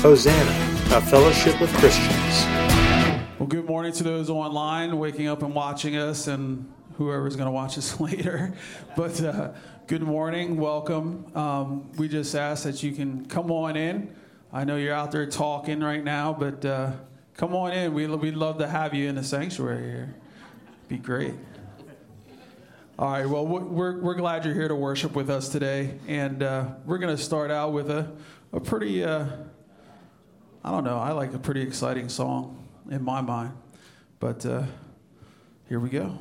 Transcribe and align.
Hosanna, 0.00 0.96
a 0.96 1.00
fellowship 1.00 1.60
with 1.60 1.74
Christians. 1.74 2.44
Well, 3.36 3.48
good 3.48 3.64
morning 3.64 3.90
to 3.94 4.04
those 4.04 4.30
online 4.30 4.96
waking 4.96 5.26
up 5.26 5.42
and 5.42 5.52
watching 5.52 5.96
us, 5.96 6.28
and 6.28 6.72
whoever's 6.94 7.34
going 7.34 7.48
to 7.48 7.52
watch 7.52 7.76
us 7.76 7.98
later. 8.00 8.54
But 8.96 9.20
uh, 9.20 9.54
good 9.88 10.02
morning, 10.02 10.56
welcome. 10.56 11.26
Um, 11.34 11.90
we 11.96 12.06
just 12.06 12.36
ask 12.36 12.62
that 12.62 12.80
you 12.80 12.92
can 12.92 13.26
come 13.26 13.50
on 13.50 13.76
in. 13.76 14.14
I 14.52 14.62
know 14.62 14.76
you're 14.76 14.94
out 14.94 15.10
there 15.10 15.26
talking 15.26 15.80
right 15.80 16.04
now, 16.04 16.32
but 16.32 16.64
uh, 16.64 16.92
come 17.34 17.52
on 17.56 17.72
in. 17.72 17.92
We, 17.92 18.06
we'd 18.06 18.36
love 18.36 18.58
to 18.58 18.68
have 18.68 18.94
you 18.94 19.08
in 19.08 19.16
the 19.16 19.24
sanctuary 19.24 19.82
here. 19.82 20.14
Be 20.86 20.98
great. 20.98 21.34
All 23.00 23.10
right, 23.10 23.28
well, 23.28 23.44
we're, 23.44 23.98
we're 23.98 24.14
glad 24.14 24.44
you're 24.44 24.54
here 24.54 24.68
to 24.68 24.76
worship 24.76 25.16
with 25.16 25.28
us 25.28 25.48
today. 25.48 25.98
And 26.06 26.44
uh, 26.44 26.66
we're 26.84 26.98
going 26.98 27.16
to 27.16 27.20
start 27.20 27.50
out 27.50 27.72
with 27.72 27.90
a, 27.90 28.12
a 28.52 28.60
pretty, 28.60 29.02
uh, 29.02 29.26
I 30.64 30.70
don't 30.70 30.84
know, 30.84 30.98
I 30.98 31.12
like 31.12 31.34
a 31.34 31.38
pretty 31.38 31.62
exciting 31.62 32.08
song 32.08 32.68
in 32.90 33.02
my 33.02 33.20
mind. 33.20 33.52
But 34.20 34.44
uh, 34.44 34.64
here 35.68 35.78
we 35.78 35.88
go. 35.88 36.18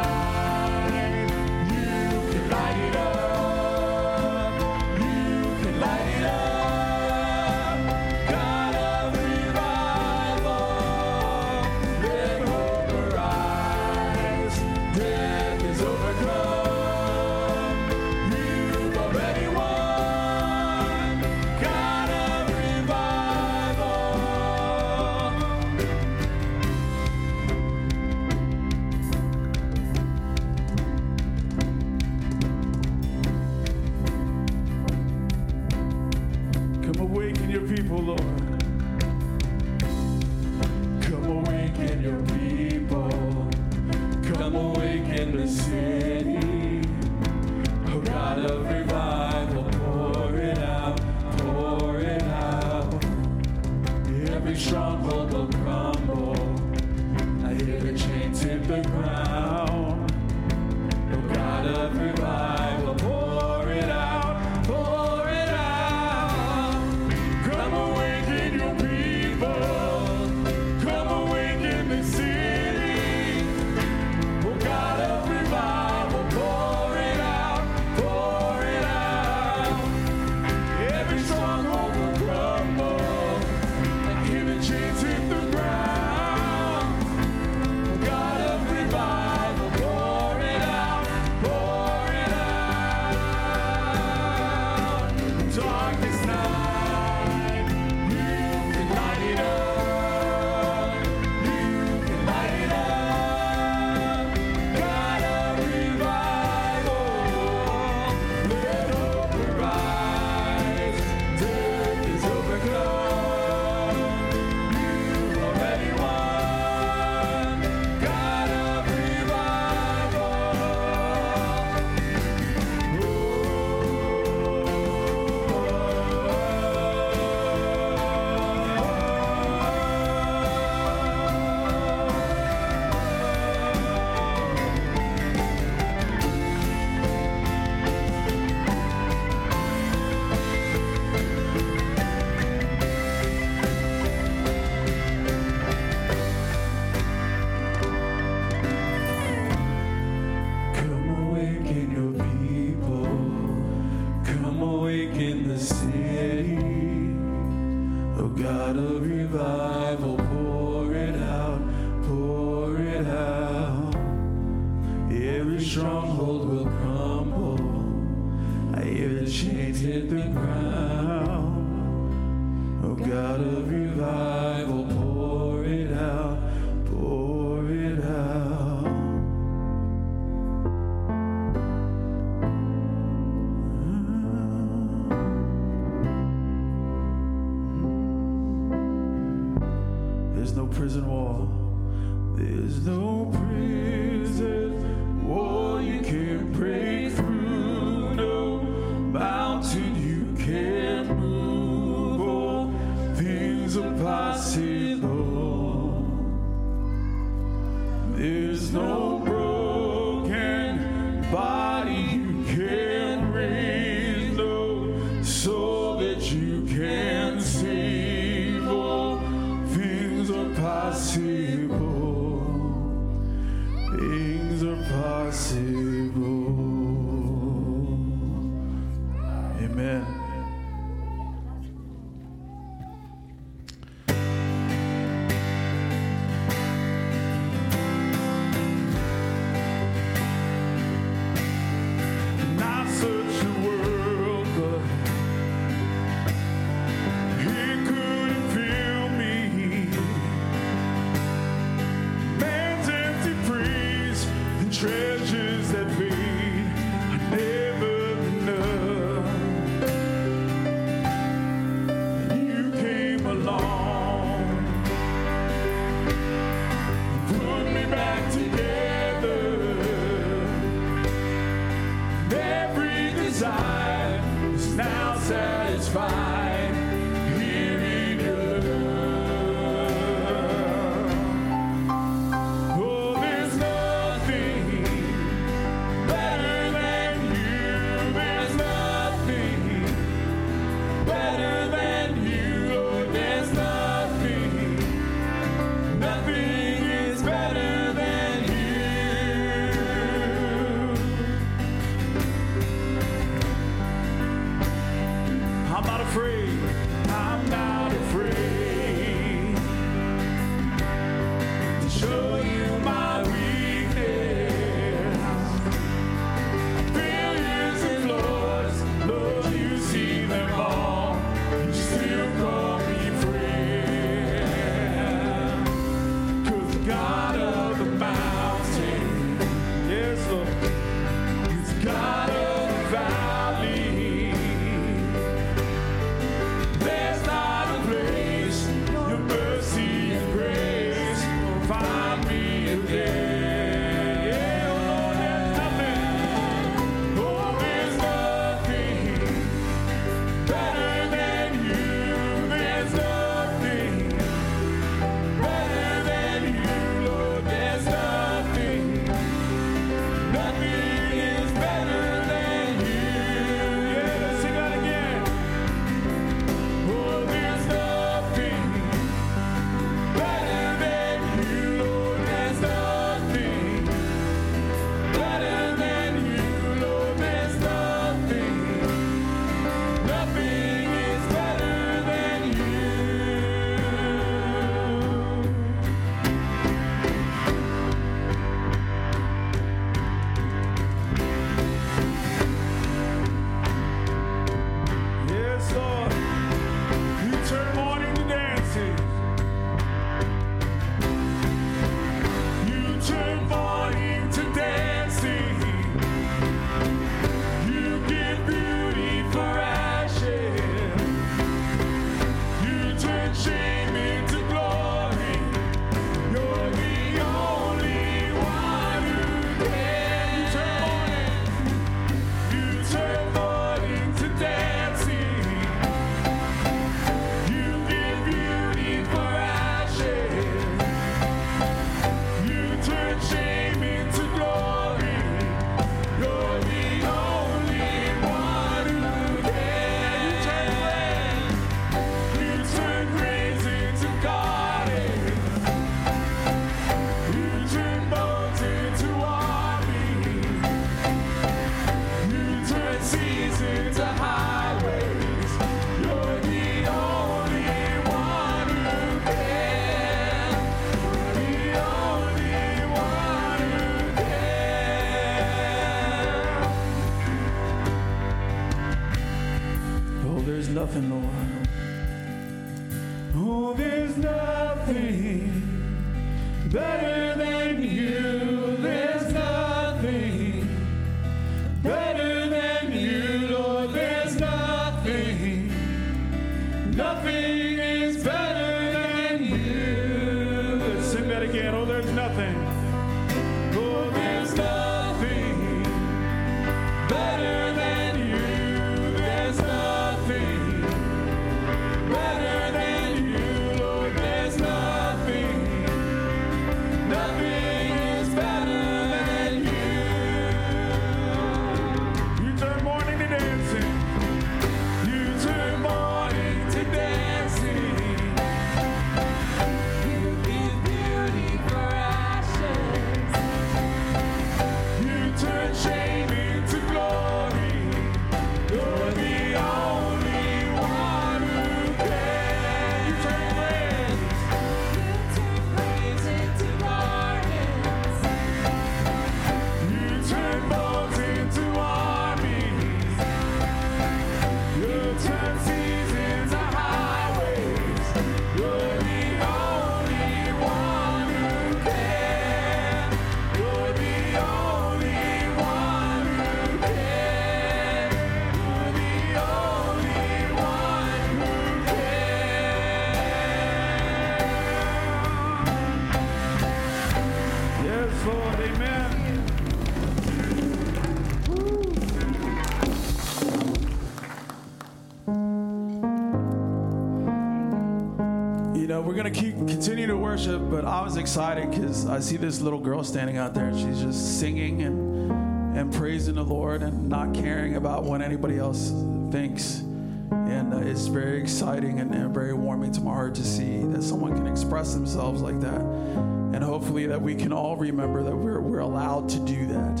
We're 579.10 579.16
gonna 579.16 579.28
keep 579.28 579.56
continue 579.56 580.06
to 580.06 580.16
worship, 580.16 580.62
but 580.70 580.84
I 580.84 581.02
was 581.02 581.16
excited 581.16 581.68
because 581.68 582.06
I 582.06 582.20
see 582.20 582.36
this 582.36 582.60
little 582.60 582.78
girl 582.78 583.02
standing 583.02 583.38
out 583.38 583.54
there. 583.54 583.76
She's 583.76 584.00
just 584.00 584.38
singing 584.38 584.82
and 584.82 585.76
and 585.76 585.92
praising 585.92 586.36
the 586.36 586.44
Lord 586.44 586.84
and 586.84 587.08
not 587.08 587.34
caring 587.34 587.74
about 587.74 588.04
what 588.04 588.22
anybody 588.22 588.56
else 588.56 588.90
thinks. 589.32 589.80
And 589.80 590.72
uh, 590.72 590.76
it's 590.76 591.08
very 591.08 591.40
exciting 591.40 591.98
and, 591.98 592.14
and 592.14 592.32
very 592.32 592.54
warming 592.54 592.92
to 592.92 593.00
my 593.00 593.12
heart 593.12 593.34
to 593.34 593.44
see 593.44 593.82
that 593.86 594.04
someone 594.04 594.36
can 594.36 594.46
express 594.46 594.94
themselves 594.94 595.42
like 595.42 595.58
that. 595.58 595.80
And 595.80 596.62
hopefully 596.62 597.06
that 597.06 597.20
we 597.20 597.34
can 597.34 597.52
all 597.52 597.76
remember 597.76 598.22
that 598.22 598.36
we're, 598.36 598.60
we're 598.60 598.78
allowed 598.78 599.28
to 599.30 599.40
do 599.40 599.66
that. 599.66 600.00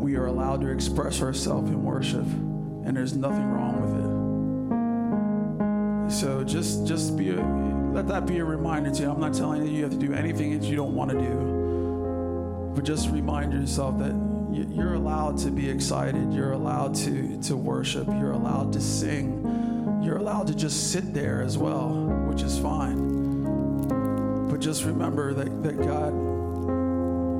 We 0.00 0.14
are 0.14 0.26
allowed 0.26 0.60
to 0.60 0.68
express 0.68 1.22
ourselves 1.22 1.68
in 1.70 1.82
worship, 1.82 2.24
and 2.24 2.96
there's 2.96 3.16
nothing 3.16 3.50
wrong. 3.50 3.77
So 6.08 6.42
just 6.42 6.86
just 6.86 7.16
be 7.16 7.30
a, 7.30 7.40
let 7.92 8.08
that 8.08 8.24
be 8.24 8.38
a 8.38 8.44
reminder 8.44 8.90
to 8.90 9.02
you. 9.02 9.10
I'm 9.10 9.20
not 9.20 9.34
telling 9.34 9.66
you 9.66 9.70
you 9.70 9.82
have 9.82 9.92
to 9.92 9.98
do 9.98 10.14
anything 10.14 10.58
that 10.58 10.66
you 10.66 10.74
don't 10.74 10.94
want 10.94 11.10
to 11.10 11.18
do, 11.18 12.72
but 12.74 12.82
just 12.84 13.10
remind 13.10 13.52
yourself 13.52 13.98
that 13.98 14.14
you're 14.50 14.94
allowed 14.94 15.36
to 15.38 15.50
be 15.50 15.68
excited. 15.68 16.32
You're 16.32 16.52
allowed 16.52 16.94
to 16.96 17.38
to 17.42 17.56
worship. 17.56 18.06
You're 18.08 18.32
allowed 18.32 18.72
to 18.72 18.80
sing. 18.80 20.00
You're 20.02 20.16
allowed 20.16 20.46
to 20.46 20.54
just 20.54 20.92
sit 20.92 21.12
there 21.12 21.42
as 21.42 21.58
well, 21.58 21.90
which 22.26 22.42
is 22.42 22.58
fine. 22.58 24.48
But 24.48 24.60
just 24.60 24.84
remember 24.84 25.34
that 25.34 25.62
that 25.62 25.76
God, 25.76 26.14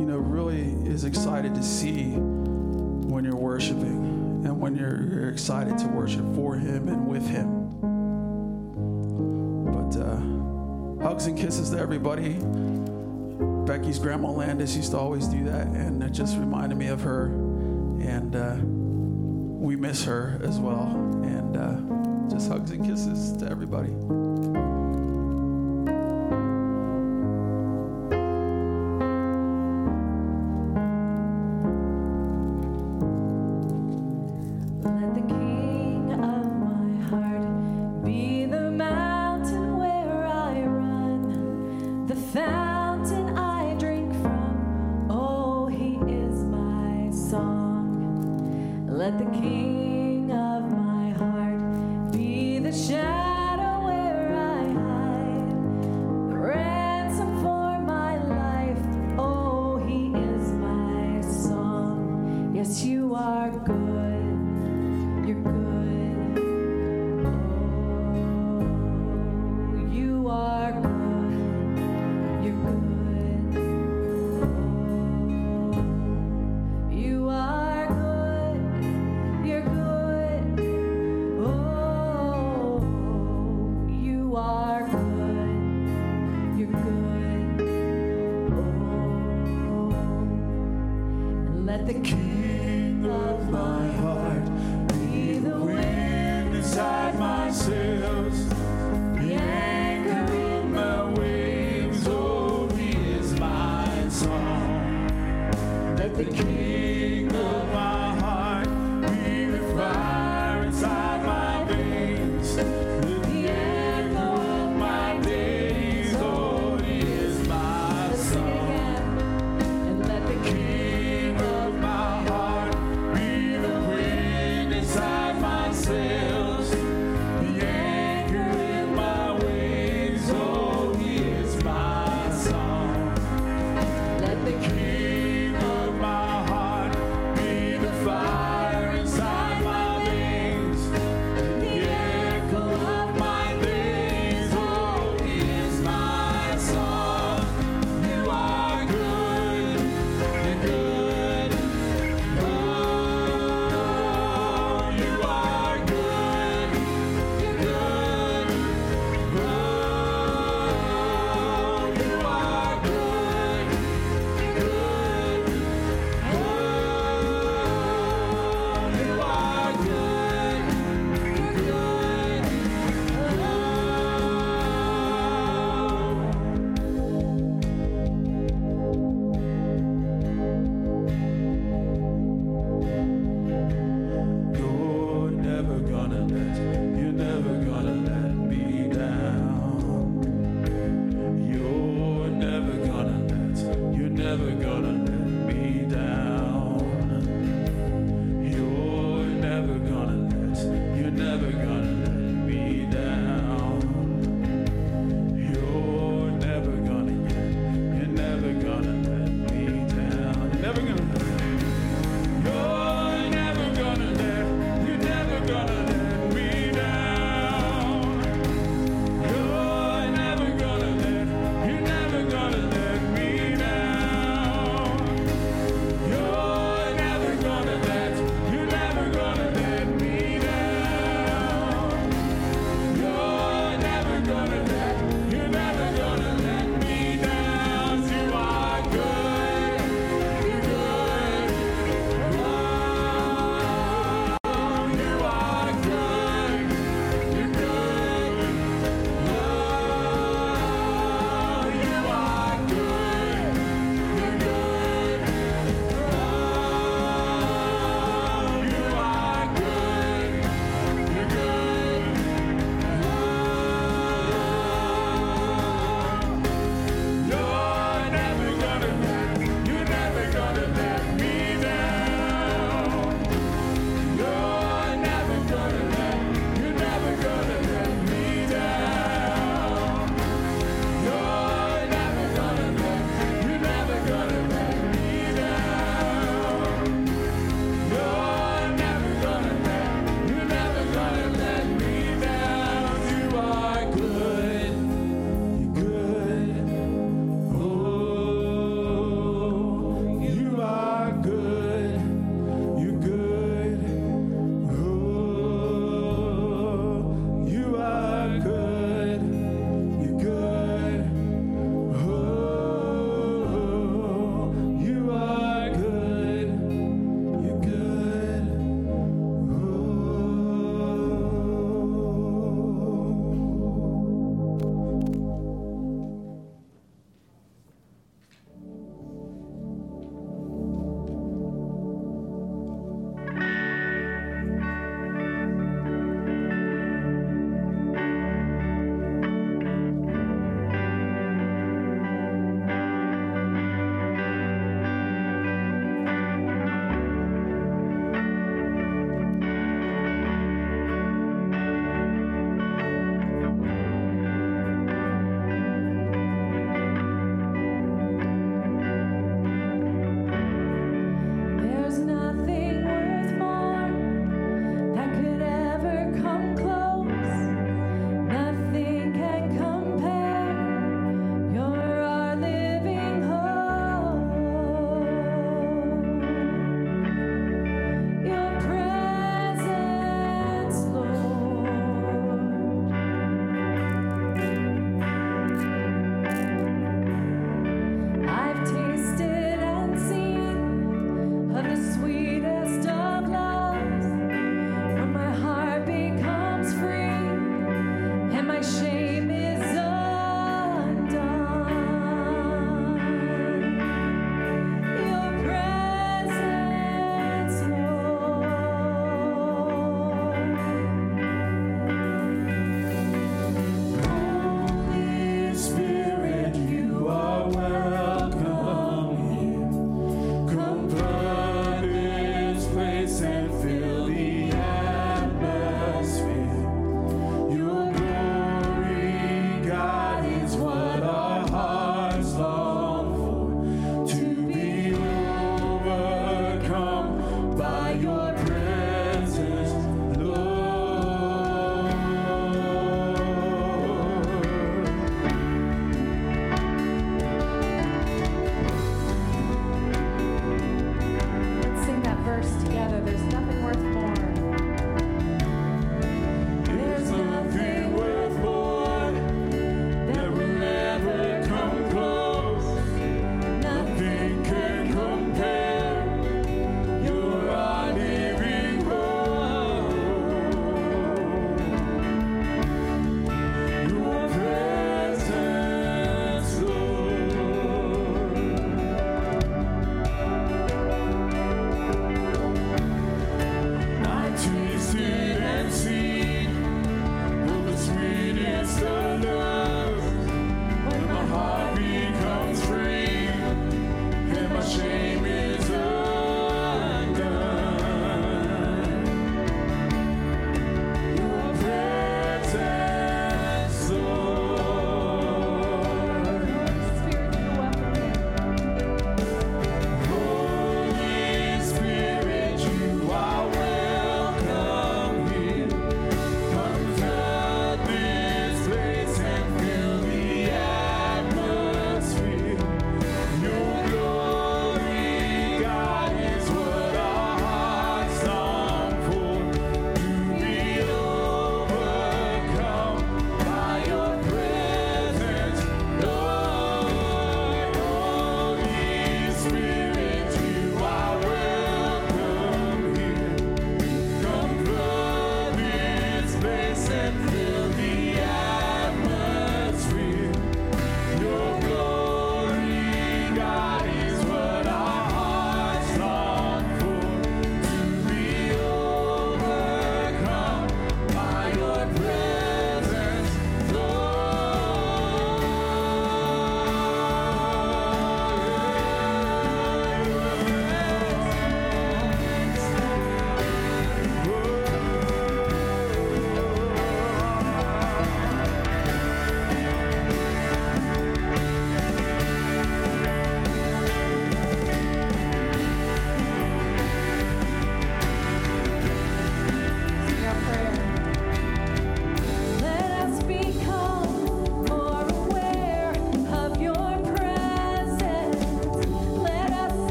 you 0.00 0.06
know, 0.06 0.16
really 0.16 0.72
is 0.88 1.04
excited 1.04 1.54
to 1.54 1.62
see 1.62 2.12
when 2.14 3.24
you're 3.24 3.36
worshiping 3.36 4.42
and 4.44 4.58
when 4.60 4.74
you're, 4.74 5.02
you're 5.02 5.28
excited 5.30 5.76
to 5.78 5.86
worship 5.88 6.24
for 6.34 6.56
Him 6.56 6.88
and 6.88 7.06
with 7.06 7.26
Him. 7.26 7.53
Hugs 11.14 11.26
and 11.26 11.38
kisses 11.38 11.70
to 11.70 11.78
everybody. 11.78 12.32
Becky's 13.66 14.00
grandma 14.00 14.30
Landis 14.32 14.74
used 14.74 14.90
to 14.90 14.98
always 14.98 15.28
do 15.28 15.44
that, 15.44 15.68
and 15.68 16.02
it 16.02 16.10
just 16.10 16.36
reminded 16.36 16.76
me 16.76 16.88
of 16.88 17.02
her. 17.02 17.26
And 17.26 18.34
uh, 18.34 18.56
we 19.64 19.76
miss 19.76 20.02
her 20.06 20.40
as 20.42 20.58
well. 20.58 20.90
And 21.22 21.56
uh, 21.56 22.28
just 22.34 22.48
hugs 22.48 22.72
and 22.72 22.84
kisses 22.84 23.36
to 23.36 23.48
everybody. 23.48 23.92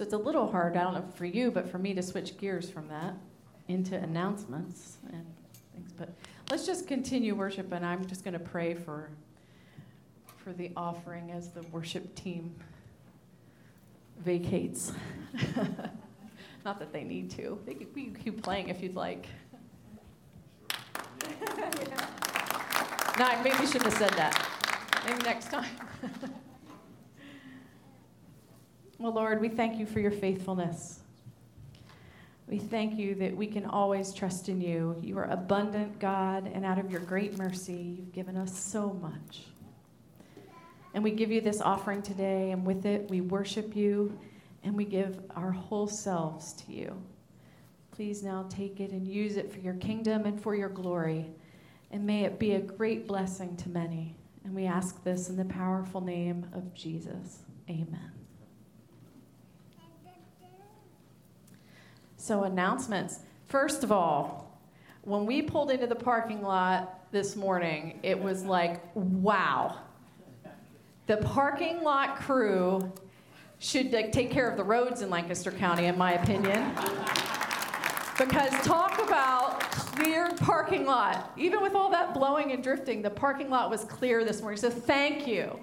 So 0.00 0.04
it's 0.04 0.14
a 0.14 0.16
little 0.16 0.50
hard, 0.50 0.78
I 0.78 0.84
don't 0.84 0.94
know 0.94 1.04
for 1.14 1.26
you, 1.26 1.50
but 1.50 1.68
for 1.68 1.76
me 1.76 1.92
to 1.92 2.02
switch 2.02 2.38
gears 2.38 2.70
from 2.70 2.88
that 2.88 3.12
into 3.68 3.94
announcements 3.96 4.96
and 5.12 5.26
things. 5.74 5.92
But 5.92 6.08
let's 6.50 6.64
just 6.64 6.86
continue 6.88 7.34
worship, 7.34 7.70
and 7.70 7.84
I'm 7.84 8.06
just 8.06 8.24
going 8.24 8.32
to 8.32 8.40
pray 8.40 8.72
for 8.72 9.10
for 10.38 10.54
the 10.54 10.70
offering 10.74 11.32
as 11.32 11.50
the 11.50 11.60
worship 11.64 12.14
team 12.14 12.54
vacates. 14.20 14.94
Not 16.64 16.78
that 16.78 16.94
they 16.94 17.04
need 17.04 17.30
to. 17.32 17.58
They 17.66 17.74
can, 17.74 17.86
we 17.94 18.04
could 18.06 18.24
keep 18.24 18.42
playing 18.42 18.70
if 18.70 18.82
you'd 18.82 18.96
like. 18.96 19.26
No, 23.18 23.26
I 23.26 23.42
maybe 23.42 23.66
shouldn't 23.66 23.82
have 23.82 23.92
said 23.92 24.12
that. 24.14 24.48
Maybe 25.04 25.22
next 25.24 25.50
time. 25.50 25.68
well, 29.00 29.14
Lord, 29.14 29.40
we 29.40 29.48
thank 29.48 29.78
you 29.78 29.86
for 29.86 29.98
your 29.98 30.10
faithfulness. 30.10 31.00
We 32.46 32.58
thank 32.58 32.98
you 32.98 33.14
that 33.14 33.34
we 33.34 33.46
can 33.46 33.64
always 33.64 34.12
trust 34.12 34.50
in 34.50 34.60
you. 34.60 34.94
You 35.02 35.16
are 35.18 35.30
abundant, 35.30 35.98
God, 35.98 36.50
and 36.52 36.66
out 36.66 36.78
of 36.78 36.90
your 36.90 37.00
great 37.00 37.38
mercy, 37.38 37.94
you've 37.96 38.12
given 38.12 38.36
us 38.36 38.56
so 38.58 38.92
much. 38.92 39.46
And 40.92 41.02
we 41.02 41.12
give 41.12 41.30
you 41.30 41.40
this 41.40 41.62
offering 41.62 42.02
today, 42.02 42.50
and 42.50 42.66
with 42.66 42.84
it, 42.84 43.08
we 43.08 43.22
worship 43.22 43.74
you 43.74 44.18
and 44.62 44.76
we 44.76 44.84
give 44.84 45.18
our 45.34 45.50
whole 45.50 45.86
selves 45.86 46.52
to 46.52 46.72
you. 46.72 47.02
Please 47.92 48.22
now 48.22 48.44
take 48.50 48.80
it 48.80 48.90
and 48.90 49.08
use 49.08 49.38
it 49.38 49.50
for 49.50 49.60
your 49.60 49.74
kingdom 49.74 50.26
and 50.26 50.38
for 50.38 50.54
your 50.54 50.68
glory. 50.68 51.30
And 51.90 52.04
may 52.04 52.24
it 52.24 52.38
be 52.38 52.52
a 52.52 52.60
great 52.60 53.06
blessing 53.06 53.56
to 53.58 53.70
many. 53.70 54.14
And 54.44 54.54
we 54.54 54.66
ask 54.66 55.02
this 55.02 55.30
in 55.30 55.36
the 55.36 55.46
powerful 55.46 56.02
name 56.02 56.46
of 56.52 56.74
Jesus. 56.74 57.38
Amen. 57.70 58.19
So, 62.20 62.44
announcements. 62.44 63.20
First 63.46 63.82
of 63.82 63.90
all, 63.90 64.60
when 65.02 65.24
we 65.24 65.40
pulled 65.40 65.70
into 65.70 65.86
the 65.86 65.94
parking 65.94 66.42
lot 66.42 67.10
this 67.12 67.34
morning, 67.34 67.98
it 68.02 68.20
was 68.20 68.44
like, 68.44 68.82
wow. 68.94 69.78
The 71.06 71.16
parking 71.16 71.82
lot 71.82 72.16
crew 72.16 72.92
should 73.58 73.90
like, 73.92 74.12
take 74.12 74.30
care 74.30 74.50
of 74.50 74.58
the 74.58 74.62
roads 74.62 75.00
in 75.00 75.08
Lancaster 75.08 75.50
County, 75.50 75.86
in 75.86 75.96
my 75.96 76.12
opinion. 76.12 76.70
Because 78.18 78.50
talk 78.66 79.00
about 79.02 79.58
clear 79.70 80.30
parking 80.40 80.84
lot. 80.84 81.32
Even 81.38 81.62
with 81.62 81.74
all 81.74 81.90
that 81.90 82.12
blowing 82.12 82.52
and 82.52 82.62
drifting, 82.62 83.00
the 83.00 83.08
parking 83.08 83.48
lot 83.48 83.70
was 83.70 83.84
clear 83.84 84.26
this 84.26 84.42
morning. 84.42 84.60
So 84.60 84.68
thank 84.68 85.26
you 85.26 85.58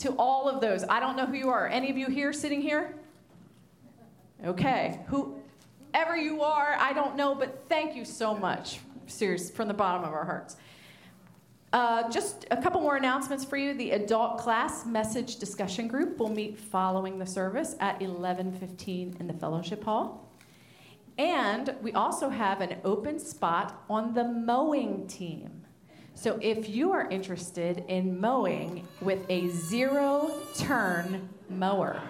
to 0.00 0.10
all 0.18 0.46
of 0.46 0.60
those. 0.60 0.84
I 0.90 1.00
don't 1.00 1.16
know 1.16 1.24
who 1.24 1.36
you 1.36 1.48
are. 1.48 1.68
Any 1.68 1.90
of 1.90 1.96
you 1.96 2.08
here 2.08 2.34
sitting 2.34 2.60
here? 2.60 2.96
Okay. 4.44 5.00
Whoever 5.94 6.16
you 6.16 6.42
are, 6.42 6.74
I 6.78 6.92
don't 6.92 7.16
know, 7.16 7.34
but 7.34 7.64
thank 7.68 7.94
you 7.94 8.04
so 8.04 8.34
much. 8.34 8.80
Serious, 9.06 9.50
from 9.50 9.68
the 9.68 9.74
bottom 9.74 10.04
of 10.04 10.12
our 10.12 10.24
hearts. 10.24 10.56
Uh, 11.72 12.08
just 12.10 12.46
a 12.50 12.56
couple 12.56 12.80
more 12.80 12.96
announcements 12.96 13.44
for 13.44 13.56
you. 13.56 13.74
The 13.74 13.92
adult 13.92 14.38
class 14.38 14.86
message 14.86 15.36
discussion 15.36 15.88
group 15.88 16.18
will 16.18 16.30
meet 16.30 16.58
following 16.58 17.18
the 17.18 17.26
service 17.26 17.76
at 17.80 18.00
11:15 18.00 19.16
in 19.20 19.26
the 19.26 19.32
fellowship 19.34 19.84
hall. 19.84 20.30
And 21.18 21.74
we 21.82 21.92
also 21.92 22.30
have 22.30 22.60
an 22.60 22.78
open 22.84 23.18
spot 23.18 23.84
on 23.88 24.14
the 24.14 24.24
mowing 24.24 25.06
team. 25.06 25.64
So 26.14 26.38
if 26.42 26.68
you 26.68 26.92
are 26.92 27.08
interested 27.08 27.84
in 27.88 28.20
mowing 28.20 28.86
with 29.00 29.24
a 29.28 29.48
zero 29.48 30.30
turn 30.56 31.28
mower, 31.48 32.00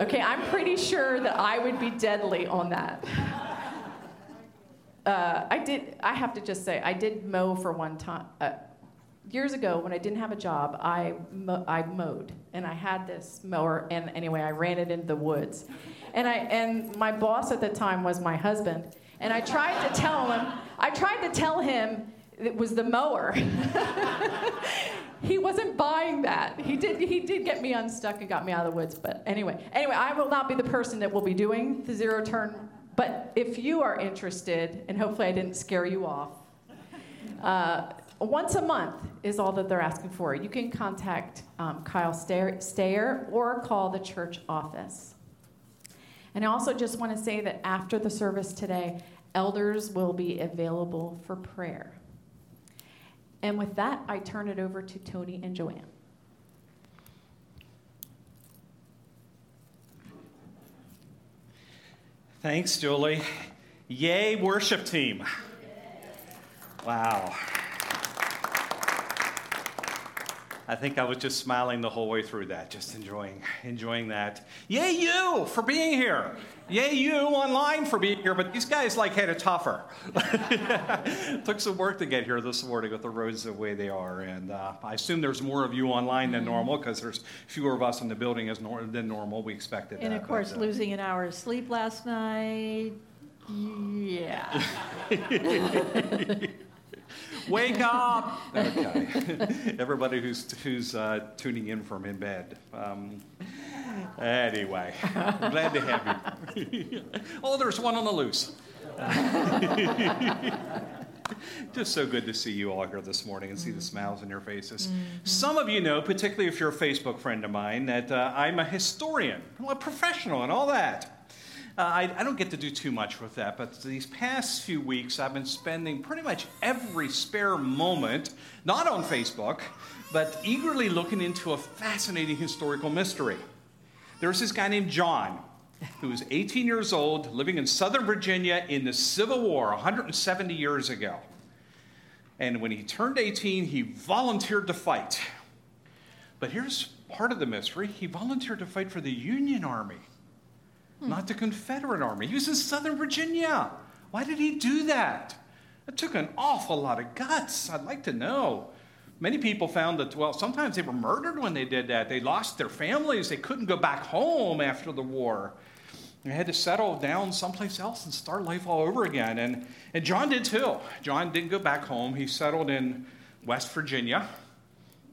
okay, 0.00 0.20
I'm 0.20 0.42
pretty 0.50 0.76
sure 0.76 1.20
that 1.20 1.38
I 1.38 1.58
would 1.58 1.78
be 1.80 1.90
deadly 1.90 2.46
on 2.46 2.70
that. 2.70 3.04
Uh, 5.04 5.46
I 5.50 5.58
did. 5.58 5.96
I 6.00 6.14
have 6.14 6.34
to 6.34 6.40
just 6.40 6.64
say, 6.64 6.80
I 6.82 6.92
did 6.92 7.24
mow 7.24 7.54
for 7.54 7.72
one 7.72 7.96
time. 7.96 8.26
Uh, 8.40 8.52
years 9.30 9.52
ago, 9.52 9.78
when 9.78 9.92
I 9.92 9.98
didn't 9.98 10.18
have 10.18 10.32
a 10.32 10.36
job, 10.36 10.78
I 10.80 11.14
mo- 11.32 11.64
I 11.68 11.82
mowed, 11.82 12.32
and 12.52 12.66
I 12.66 12.74
had 12.74 13.06
this 13.06 13.40
mower. 13.44 13.86
And 13.90 14.10
anyway, 14.16 14.40
I 14.40 14.50
ran 14.50 14.78
it 14.78 14.90
into 14.90 15.06
the 15.06 15.16
woods, 15.16 15.66
and 16.12 16.26
I 16.26 16.34
and 16.34 16.96
my 16.96 17.12
boss 17.12 17.52
at 17.52 17.60
the 17.60 17.68
time 17.68 18.02
was 18.02 18.20
my 18.20 18.36
husband, 18.36 18.96
and 19.20 19.32
I 19.32 19.40
tried 19.40 19.86
to 19.86 19.94
tell 19.94 20.30
him. 20.30 20.52
I 20.78 20.90
tried 20.90 21.26
to 21.28 21.32
tell 21.32 21.60
him 21.60 22.12
it 22.38 22.54
was 22.54 22.74
the 22.74 22.84
mower. 22.84 23.32
he 25.22 25.38
wasn't 25.38 25.76
buying 25.76 26.22
that. 26.22 26.60
He 26.60 26.76
did. 26.76 26.98
He 26.98 27.20
did 27.20 27.44
get 27.44 27.62
me 27.62 27.72
unstuck 27.72 28.20
and 28.20 28.28
got 28.28 28.44
me 28.44 28.52
out 28.52 28.66
of 28.66 28.72
the 28.72 28.76
woods. 28.76 28.94
But 28.94 29.22
anyway, 29.26 29.64
anyway, 29.72 29.94
I 29.94 30.12
will 30.12 30.28
not 30.28 30.48
be 30.48 30.54
the 30.54 30.64
person 30.64 30.98
that 31.00 31.12
will 31.12 31.22
be 31.22 31.34
doing 31.34 31.82
the 31.84 31.94
zero 31.94 32.24
turn 32.24 32.68
but 32.96 33.30
if 33.36 33.58
you 33.58 33.82
are 33.82 34.00
interested, 34.00 34.82
and 34.88 34.98
hopefully 34.98 35.28
I 35.28 35.32
didn't 35.32 35.54
scare 35.54 35.84
you 35.84 36.06
off, 36.06 36.30
uh, 37.42 37.92
once 38.18 38.54
a 38.54 38.62
month 38.62 38.96
is 39.22 39.38
all 39.38 39.52
that 39.52 39.68
they're 39.68 39.82
asking 39.82 40.10
for. 40.10 40.34
You 40.34 40.48
can 40.48 40.70
contact 40.70 41.42
um, 41.58 41.84
Kyle 41.84 42.14
Stayer 42.14 43.28
or 43.30 43.60
call 43.60 43.90
the 43.90 43.98
church 43.98 44.40
office. 44.48 45.14
And 46.34 46.44
I 46.44 46.48
also 46.48 46.72
just 46.72 46.98
want 46.98 47.14
to 47.14 47.22
say 47.22 47.42
that 47.42 47.60
after 47.64 47.98
the 47.98 48.10
service 48.10 48.54
today, 48.54 49.00
elders 49.34 49.90
will 49.90 50.14
be 50.14 50.40
available 50.40 51.20
for 51.26 51.36
prayer. 51.36 51.92
And 53.42 53.58
with 53.58 53.76
that, 53.76 54.00
I 54.08 54.18
turn 54.18 54.48
it 54.48 54.58
over 54.58 54.82
to 54.82 54.98
Tony 55.00 55.40
and 55.42 55.54
Joanne. 55.54 55.86
Thanks, 62.42 62.78
Julie. 62.78 63.22
Yay, 63.88 64.36
worship 64.36 64.84
team. 64.84 65.24
Wow. 66.84 67.34
I 70.68 70.74
think 70.74 70.98
I 70.98 71.04
was 71.04 71.18
just 71.18 71.38
smiling 71.38 71.80
the 71.80 71.88
whole 71.88 72.08
way 72.08 72.22
through 72.22 72.46
that, 72.46 72.70
just 72.70 72.94
enjoying 72.94 73.42
enjoying 73.62 74.08
that. 74.08 74.46
Yay 74.68 74.90
you 74.92 75.46
for 75.46 75.62
being 75.62 75.92
here. 75.92 76.36
Yay 76.68 76.92
you 76.94 77.14
online 77.14 77.86
for 77.86 78.00
being 78.00 78.18
here, 78.18 78.34
but 78.34 78.52
these 78.52 78.64
guys 78.64 78.96
like 78.96 79.14
had 79.14 79.28
it 79.28 79.38
tougher. 79.38 79.84
Took 81.44 81.60
some 81.60 81.76
work 81.76 81.98
to 81.98 82.06
get 82.06 82.24
here 82.24 82.40
this 82.40 82.64
morning 82.64 82.90
with 82.90 83.02
the 83.02 83.10
roads 83.10 83.44
the 83.44 83.52
way 83.52 83.74
they 83.74 83.88
are, 83.88 84.22
and 84.22 84.50
uh, 84.50 84.72
I 84.82 84.94
assume 84.94 85.20
there's 85.20 85.42
more 85.42 85.64
of 85.64 85.72
you 85.72 85.86
online 85.88 86.32
than 86.32 86.44
normal 86.44 86.78
because 86.78 87.00
there's 87.00 87.20
fewer 87.46 87.72
of 87.72 87.82
us 87.82 88.00
in 88.00 88.08
the 88.08 88.16
building 88.16 88.48
as 88.48 88.60
nor- 88.60 88.82
than 88.82 89.06
normal. 89.06 89.44
We 89.44 89.54
expected 89.54 90.00
and 90.00 90.12
that. 90.12 90.22
of 90.22 90.26
course, 90.26 90.50
but, 90.50 90.58
uh, 90.58 90.62
losing 90.62 90.92
an 90.92 90.98
hour 90.98 91.24
of 91.24 91.34
sleep 91.34 91.70
last 91.70 92.04
night. 92.06 92.92
Yeah. 93.48 94.62
Wake 97.48 97.80
up! 97.80 98.40
Okay. 98.54 99.48
Everybody 99.78 100.20
who's, 100.20 100.50
who's 100.62 100.94
uh, 100.94 101.28
tuning 101.36 101.68
in 101.68 101.84
from 101.84 102.04
in 102.04 102.16
bed. 102.16 102.58
Um, 102.72 103.20
anyway, 104.18 104.92
glad 105.12 105.72
to 105.74 105.80
have 105.80 106.38
you. 106.56 107.04
oh, 107.44 107.56
there's 107.56 107.78
one 107.78 107.94
on 107.94 108.04
the 108.04 108.10
loose. 108.10 108.56
Just 111.72 111.92
so 111.92 112.06
good 112.06 112.24
to 112.26 112.34
see 112.34 112.52
you 112.52 112.72
all 112.72 112.86
here 112.86 113.00
this 113.00 113.26
morning 113.26 113.50
and 113.50 113.58
see 113.58 113.70
the 113.70 113.80
smiles 113.80 114.22
on 114.22 114.30
your 114.30 114.40
faces. 114.40 114.88
Some 115.24 115.58
of 115.58 115.68
you 115.68 115.80
know, 115.80 116.00
particularly 116.00 116.48
if 116.48 116.60
you're 116.60 116.70
a 116.70 116.72
Facebook 116.72 117.18
friend 117.18 117.44
of 117.44 117.50
mine, 117.50 117.86
that 117.86 118.10
uh, 118.10 118.32
I'm 118.34 118.58
a 118.58 118.64
historian, 118.64 119.42
I'm 119.58 119.68
a 119.68 119.76
professional, 119.76 120.42
and 120.42 120.52
all 120.52 120.66
that. 120.68 121.15
Uh, 121.78 121.82
I, 121.82 122.10
I, 122.16 122.24
don't 122.24 122.38
get 122.38 122.50
to 122.52 122.56
do 122.56 122.70
too 122.70 122.90
much 122.90 123.20
with 123.20 123.34
that, 123.34 123.58
but 123.58 123.82
these 123.82 124.06
past 124.06 124.62
few 124.62 124.80
weeks 124.80 125.20
I've 125.20 125.34
been 125.34 125.44
spending 125.44 126.02
pretty 126.02 126.22
much 126.22 126.46
every 126.62 127.10
spare 127.10 127.58
moment, 127.58 128.30
not 128.64 128.88
on 128.88 129.04
Facebook, 129.04 129.60
but 130.10 130.40
eagerly 130.42 130.88
looking 130.88 131.20
into 131.20 131.52
a 131.52 131.58
fascinating 131.58 132.38
historical 132.38 132.88
mystery. 132.88 133.36
There's 134.20 134.40
this 134.40 134.52
guy 134.52 134.68
named 134.68 134.88
John, 134.88 135.38
who 136.00 136.08
was 136.08 136.24
18 136.30 136.66
years 136.66 136.94
old, 136.94 137.34
living 137.34 137.58
in 137.58 137.66
Southern 137.66 138.06
Virginia 138.06 138.64
in 138.66 138.86
the 138.86 138.94
Civil 138.94 139.42
War 139.42 139.68
170 139.72 140.54
years 140.54 140.88
ago. 140.88 141.16
And 142.38 142.62
when 142.62 142.70
he 142.70 142.84
turned 142.84 143.18
18, 143.18 143.66
he 143.66 143.82
volunteered 143.82 144.66
to 144.68 144.74
fight. 144.74 145.20
But 146.40 146.52
here's 146.52 146.84
part 147.10 147.32
of 147.32 147.38
the 147.38 147.44
mystery 147.44 147.86
he 147.86 148.06
volunteered 148.06 148.60
to 148.60 148.66
fight 148.66 148.90
for 148.90 149.02
the 149.02 149.12
Union 149.12 149.62
Army 149.62 149.96
Hmm. 151.00 151.10
not 151.10 151.26
the 151.26 151.34
Confederate 151.34 152.02
Army. 152.02 152.26
He 152.26 152.34
was 152.34 152.48
in 152.48 152.54
Southern 152.54 152.96
Virginia. 152.96 153.70
Why 154.10 154.24
did 154.24 154.38
he 154.38 154.56
do 154.56 154.84
that? 154.86 155.34
It 155.86 155.96
took 155.96 156.14
an 156.14 156.28
awful 156.36 156.80
lot 156.80 156.98
of 156.98 157.14
guts. 157.14 157.70
I'd 157.70 157.84
like 157.84 158.02
to 158.04 158.12
know. 158.12 158.70
Many 159.18 159.38
people 159.38 159.68
found 159.68 159.98
that, 160.00 160.14
well, 160.14 160.32
sometimes 160.32 160.76
they 160.76 160.82
were 160.82 160.92
murdered 160.92 161.38
when 161.38 161.54
they 161.54 161.64
did 161.64 161.88
that. 161.88 162.08
They 162.08 162.20
lost 162.20 162.58
their 162.58 162.68
families. 162.68 163.28
They 163.28 163.36
couldn't 163.36 163.66
go 163.66 163.76
back 163.76 164.04
home 164.04 164.60
after 164.60 164.92
the 164.92 165.02
war. 165.02 165.54
They 166.24 166.32
had 166.32 166.46
to 166.46 166.52
settle 166.52 166.98
down 166.98 167.32
someplace 167.32 167.78
else 167.78 168.04
and 168.04 168.12
start 168.12 168.44
life 168.44 168.66
all 168.66 168.82
over 168.82 169.04
again. 169.04 169.38
And, 169.38 169.66
and 169.94 170.04
John 170.04 170.28
did 170.28 170.44
too. 170.44 170.76
John 171.00 171.32
didn't 171.32 171.50
go 171.50 171.58
back 171.58 171.84
home. 171.84 172.14
He 172.14 172.26
settled 172.26 172.68
in 172.68 173.06
West 173.44 173.72
Virginia. 173.72 174.28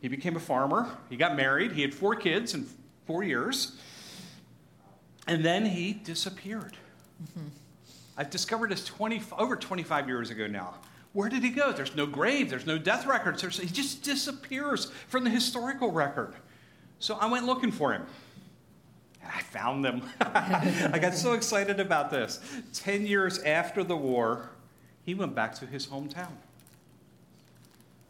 He 0.01 0.07
became 0.07 0.35
a 0.35 0.39
farmer. 0.39 0.89
He 1.09 1.15
got 1.15 1.37
married. 1.37 1.71
He 1.71 1.81
had 1.81 1.93
four 1.93 2.15
kids 2.15 2.55
in 2.55 2.67
four 3.05 3.23
years. 3.23 3.77
And 5.27 5.43
then 5.43 5.65
he 5.65 5.93
disappeared. 5.93 6.77
Mm-hmm. 7.23 7.47
I've 8.17 8.29
discovered 8.29 8.71
this 8.71 8.85
20, 8.85 9.21
over 9.37 9.55
25 9.55 10.07
years 10.07 10.29
ago 10.29 10.47
now. 10.47 10.75
Where 11.13 11.29
did 11.29 11.43
he 11.43 11.49
go? 11.49 11.71
There's 11.71 11.95
no 11.95 12.05
grave, 12.05 12.49
there's 12.49 12.65
no 12.65 12.77
death 12.77 13.05
records. 13.05 13.41
There's, 13.41 13.59
he 13.59 13.67
just 13.67 14.03
disappears 14.03 14.91
from 15.07 15.23
the 15.23 15.29
historical 15.29 15.91
record. 15.91 16.33
So 16.99 17.15
I 17.15 17.27
went 17.27 17.45
looking 17.45 17.71
for 17.71 17.93
him. 17.93 18.05
And 19.21 19.31
I 19.33 19.41
found 19.41 19.85
them. 19.85 20.01
I 20.21 20.99
got 20.99 21.13
so 21.13 21.33
excited 21.33 21.79
about 21.79 22.09
this. 22.09 22.39
Ten 22.73 23.05
years 23.05 23.39
after 23.39 23.83
the 23.83 23.95
war, 23.95 24.49
he 25.05 25.13
went 25.13 25.35
back 25.35 25.53
to 25.55 25.65
his 25.65 25.87
hometown. 25.87 26.31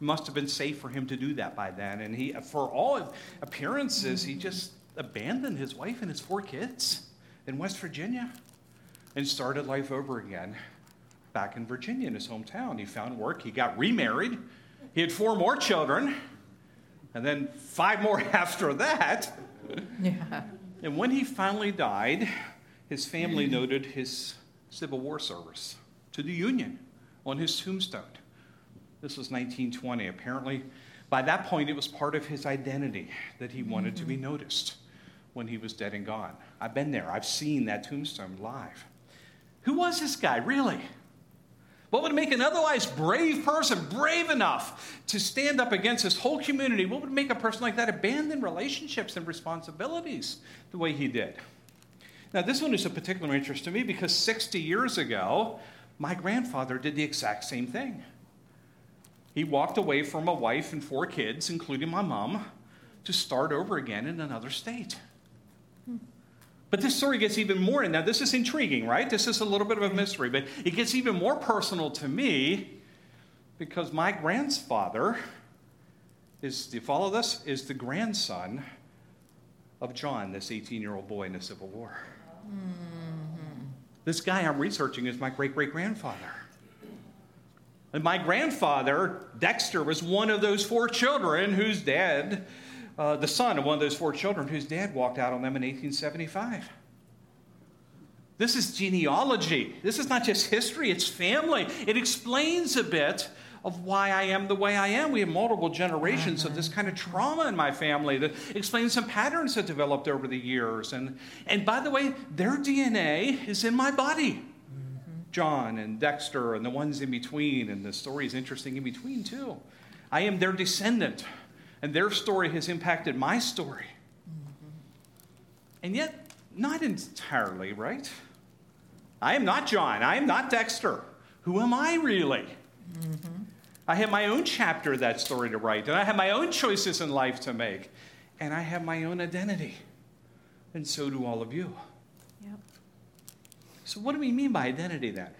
must 0.00 0.26
have 0.26 0.34
been 0.34 0.48
safe 0.48 0.78
for 0.78 0.88
him 0.88 1.06
to 1.08 1.16
do 1.16 1.34
that 1.34 1.54
by 1.54 1.70
then. 1.70 2.00
And 2.00 2.14
he, 2.14 2.32
for 2.32 2.68
all 2.68 3.14
appearances, 3.42 4.22
he 4.24 4.34
just 4.34 4.72
abandoned 4.96 5.58
his 5.58 5.74
wife 5.74 6.00
and 6.00 6.10
his 6.10 6.20
four 6.20 6.40
kids 6.40 7.02
in 7.46 7.58
West 7.58 7.78
Virginia 7.78 8.32
and 9.16 9.26
started 9.26 9.66
life 9.66 9.92
over 9.92 10.18
again 10.18 10.56
back 11.32 11.56
in 11.56 11.66
Virginia 11.66 12.06
in 12.06 12.14
his 12.14 12.28
hometown. 12.28 12.78
He 12.78 12.84
found 12.84 13.18
work, 13.18 13.42
he 13.42 13.50
got 13.50 13.76
remarried, 13.78 14.38
he 14.94 15.00
had 15.00 15.12
four 15.12 15.36
more 15.36 15.56
children, 15.56 16.14
and 17.12 17.24
then 17.24 17.48
five 17.56 18.00
more 18.02 18.20
after 18.32 18.74
that. 18.74 19.32
Yeah. 19.98 20.42
And 20.82 20.98
when 20.98 21.10
he 21.10 21.24
finally 21.24 21.72
died, 21.72 22.28
his 22.90 23.06
family 23.06 23.46
noted 23.46 23.86
his 23.86 24.34
Civil 24.68 25.00
War 25.00 25.18
service 25.18 25.76
to 26.12 26.22
the 26.22 26.32
Union 26.32 26.78
on 27.24 27.38
his 27.38 27.58
tombstone. 27.58 28.02
This 29.00 29.16
was 29.16 29.30
1920. 29.30 30.06
Apparently, 30.08 30.62
by 31.08 31.22
that 31.22 31.46
point, 31.46 31.70
it 31.70 31.72
was 31.72 31.88
part 31.88 32.14
of 32.14 32.26
his 32.26 32.44
identity 32.44 33.10
that 33.38 33.52
he 33.52 33.62
wanted 33.62 33.96
to 33.96 34.04
be 34.04 34.14
mm-hmm. 34.14 34.24
noticed 34.24 34.74
when 35.34 35.48
he 35.48 35.58
was 35.58 35.72
dead 35.72 35.92
and 35.92 36.06
gone. 36.06 36.36
I've 36.60 36.74
been 36.74 36.90
there, 36.90 37.10
I've 37.10 37.26
seen 37.26 37.66
that 37.66 37.84
tombstone 37.84 38.38
live. 38.40 38.84
Who 39.62 39.74
was 39.78 40.00
this 40.00 40.16
guy, 40.16 40.38
really? 40.38 40.80
What 41.90 42.02
would 42.02 42.14
make 42.14 42.32
an 42.32 42.42
otherwise 42.42 42.86
brave 42.86 43.44
person 43.44 43.86
brave 43.88 44.28
enough 44.28 45.00
to 45.08 45.20
stand 45.20 45.60
up 45.60 45.70
against 45.70 46.02
his 46.02 46.18
whole 46.18 46.40
community? 46.40 46.86
What 46.86 47.02
would 47.02 47.12
make 47.12 47.30
a 47.30 47.36
person 47.36 47.62
like 47.62 47.76
that 47.76 47.88
abandon 47.88 48.40
relationships 48.40 49.16
and 49.16 49.26
responsibilities 49.26 50.38
the 50.72 50.78
way 50.78 50.92
he 50.92 51.06
did? 51.06 51.36
Now, 52.32 52.42
this 52.42 52.60
one 52.60 52.74
is 52.74 52.84
of 52.84 52.94
particular 52.94 53.32
interest 53.32 53.62
to 53.64 53.70
me 53.70 53.84
because 53.84 54.12
60 54.12 54.60
years 54.60 54.98
ago, 54.98 55.60
my 56.00 56.14
grandfather 56.14 56.78
did 56.78 56.96
the 56.96 57.04
exact 57.04 57.44
same 57.44 57.68
thing. 57.68 58.02
He 59.34 59.44
walked 59.44 59.78
away 59.78 60.02
from 60.02 60.26
a 60.26 60.34
wife 60.34 60.72
and 60.72 60.82
four 60.82 61.06
kids, 61.06 61.48
including 61.48 61.90
my 61.90 62.02
mom, 62.02 62.44
to 63.04 63.12
start 63.12 63.52
over 63.52 63.76
again 63.76 64.06
in 64.06 64.20
another 64.20 64.50
state. 64.50 64.96
But 66.74 66.80
this 66.80 66.96
story 66.96 67.18
gets 67.18 67.38
even 67.38 67.62
more, 67.62 67.84
and 67.84 67.92
now 67.92 68.02
this 68.02 68.20
is 68.20 68.34
intriguing, 68.34 68.84
right? 68.84 69.08
This 69.08 69.28
is 69.28 69.38
a 69.38 69.44
little 69.44 69.64
bit 69.64 69.78
of 69.78 69.84
a 69.84 69.94
mystery, 69.94 70.28
but 70.28 70.44
it 70.64 70.74
gets 70.74 70.92
even 70.96 71.14
more 71.14 71.36
personal 71.36 71.88
to 71.92 72.08
me 72.08 72.80
because 73.58 73.92
my 73.92 74.10
grandfather 74.10 75.16
is, 76.42 76.66
do 76.66 76.78
you 76.78 76.80
follow 76.80 77.10
this? 77.10 77.44
Is 77.46 77.68
the 77.68 77.74
grandson 77.74 78.64
of 79.80 79.94
John, 79.94 80.32
this 80.32 80.50
18 80.50 80.82
year 80.82 80.96
old 80.96 81.06
boy 81.06 81.26
in 81.26 81.34
the 81.34 81.40
Civil 81.40 81.68
War. 81.68 81.96
Mm-hmm. 82.44 83.66
This 84.04 84.20
guy 84.20 84.40
I'm 84.40 84.58
researching 84.58 85.06
is 85.06 85.16
my 85.16 85.30
great 85.30 85.54
great 85.54 85.70
grandfather. 85.70 86.34
And 87.92 88.02
my 88.02 88.18
grandfather, 88.18 89.28
Dexter, 89.38 89.84
was 89.84 90.02
one 90.02 90.28
of 90.28 90.40
those 90.40 90.64
four 90.64 90.88
children 90.88 91.52
whose 91.52 91.82
dad 91.82 92.46
uh, 92.98 93.16
the 93.16 93.28
son 93.28 93.58
of 93.58 93.64
one 93.64 93.74
of 93.74 93.80
those 93.80 93.96
four 93.96 94.12
children 94.12 94.48
whose 94.48 94.64
dad 94.64 94.94
walked 94.94 95.18
out 95.18 95.32
on 95.32 95.42
them 95.42 95.56
in 95.56 95.62
1875. 95.62 96.68
This 98.36 98.56
is 98.56 98.76
genealogy. 98.76 99.76
This 99.82 99.98
is 99.98 100.08
not 100.08 100.24
just 100.24 100.50
history, 100.50 100.90
it's 100.90 101.06
family. 101.06 101.66
It 101.86 101.96
explains 101.96 102.76
a 102.76 102.84
bit 102.84 103.28
of 103.64 103.84
why 103.84 104.10
I 104.10 104.24
am 104.24 104.46
the 104.48 104.54
way 104.54 104.76
I 104.76 104.88
am. 104.88 105.10
We 105.10 105.20
have 105.20 105.28
multiple 105.28 105.70
generations 105.70 106.44
of 106.44 106.54
this 106.54 106.68
kind 106.68 106.86
of 106.86 106.94
trauma 106.94 107.48
in 107.48 107.56
my 107.56 107.70
family 107.70 108.18
that 108.18 108.32
explains 108.54 108.92
some 108.92 109.06
patterns 109.06 109.54
that 109.54 109.66
developed 109.66 110.06
over 110.06 110.28
the 110.28 110.36
years. 110.36 110.92
And, 110.92 111.18
and 111.46 111.64
by 111.64 111.80
the 111.80 111.90
way, 111.90 112.12
their 112.30 112.58
DNA 112.58 113.48
is 113.48 113.64
in 113.64 113.74
my 113.74 113.90
body. 113.90 114.44
John 115.32 115.78
and 115.78 115.98
Dexter 115.98 116.54
and 116.54 116.64
the 116.64 116.70
ones 116.70 117.00
in 117.00 117.10
between, 117.10 117.70
and 117.70 117.84
the 117.84 117.92
story 117.92 118.26
is 118.26 118.34
interesting 118.34 118.76
in 118.76 118.84
between 118.84 119.24
too. 119.24 119.56
I 120.12 120.20
am 120.20 120.38
their 120.38 120.52
descendant 120.52 121.24
and 121.84 121.92
their 121.92 122.10
story 122.10 122.48
has 122.48 122.70
impacted 122.70 123.14
my 123.14 123.38
story. 123.38 123.84
And 125.82 125.94
yet, 125.94 126.30
not 126.56 126.80
entirely, 126.80 127.74
right? 127.74 128.10
I 129.20 129.34
am 129.34 129.44
not 129.44 129.66
John. 129.66 130.02
I 130.02 130.16
am 130.16 130.26
not 130.26 130.48
Dexter. 130.48 131.02
Who 131.42 131.60
am 131.60 131.74
I 131.74 131.96
really? 131.96 132.46
Mm-hmm. 132.90 133.42
I 133.86 133.96
have 133.96 134.10
my 134.10 134.24
own 134.28 134.44
chapter 134.44 134.94
of 134.94 135.00
that 135.00 135.20
story 135.20 135.50
to 135.50 135.58
write, 135.58 135.86
and 135.86 135.94
I 135.94 136.04
have 136.04 136.16
my 136.16 136.30
own 136.30 136.50
choices 136.50 137.02
in 137.02 137.10
life 137.10 137.38
to 137.40 137.52
make, 137.52 137.90
and 138.40 138.54
I 138.54 138.62
have 138.62 138.82
my 138.82 139.04
own 139.04 139.20
identity. 139.20 139.74
And 140.72 140.88
so 140.88 141.10
do 141.10 141.26
all 141.26 141.42
of 141.42 141.52
you. 141.52 141.70
Yep. 142.40 142.60
So, 143.84 144.00
what 144.00 144.14
do 144.14 144.20
we 144.20 144.32
mean 144.32 144.52
by 144.52 144.68
identity 144.68 145.10
then? 145.10 145.32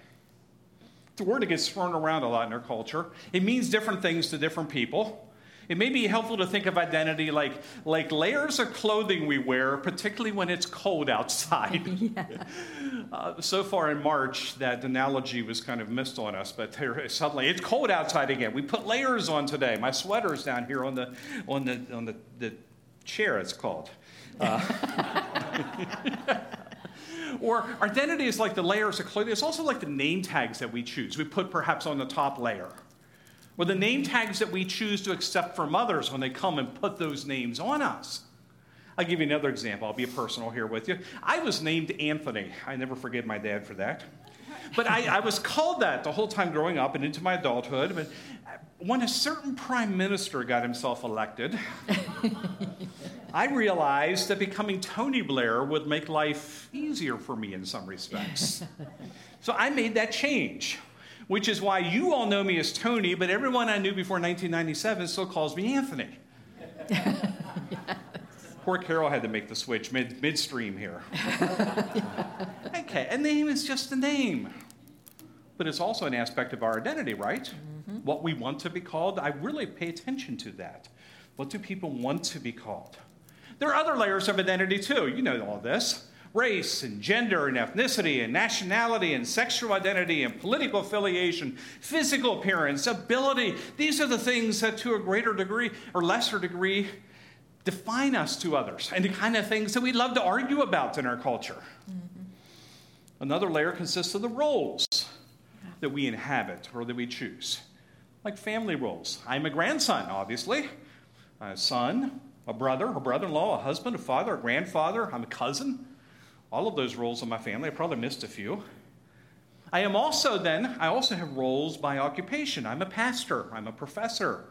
It's 1.13 1.23
a 1.23 1.25
word 1.25 1.41
that 1.41 1.47
gets 1.47 1.67
thrown 1.71 1.95
around 1.95 2.23
a 2.23 2.29
lot 2.29 2.47
in 2.47 2.53
our 2.53 2.61
culture. 2.61 3.07
It 3.33 3.43
means 3.43 3.71
different 3.71 4.03
things 4.03 4.29
to 4.29 4.37
different 4.37 4.69
people. 4.69 5.27
It 5.69 5.79
may 5.79 5.89
be 5.89 6.07
helpful 6.07 6.37
to 6.39 6.47
think 6.47 6.67
of 6.67 6.77
identity 6.77 7.31
like, 7.31 7.53
like 7.85 8.13
layers 8.13 8.59
of 8.59 8.73
clothing 8.73 9.27
we 9.27 9.39
wear, 9.39 9.77
particularly 9.77 10.33
when 10.33 10.51
it's 10.51 10.67
cold 10.67 11.09
outside. 11.09 11.87
yeah. 12.17 12.27
uh, 13.13 13.41
so 13.41 13.65
far 13.65 13.91
in 13.91 14.03
March, 14.03 14.57
that 14.57 14.85
analogy 14.85 15.43
was 15.43 15.61
kind 15.61 15.81
of 15.81 15.89
missed 15.89 16.19
on 16.19 16.35
us, 16.35 16.53
but 16.53 16.73
there, 16.73 17.09
suddenly 17.09 17.49
it's 17.49 17.61
cold 17.61 17.91
outside 17.91 18.31
again. 18.31 18.53
We 18.53 18.63
put 18.63 18.87
layers 18.87 19.29
on 19.29 19.47
today. 19.47 19.77
My 19.81 19.91
sweater's 19.91 20.45
down 20.45 20.67
here 20.67 20.85
on 20.85 20.95
the, 20.95 21.15
on 21.49 21.65
the, 21.65 21.81
on 21.93 22.05
the, 22.05 22.17
the 22.39 22.53
chair, 23.05 23.39
it's 23.39 23.53
called. 23.53 23.91
Uh, 24.41 24.61
or 27.41 27.65
identity 27.81 28.27
is 28.27 28.39
like 28.39 28.55
the 28.55 28.63
layers 28.63 29.01
of 29.01 29.07
clothing. 29.07 29.33
It's 29.33 29.43
also 29.43 29.63
like 29.63 29.81
the 29.81 29.87
name 29.87 30.23
tags 30.23 30.59
that 30.59 30.73
we 30.73 30.83
choose. 30.83 31.17
We 31.17 31.25
put 31.25 31.51
perhaps 31.51 31.87
on 31.87 31.99
the 31.99 32.07
top 32.07 32.39
layer 32.39 32.71
or 33.57 33.65
the 33.65 33.75
name 33.75 34.03
tags 34.03 34.39
that 34.41 34.51
we 34.51 34.65
choose 34.65 35.03
to 35.03 35.13
accept 35.13 35.57
from 35.57 35.75
others 35.75 36.11
when 36.11 36.21
they 36.21 36.31
come 36.31 36.59
and 36.59 36.75
put 36.75 36.99
those 36.99 37.25
names 37.25 37.61
on 37.61 37.83
us. 37.83 38.23
I'll 38.97 39.05
give 39.05 39.21
you 39.21 39.27
another 39.27 39.49
example. 39.49 39.89
I'll 39.89 39.95
be 39.95 40.07
personal 40.07 40.51
here 40.51 40.67
with 40.67 40.89
you. 40.89 40.99
I 41.23 41.41
was 41.41 41.63
named 41.63 41.91
Anthony. 42.01 42.53
I 42.67 42.77
never 42.77 42.95
forgive 42.95 43.27
my 43.27 43.39
dad 43.39 43.67
for 43.67 43.75
that. 43.75 44.05
But 44.77 44.89
I, 44.89 45.17
I, 45.17 45.21
was 45.21 45.39
called 45.39 45.81
that 45.81 46.05
the 46.05 46.13
whole 46.13 46.29
time 46.29 46.53
growing 46.53 46.79
up 46.79 46.95
and 46.95 47.05
into 47.05 47.23
my 47.23 47.35
adulthood. 47.35 47.95
But 47.95 48.09
when 48.79 49.03
a 49.03 49.09
certain 49.09 49.55
prime 49.55 49.97
minister 49.97 50.43
got 50.43 50.63
himself 50.63 51.05
elected, 51.05 51.59
I 53.35 53.47
realized 53.47 54.29
that 54.29 54.39
becoming 54.39 54.81
Tony 54.81 55.23
Blair 55.23 55.63
would 55.65 55.87
make 55.87 56.09
life 56.09 56.69
easier 56.73 57.19
for 57.19 57.37
me 57.37 57.55
in 57.55 57.65
some 57.65 57.87
respects. 57.87 58.63
So 59.41 59.53
I 59.53 59.69
made 59.69 59.97
that 59.97 60.11
change 60.11 60.79
which 61.27 61.49
is 61.49 61.61
why 61.61 61.79
you 61.79 62.13
all 62.13 62.27
know 62.27 62.45
me 62.45 62.59
as 62.59 62.73
Tony, 62.73 63.15
but 63.15 63.31
everyone 63.31 63.69
I 63.69 63.79
knew 63.79 63.95
before 63.95 64.17
1997 64.17 65.09
still 65.09 65.27
calls 65.27 65.57
me 65.57 65.75
Anthony. 65.75 66.19
yes. 66.91 67.33
Poor 68.65 68.79
Carol 68.79 69.11
had 69.11 69.23
to 69.23 69.29
make 69.29 69.49
the 69.49 69.55
switch 69.55 69.93
mid, 69.93 70.23
midstream 70.23 70.79
here. 70.79 71.03
okay, 72.75 73.07
a 73.11 73.19
name 73.19 73.47
is 73.47 73.67
just 73.67 73.93
a 73.93 73.97
name, 73.97 74.55
but 75.59 75.67
it's 75.67 75.81
also 75.81 76.07
an 76.07 76.15
aspect 76.15 76.55
of 76.55 76.63
our 76.63 76.81
identity, 76.81 77.13
right? 77.13 77.45
Mm-hmm. 77.45 77.99
What 77.99 78.23
we 78.23 78.33
want 78.33 78.59
to 78.61 78.71
be 78.71 78.81
called, 78.81 79.19
I 79.19 79.29
really 79.29 79.67
pay 79.67 79.91
attention 79.91 80.39
to 80.39 80.51
that. 80.53 80.89
What 81.37 81.51
do 81.51 81.59
people 81.59 81.91
want 81.91 82.25
to 82.25 82.39
be 82.39 82.53
called? 82.53 82.97
There 83.59 83.69
are 83.69 83.75
other 83.75 83.97
layers 83.97 84.29
of 84.29 84.39
identity 84.39 84.79
too. 84.79 85.09
You 85.09 85.21
know 85.21 85.45
all 85.45 85.59
this 85.59 86.09
race 86.35 86.83
and 86.83 87.01
gender 87.01 87.47
and 87.47 87.57
ethnicity 87.57 88.23
and 88.23 88.33
nationality 88.33 89.15
and 89.15 89.27
sexual 89.27 89.73
identity 89.73 90.25
and 90.25 90.39
political 90.41 90.81
affiliation, 90.81 91.57
physical 91.81 92.41
appearance, 92.41 92.89
ability. 92.89 93.55
These 93.77 94.01
are 94.01 94.09
the 94.09 94.19
things 94.19 94.61
that, 94.61 94.77
to 94.79 94.97
a 94.97 94.99
greater 94.99 95.33
degree 95.33 95.71
or 95.95 96.03
lesser 96.03 96.41
degree, 96.41 96.89
define 97.63 98.17
us 98.17 98.37
to 98.43 98.57
others 98.57 98.91
and 98.95 99.05
the 99.05 99.09
kind 99.09 99.37
of 99.37 99.47
things 99.47 99.73
that 99.73 99.81
we 99.81 99.93
love 99.93 100.15
to 100.15 100.23
argue 100.23 100.61
about 100.61 100.99
in 100.99 101.07
our 101.07 101.17
culture. 101.17 101.63
Mm-hmm. 101.89 102.23
Another 103.21 103.49
layer 103.49 103.73
consists 103.73 104.15
of 104.15 104.21
the 104.21 104.29
roles 104.29 104.87
that 105.81 105.89
we 105.89 106.07
inhabit 106.07 106.69
or 106.75 106.85
that 106.85 106.97
we 106.97 107.07
choose, 107.07 107.61
like 108.25 108.37
family 108.37 108.75
roles. 108.75 109.21
I'm 109.27 109.47
a 109.47 109.51
grandson, 109.51 110.11
obviously, 110.11 110.69
a 111.41 111.57
son, 111.57 112.21
a 112.47 112.53
brother, 112.53 112.87
a 112.87 113.01
brother 113.01 113.27
in 113.27 113.33
law, 113.33 113.59
a 113.59 113.63
husband, 113.63 113.95
a 113.95 113.99
father, 113.99 114.35
a 114.35 114.39
grandfather, 114.39 115.15
I'm 115.15 115.23
a 115.23 115.27
cousin 115.27 115.87
all 116.55 116.69
of 116.69 116.77
those 116.77 116.95
roles 116.95 117.21
in 117.21 117.29
my 117.29 117.37
family. 117.37 117.69
I 117.69 117.73
probably 117.73 117.97
missed 117.97 118.23
a 118.23 118.29
few. 118.29 118.63
I 119.73 119.81
am 119.81 119.97
also 119.97 120.39
then, 120.39 120.77
I 120.79 120.87
also 120.87 121.17
have 121.17 121.33
roles 121.33 121.77
by 121.77 121.99
occupation. 121.99 122.65
I'm 122.65 122.81
a 122.81 122.87
pastor, 122.87 123.53
I'm 123.53 123.67
a 123.67 123.73
professor, 123.73 124.45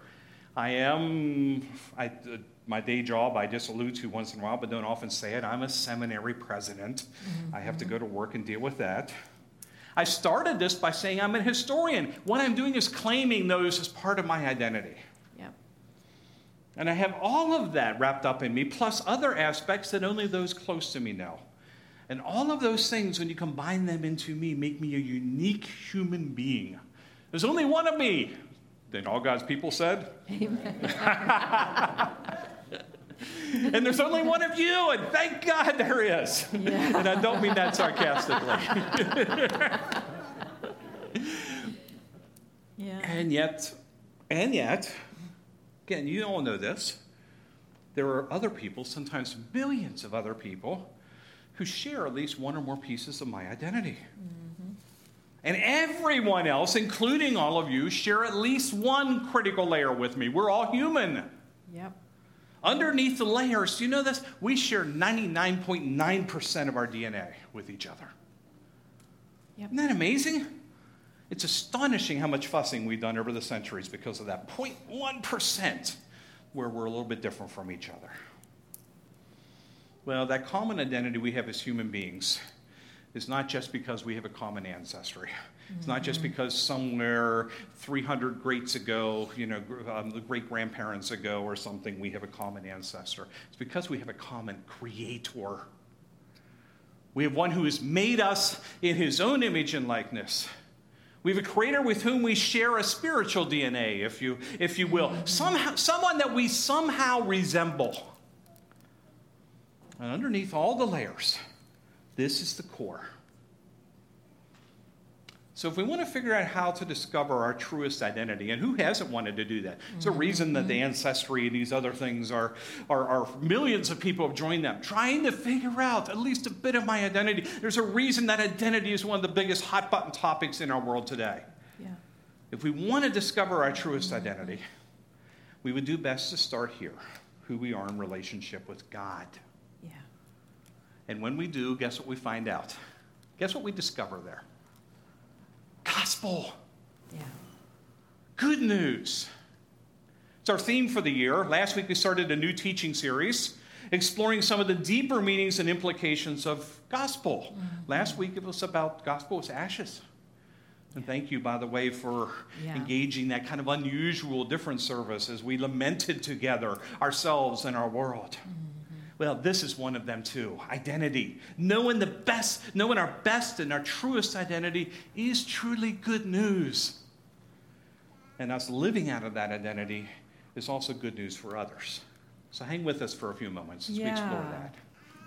I 0.54 0.72
am, 0.72 1.66
I, 1.98 2.08
uh, 2.08 2.38
my 2.68 2.82
day 2.82 3.04
job, 3.04 3.38
I 3.38 3.48
just 3.48 3.70
allude 3.70 3.96
to 3.96 4.10
once 4.10 4.34
in 4.34 4.42
a 4.42 4.44
while, 4.44 4.58
but 4.58 4.70
don't 4.70 4.84
often 4.84 5.10
say 5.10 5.36
it. 5.36 5.46
I'm 5.46 5.62
a 5.62 5.70
seminary 5.70 6.34
president. 6.34 7.06
I 7.54 7.62
have 7.62 7.78
to 7.78 7.86
go 7.86 7.98
to 7.98 8.06
work 8.06 8.36
and 8.36 8.46
deal 8.46 8.60
with 8.60 8.78
that. 8.80 9.14
I 9.96 10.04
started 10.04 10.60
this 10.60 10.76
by 10.76 10.92
saying 10.92 11.22
I'm 11.22 11.36
a 11.36 11.42
historian. 11.42 12.14
What 12.26 12.42
I'm 12.42 12.54
doing 12.54 12.76
is 12.76 12.90
claiming 12.90 13.48
those 13.48 13.80
as 13.80 13.88
part 13.88 14.20
of 14.20 14.26
my 14.26 14.46
identity. 14.46 14.98
Yep. 15.40 15.54
And 16.76 16.90
I 16.90 16.94
have 16.94 17.16
all 17.22 17.54
of 17.54 17.72
that 17.74 17.98
wrapped 17.98 18.26
up 18.26 18.44
in 18.44 18.54
me, 18.54 18.66
plus 18.66 19.02
other 19.06 19.38
aspects 19.38 19.90
that 19.92 20.04
only 20.04 20.28
those 20.28 20.54
close 20.54 20.92
to 20.92 21.00
me 21.00 21.14
know. 21.14 21.40
And 22.10 22.22
all 22.22 22.52
of 22.52 22.60
those 22.60 22.90
things, 22.90 23.20
when 23.20 23.30
you 23.30 23.36
combine 23.36 23.86
them 23.86 24.04
into 24.04 24.36
me, 24.36 24.54
make 24.54 24.82
me 24.82 24.96
a 24.96 25.00
unique 25.00 25.66
human 25.66 26.30
being. 26.30 26.80
There's 27.32 27.44
only 27.44 27.66
one 27.66 27.88
of 27.88 27.98
me. 27.98 28.34
Then 28.92 29.08
all 29.08 29.20
God's 29.20 29.44
people 29.44 29.72
said, 29.72 30.12
Amen. 30.30 30.80
and 33.74 33.86
there's 33.86 34.00
only 34.00 34.22
one 34.22 34.44
of 34.44 34.60
you, 34.60 34.92
and 34.92 35.12
thank 35.12 35.46
God 35.46 35.78
there 35.78 36.22
is. 36.22 36.46
and 36.54 37.08
I 37.08 37.20
don't 37.20 37.42
mean 37.42 37.56
that 37.56 37.76
sarcastically. 37.76 38.60
Yeah. 42.84 43.00
And 43.04 43.32
yet, 43.32 43.74
and 44.30 44.54
yet, 44.54 44.94
again, 45.88 46.08
you 46.08 46.24
all 46.24 46.42
know 46.42 46.58
this. 46.58 47.00
There 47.96 48.08
are 48.08 48.32
other 48.34 48.50
people, 48.50 48.84
sometimes 48.84 49.38
millions 49.54 50.04
of 50.04 50.14
other 50.14 50.34
people, 50.34 50.94
who 51.54 51.66
share 51.66 52.08
at 52.08 52.14
least 52.14 52.40
one 52.40 52.56
or 52.56 52.62
more 52.62 52.78
pieces 52.78 53.22
of 53.22 53.28
my 53.28 53.48
identity. 53.48 53.98
And 55.44 55.58
everyone 55.58 56.48
else, 56.48 56.76
including 56.76 57.36
all 57.36 57.60
of 57.60 57.70
you, 57.70 57.90
share 57.90 58.24
at 58.24 58.36
least 58.36 58.74
one 58.74 59.30
critical 59.30 59.68
layer 59.68 59.92
with 59.92 60.16
me. 60.16 60.30
We're 60.30 60.50
all 60.50 60.72
human. 60.72 61.30
Yep. 61.74 61.92
Underneath 62.64 63.18
the 63.18 63.26
layers, 63.26 63.78
do 63.78 63.84
you 63.84 63.90
know 63.90 64.04
this? 64.04 64.22
We 64.40 64.56
share 64.56 64.86
99.9% 64.86 66.70
of 66.70 66.78
our 66.78 66.88
DNA 66.88 67.34
with 67.52 67.70
each 67.70 67.86
other. 67.88 68.08
Yep. 69.58 69.68
Isn't 69.68 69.78
that 69.78 69.92
amazing? 69.92 70.48
It's 71.30 71.44
astonishing 71.44 72.20
how 72.20 72.28
much 72.28 72.48
fussing 72.48 72.86
we've 72.86 73.02
done 73.02 73.18
over 73.18 73.34
the 73.34 73.42
centuries 73.42 73.90
because 73.90 74.22
of 74.22 74.28
that 74.28 74.48
0.1% 74.48 75.96
where 76.54 76.70
we're 76.70 76.86
a 76.86 76.90
little 76.90 77.04
bit 77.04 77.22
different 77.22 77.52
from 77.52 77.70
each 77.70 77.90
other. 77.90 78.10
Well, 80.06 80.26
that 80.26 80.48
common 80.48 80.82
identity 80.82 81.18
we 81.18 81.32
have 81.32 81.48
as 81.48 81.62
human 81.62 81.90
beings 81.90 82.40
is 83.14 83.30
not 83.30 83.48
just 83.48 83.72
because 83.72 84.04
we 84.04 84.16
have 84.16 84.26
a 84.26 84.30
common 84.30 84.66
ancestry. 84.66 85.30
It's 85.78 85.88
not 85.88 86.04
just 86.04 86.22
because 86.22 86.54
somewhere 86.54 87.50
300 87.76 88.44
greats 88.44 88.76
ago, 88.76 89.30
you 89.38 89.48
know, 89.48 89.62
um, 89.90 90.10
the 90.10 90.20
great 90.20 90.50
grandparents 90.50 91.12
ago 91.12 91.42
or 91.44 91.56
something, 91.56 92.02
we 92.02 92.12
have 92.12 92.24
a 92.24 92.28
common 92.28 92.66
ancestor. 92.66 93.30
It's 93.48 93.58
because 93.58 93.90
we 93.90 93.98
have 94.00 94.10
a 94.10 94.14
common 94.14 94.62
creator. 94.68 95.68
We 97.14 97.24
have 97.24 97.34
one 97.34 97.52
who 97.52 97.64
has 97.64 97.82
made 97.82 98.20
us 98.20 98.60
in 98.82 98.98
his 98.98 99.22
own 99.22 99.42
image 99.42 99.74
and 99.74 99.88
likeness. 99.88 100.50
We 101.24 101.34
have 101.34 101.42
a 101.42 101.48
creator 101.48 101.82
with 101.82 102.04
whom 102.04 102.24
we 102.24 102.36
share 102.36 102.78
a 102.78 102.84
spiritual 102.84 103.46
DNA, 103.46 104.06
if 104.06 104.22
you, 104.22 104.38
if 104.60 104.78
you 104.78 104.88
will. 104.88 105.14
Somehow, 105.24 105.76
someone 105.76 106.18
that 106.18 106.34
we 106.34 106.50
somehow 106.50 107.22
resemble. 107.22 108.13
And 110.00 110.12
underneath 110.12 110.54
all 110.54 110.76
the 110.76 110.86
layers, 110.86 111.38
this 112.16 112.42
is 112.42 112.58
the 112.58 112.64
core. 112.64 113.08
So, 115.56 115.68
if 115.68 115.78
we 115.78 115.84
want 115.84 116.02
to 116.02 116.08
figure 116.08 116.34
out 116.34 116.46
how 116.46 116.72
to 116.72 116.84
discover 116.84 117.36
our 117.36 117.54
truest 117.54 118.02
identity, 118.02 118.50
and 118.50 118.60
who 118.60 118.74
hasn't 118.74 119.12
wanted 119.12 119.38
to 119.38 119.46
do 119.46 119.62
that? 119.62 119.78
It's 119.96 120.08
a 120.08 120.10
mm-hmm. 120.10 120.18
reason 120.18 120.54
that 120.54 120.68
the 120.68 120.74
mm-hmm. 120.74 120.86
ancestry 120.86 121.46
and 121.46 121.56
these 121.56 121.72
other 121.72 121.94
things 121.94 122.32
are, 122.32 122.56
are, 122.90 123.08
are 123.08 123.28
millions 123.40 123.92
of 123.92 124.00
people 124.00 124.28
have 124.28 124.36
joined 124.36 124.66
them, 124.66 124.82
trying 124.82 125.24
to 125.24 125.32
figure 125.32 125.80
out 125.80 126.10
at 126.10 126.18
least 126.18 126.48
a 126.48 126.50
bit 126.50 126.74
of 126.74 126.86
my 126.86 127.06
identity. 127.06 127.48
There's 127.62 127.78
a 127.78 127.84
reason 127.84 128.26
that 128.28 128.40
identity 128.40 128.94
is 128.94 129.06
one 129.06 129.18
of 129.18 129.22
the 129.22 129.28
biggest 129.28 129.64
hot 129.64 129.92
button 129.92 130.12
topics 130.12 130.60
in 130.60 130.72
our 130.72 130.82
world 130.82 131.06
today. 131.06 131.44
Yeah. 131.80 131.90
If 132.52 132.64
we 132.64 132.72
want 132.72 133.06
to 133.06 133.12
discover 133.12 133.64
our 133.64 133.72
truest 133.72 134.12
identity, 134.12 134.60
we 135.62 135.72
would 135.72 135.86
do 135.86 136.00
best 136.00 136.32
to 136.32 136.38
start 136.38 136.72
here 136.80 136.98
who 137.48 137.58
we 137.58 137.74
are 137.74 137.88
in 137.88 138.00
relationship 138.00 138.68
with 138.68 138.90
God. 138.90 139.28
And 141.08 141.22
when 141.22 141.38
we 141.38 141.48
do, 141.48 141.76
guess 141.76 142.00
what 142.00 142.08
we 142.08 142.16
find 142.16 142.48
out? 142.48 142.76
Guess 143.40 143.54
what 143.54 143.64
we 143.64 143.72
discover 143.72 144.20
there? 144.24 144.44
Gospel. 145.84 146.54
Yeah. 147.12 147.20
Good 148.38 148.62
news. 148.62 149.28
It's 150.42 150.50
our 150.50 150.60
theme 150.60 150.88
for 150.88 151.02
the 151.02 151.12
year. 151.12 151.46
Last 151.46 151.76
week 151.76 151.88
we 151.88 151.96
started 151.96 152.32
a 152.32 152.36
new 152.36 152.54
teaching 152.54 152.94
series 152.94 153.58
exploring 153.92 154.42
some 154.42 154.60
of 154.60 154.68
the 154.68 154.74
deeper 154.76 155.22
meanings 155.22 155.60
and 155.60 155.70
implications 155.70 156.46
of 156.46 156.80
gospel. 156.90 157.48
Mm-hmm. 157.54 157.92
Last 157.92 158.18
week 158.18 158.32
it 158.36 158.44
was 158.44 158.64
about 158.64 159.06
gospel 159.06 159.38
was 159.38 159.50
ashes. 159.50 160.02
And 160.96 161.06
thank 161.06 161.32
you, 161.32 161.40
by 161.40 161.58
the 161.58 161.66
way, 161.68 161.90
for 161.90 162.30
Yeah. 162.64 162.76
engaging 162.76 163.30
that 163.30 163.46
kind 163.48 163.60
of 163.60 163.68
unusual, 163.68 164.46
different 164.46 164.80
service 164.80 165.28
as 165.30 165.44
we 165.44 165.58
lamented 165.58 166.22
together 166.24 166.78
ourselves 167.02 167.66
and 167.66 167.76
our 167.76 167.90
world. 167.90 168.38
Mm-hmm. 168.40 168.73
Well, 169.18 169.36
this 169.36 169.64
is 169.64 169.78
one 169.78 169.96
of 169.96 170.06
them 170.06 170.24
too 170.24 170.60
identity. 170.72 171.40
Knowing 171.58 172.00
the 172.00 172.08
best, 172.08 172.76
knowing 172.76 172.98
our 172.98 173.16
best 173.24 173.60
and 173.60 173.72
our 173.72 173.82
truest 173.82 174.36
identity 174.36 174.92
is 175.16 175.46
truly 175.46 175.92
good 175.92 176.26
news. 176.26 177.00
And 178.40 178.52
us 178.52 178.70
living 178.70 179.10
out 179.10 179.24
of 179.24 179.34
that 179.36 179.52
identity 179.52 180.10
is 180.56 180.68
also 180.68 180.94
good 180.94 181.16
news 181.16 181.36
for 181.36 181.56
others. 181.56 182.02
So 182.52 182.66
hang 182.66 182.84
with 182.84 183.02
us 183.02 183.14
for 183.14 183.32
a 183.32 183.36
few 183.36 183.50
moments 183.50 183.90
as 183.90 183.98
we 183.98 184.06
explore 184.06 184.46
that. 184.52 184.76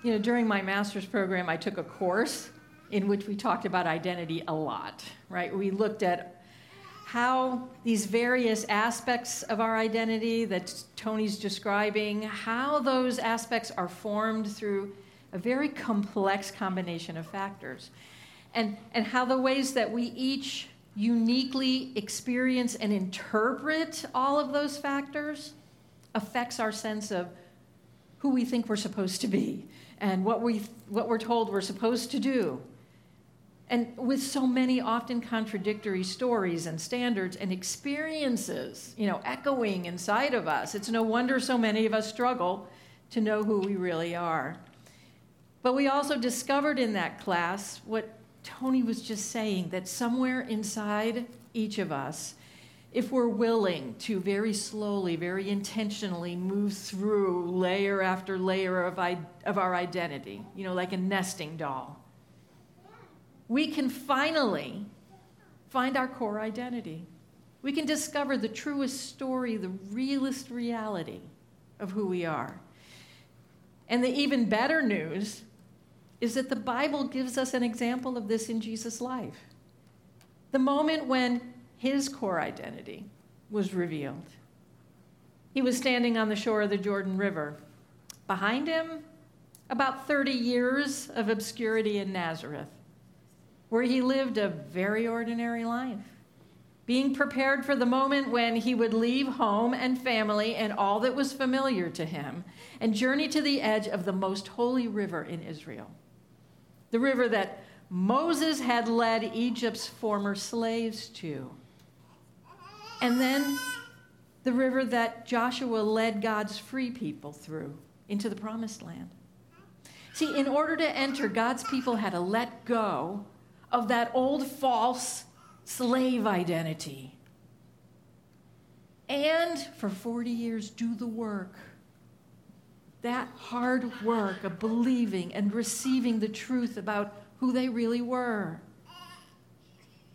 You 0.02 0.12
know, 0.12 0.18
during 0.18 0.46
my 0.46 0.62
master's 0.62 1.06
program, 1.06 1.48
I 1.48 1.56
took 1.56 1.78
a 1.78 1.82
course 1.82 2.50
in 2.90 3.08
which 3.08 3.26
we 3.26 3.34
talked 3.34 3.64
about 3.64 3.86
identity 3.86 4.42
a 4.46 4.54
lot, 4.54 5.04
right? 5.28 5.56
We 5.56 5.70
looked 5.70 6.02
at 6.02 6.35
how 7.06 7.62
these 7.84 8.04
various 8.04 8.64
aspects 8.64 9.44
of 9.44 9.60
our 9.60 9.76
identity 9.76 10.44
that 10.44 10.74
Tony's 10.96 11.38
describing, 11.38 12.22
how 12.22 12.80
those 12.80 13.20
aspects 13.20 13.70
are 13.70 13.86
formed 13.86 14.50
through 14.50 14.92
a 15.32 15.38
very 15.38 15.68
complex 15.68 16.50
combination 16.50 17.16
of 17.16 17.24
factors. 17.24 17.90
And, 18.54 18.76
and 18.92 19.06
how 19.06 19.24
the 19.24 19.38
ways 19.38 19.72
that 19.74 19.88
we 19.88 20.02
each 20.16 20.66
uniquely 20.96 21.92
experience 21.94 22.74
and 22.74 22.92
interpret 22.92 24.04
all 24.12 24.40
of 24.40 24.52
those 24.52 24.76
factors 24.76 25.52
affects 26.12 26.58
our 26.58 26.72
sense 26.72 27.12
of 27.12 27.28
who 28.18 28.30
we 28.30 28.44
think 28.44 28.68
we're 28.68 28.74
supposed 28.74 29.20
to 29.20 29.28
be 29.28 29.64
and 30.00 30.24
what, 30.24 30.42
we, 30.42 30.62
what 30.88 31.08
we're 31.08 31.18
told 31.18 31.52
we're 31.52 31.60
supposed 31.60 32.10
to 32.10 32.18
do. 32.18 32.60
And 33.68 33.96
with 33.96 34.22
so 34.22 34.46
many 34.46 34.80
often 34.80 35.20
contradictory 35.20 36.04
stories 36.04 36.66
and 36.66 36.80
standards 36.80 37.36
and 37.36 37.50
experiences, 37.50 38.94
you 38.96 39.08
know, 39.08 39.20
echoing 39.24 39.86
inside 39.86 40.34
of 40.34 40.46
us, 40.46 40.74
it's 40.74 40.88
no 40.88 41.02
wonder 41.02 41.40
so 41.40 41.58
many 41.58 41.84
of 41.84 41.92
us 41.92 42.08
struggle 42.08 42.68
to 43.10 43.20
know 43.20 43.42
who 43.42 43.58
we 43.58 43.74
really 43.74 44.14
are. 44.14 44.56
But 45.62 45.74
we 45.74 45.88
also 45.88 46.16
discovered 46.16 46.78
in 46.78 46.92
that 46.92 47.20
class 47.20 47.80
what 47.84 48.16
Tony 48.44 48.84
was 48.84 49.02
just 49.02 49.32
saying 49.32 49.70
that 49.70 49.88
somewhere 49.88 50.42
inside 50.42 51.26
each 51.52 51.78
of 51.78 51.90
us, 51.90 52.36
if 52.92 53.10
we're 53.10 53.28
willing 53.28 53.96
to 53.98 54.20
very 54.20 54.52
slowly, 54.54 55.16
very 55.16 55.50
intentionally 55.50 56.36
move 56.36 56.72
through 56.72 57.50
layer 57.50 58.00
after 58.00 58.38
layer 58.38 58.84
of, 58.84 59.00
I- 59.00 59.18
of 59.44 59.58
our 59.58 59.74
identity, 59.74 60.40
you 60.54 60.62
know, 60.62 60.72
like 60.72 60.92
a 60.92 60.96
nesting 60.96 61.56
doll, 61.56 61.95
we 63.48 63.68
can 63.68 63.88
finally 63.88 64.84
find 65.68 65.96
our 65.96 66.08
core 66.08 66.40
identity. 66.40 67.06
We 67.62 67.72
can 67.72 67.86
discover 67.86 68.36
the 68.36 68.48
truest 68.48 69.08
story, 69.08 69.56
the 69.56 69.70
realest 69.90 70.50
reality 70.50 71.20
of 71.80 71.90
who 71.92 72.06
we 72.06 72.24
are. 72.24 72.60
And 73.88 74.02
the 74.02 74.08
even 74.08 74.48
better 74.48 74.82
news 74.82 75.42
is 76.20 76.34
that 76.34 76.48
the 76.48 76.56
Bible 76.56 77.04
gives 77.04 77.36
us 77.36 77.54
an 77.54 77.62
example 77.62 78.16
of 78.16 78.28
this 78.28 78.48
in 78.48 78.60
Jesus' 78.60 79.00
life. 79.00 79.38
The 80.52 80.58
moment 80.58 81.06
when 81.06 81.54
his 81.76 82.08
core 82.08 82.40
identity 82.40 83.04
was 83.50 83.74
revealed. 83.74 84.30
He 85.52 85.62
was 85.62 85.76
standing 85.76 86.16
on 86.16 86.28
the 86.28 86.36
shore 86.36 86.62
of 86.62 86.70
the 86.70 86.78
Jordan 86.78 87.16
River. 87.16 87.56
Behind 88.26 88.66
him, 88.66 89.04
about 89.70 90.06
30 90.06 90.32
years 90.32 91.10
of 91.10 91.28
obscurity 91.28 91.98
in 91.98 92.12
Nazareth, 92.12 92.68
where 93.68 93.82
he 93.82 94.00
lived 94.00 94.38
a 94.38 94.48
very 94.48 95.06
ordinary 95.06 95.64
life, 95.64 95.98
being 96.86 97.14
prepared 97.14 97.64
for 97.64 97.74
the 97.74 97.86
moment 97.86 98.30
when 98.30 98.56
he 98.56 98.74
would 98.74 98.94
leave 98.94 99.26
home 99.26 99.74
and 99.74 100.00
family 100.00 100.54
and 100.54 100.72
all 100.72 101.00
that 101.00 101.16
was 101.16 101.32
familiar 101.32 101.90
to 101.90 102.04
him 102.04 102.44
and 102.80 102.94
journey 102.94 103.28
to 103.28 103.42
the 103.42 103.60
edge 103.60 103.88
of 103.88 104.04
the 104.04 104.12
most 104.12 104.48
holy 104.48 104.86
river 104.86 105.22
in 105.22 105.42
Israel 105.42 105.90
the 106.90 107.00
river 107.00 107.28
that 107.28 107.62
Moses 107.90 108.60
had 108.60 108.88
led 108.88 109.22
Egypt's 109.34 109.86
former 109.86 110.34
slaves 110.34 111.08
to. 111.08 111.50
And 113.02 113.20
then 113.20 113.58
the 114.44 114.52
river 114.52 114.84
that 114.84 115.26
Joshua 115.26 115.82
led 115.82 116.22
God's 116.22 116.58
free 116.58 116.90
people 116.90 117.32
through 117.32 117.76
into 118.08 118.28
the 118.28 118.36
promised 118.36 118.82
land. 118.82 119.10
See, 120.14 120.38
in 120.38 120.48
order 120.48 120.76
to 120.76 120.88
enter, 120.88 121.28
God's 121.28 121.64
people 121.64 121.96
had 121.96 122.12
to 122.12 122.20
let 122.20 122.64
go 122.64 123.26
of 123.76 123.88
that 123.88 124.10
old 124.14 124.46
false 124.46 125.24
slave 125.64 126.26
identity. 126.26 127.14
And 129.08 129.58
for 129.58 129.90
40 129.90 130.30
years, 130.30 130.70
do 130.70 130.94
the 130.94 131.06
work. 131.06 131.54
That 133.02 133.28
hard 133.36 134.02
work 134.02 134.44
of 134.44 134.58
believing 134.58 135.34
and 135.34 135.52
receiving 135.52 136.18
the 136.18 136.28
truth 136.28 136.78
about 136.78 137.14
who 137.38 137.52
they 137.52 137.68
really 137.68 138.00
were. 138.00 138.60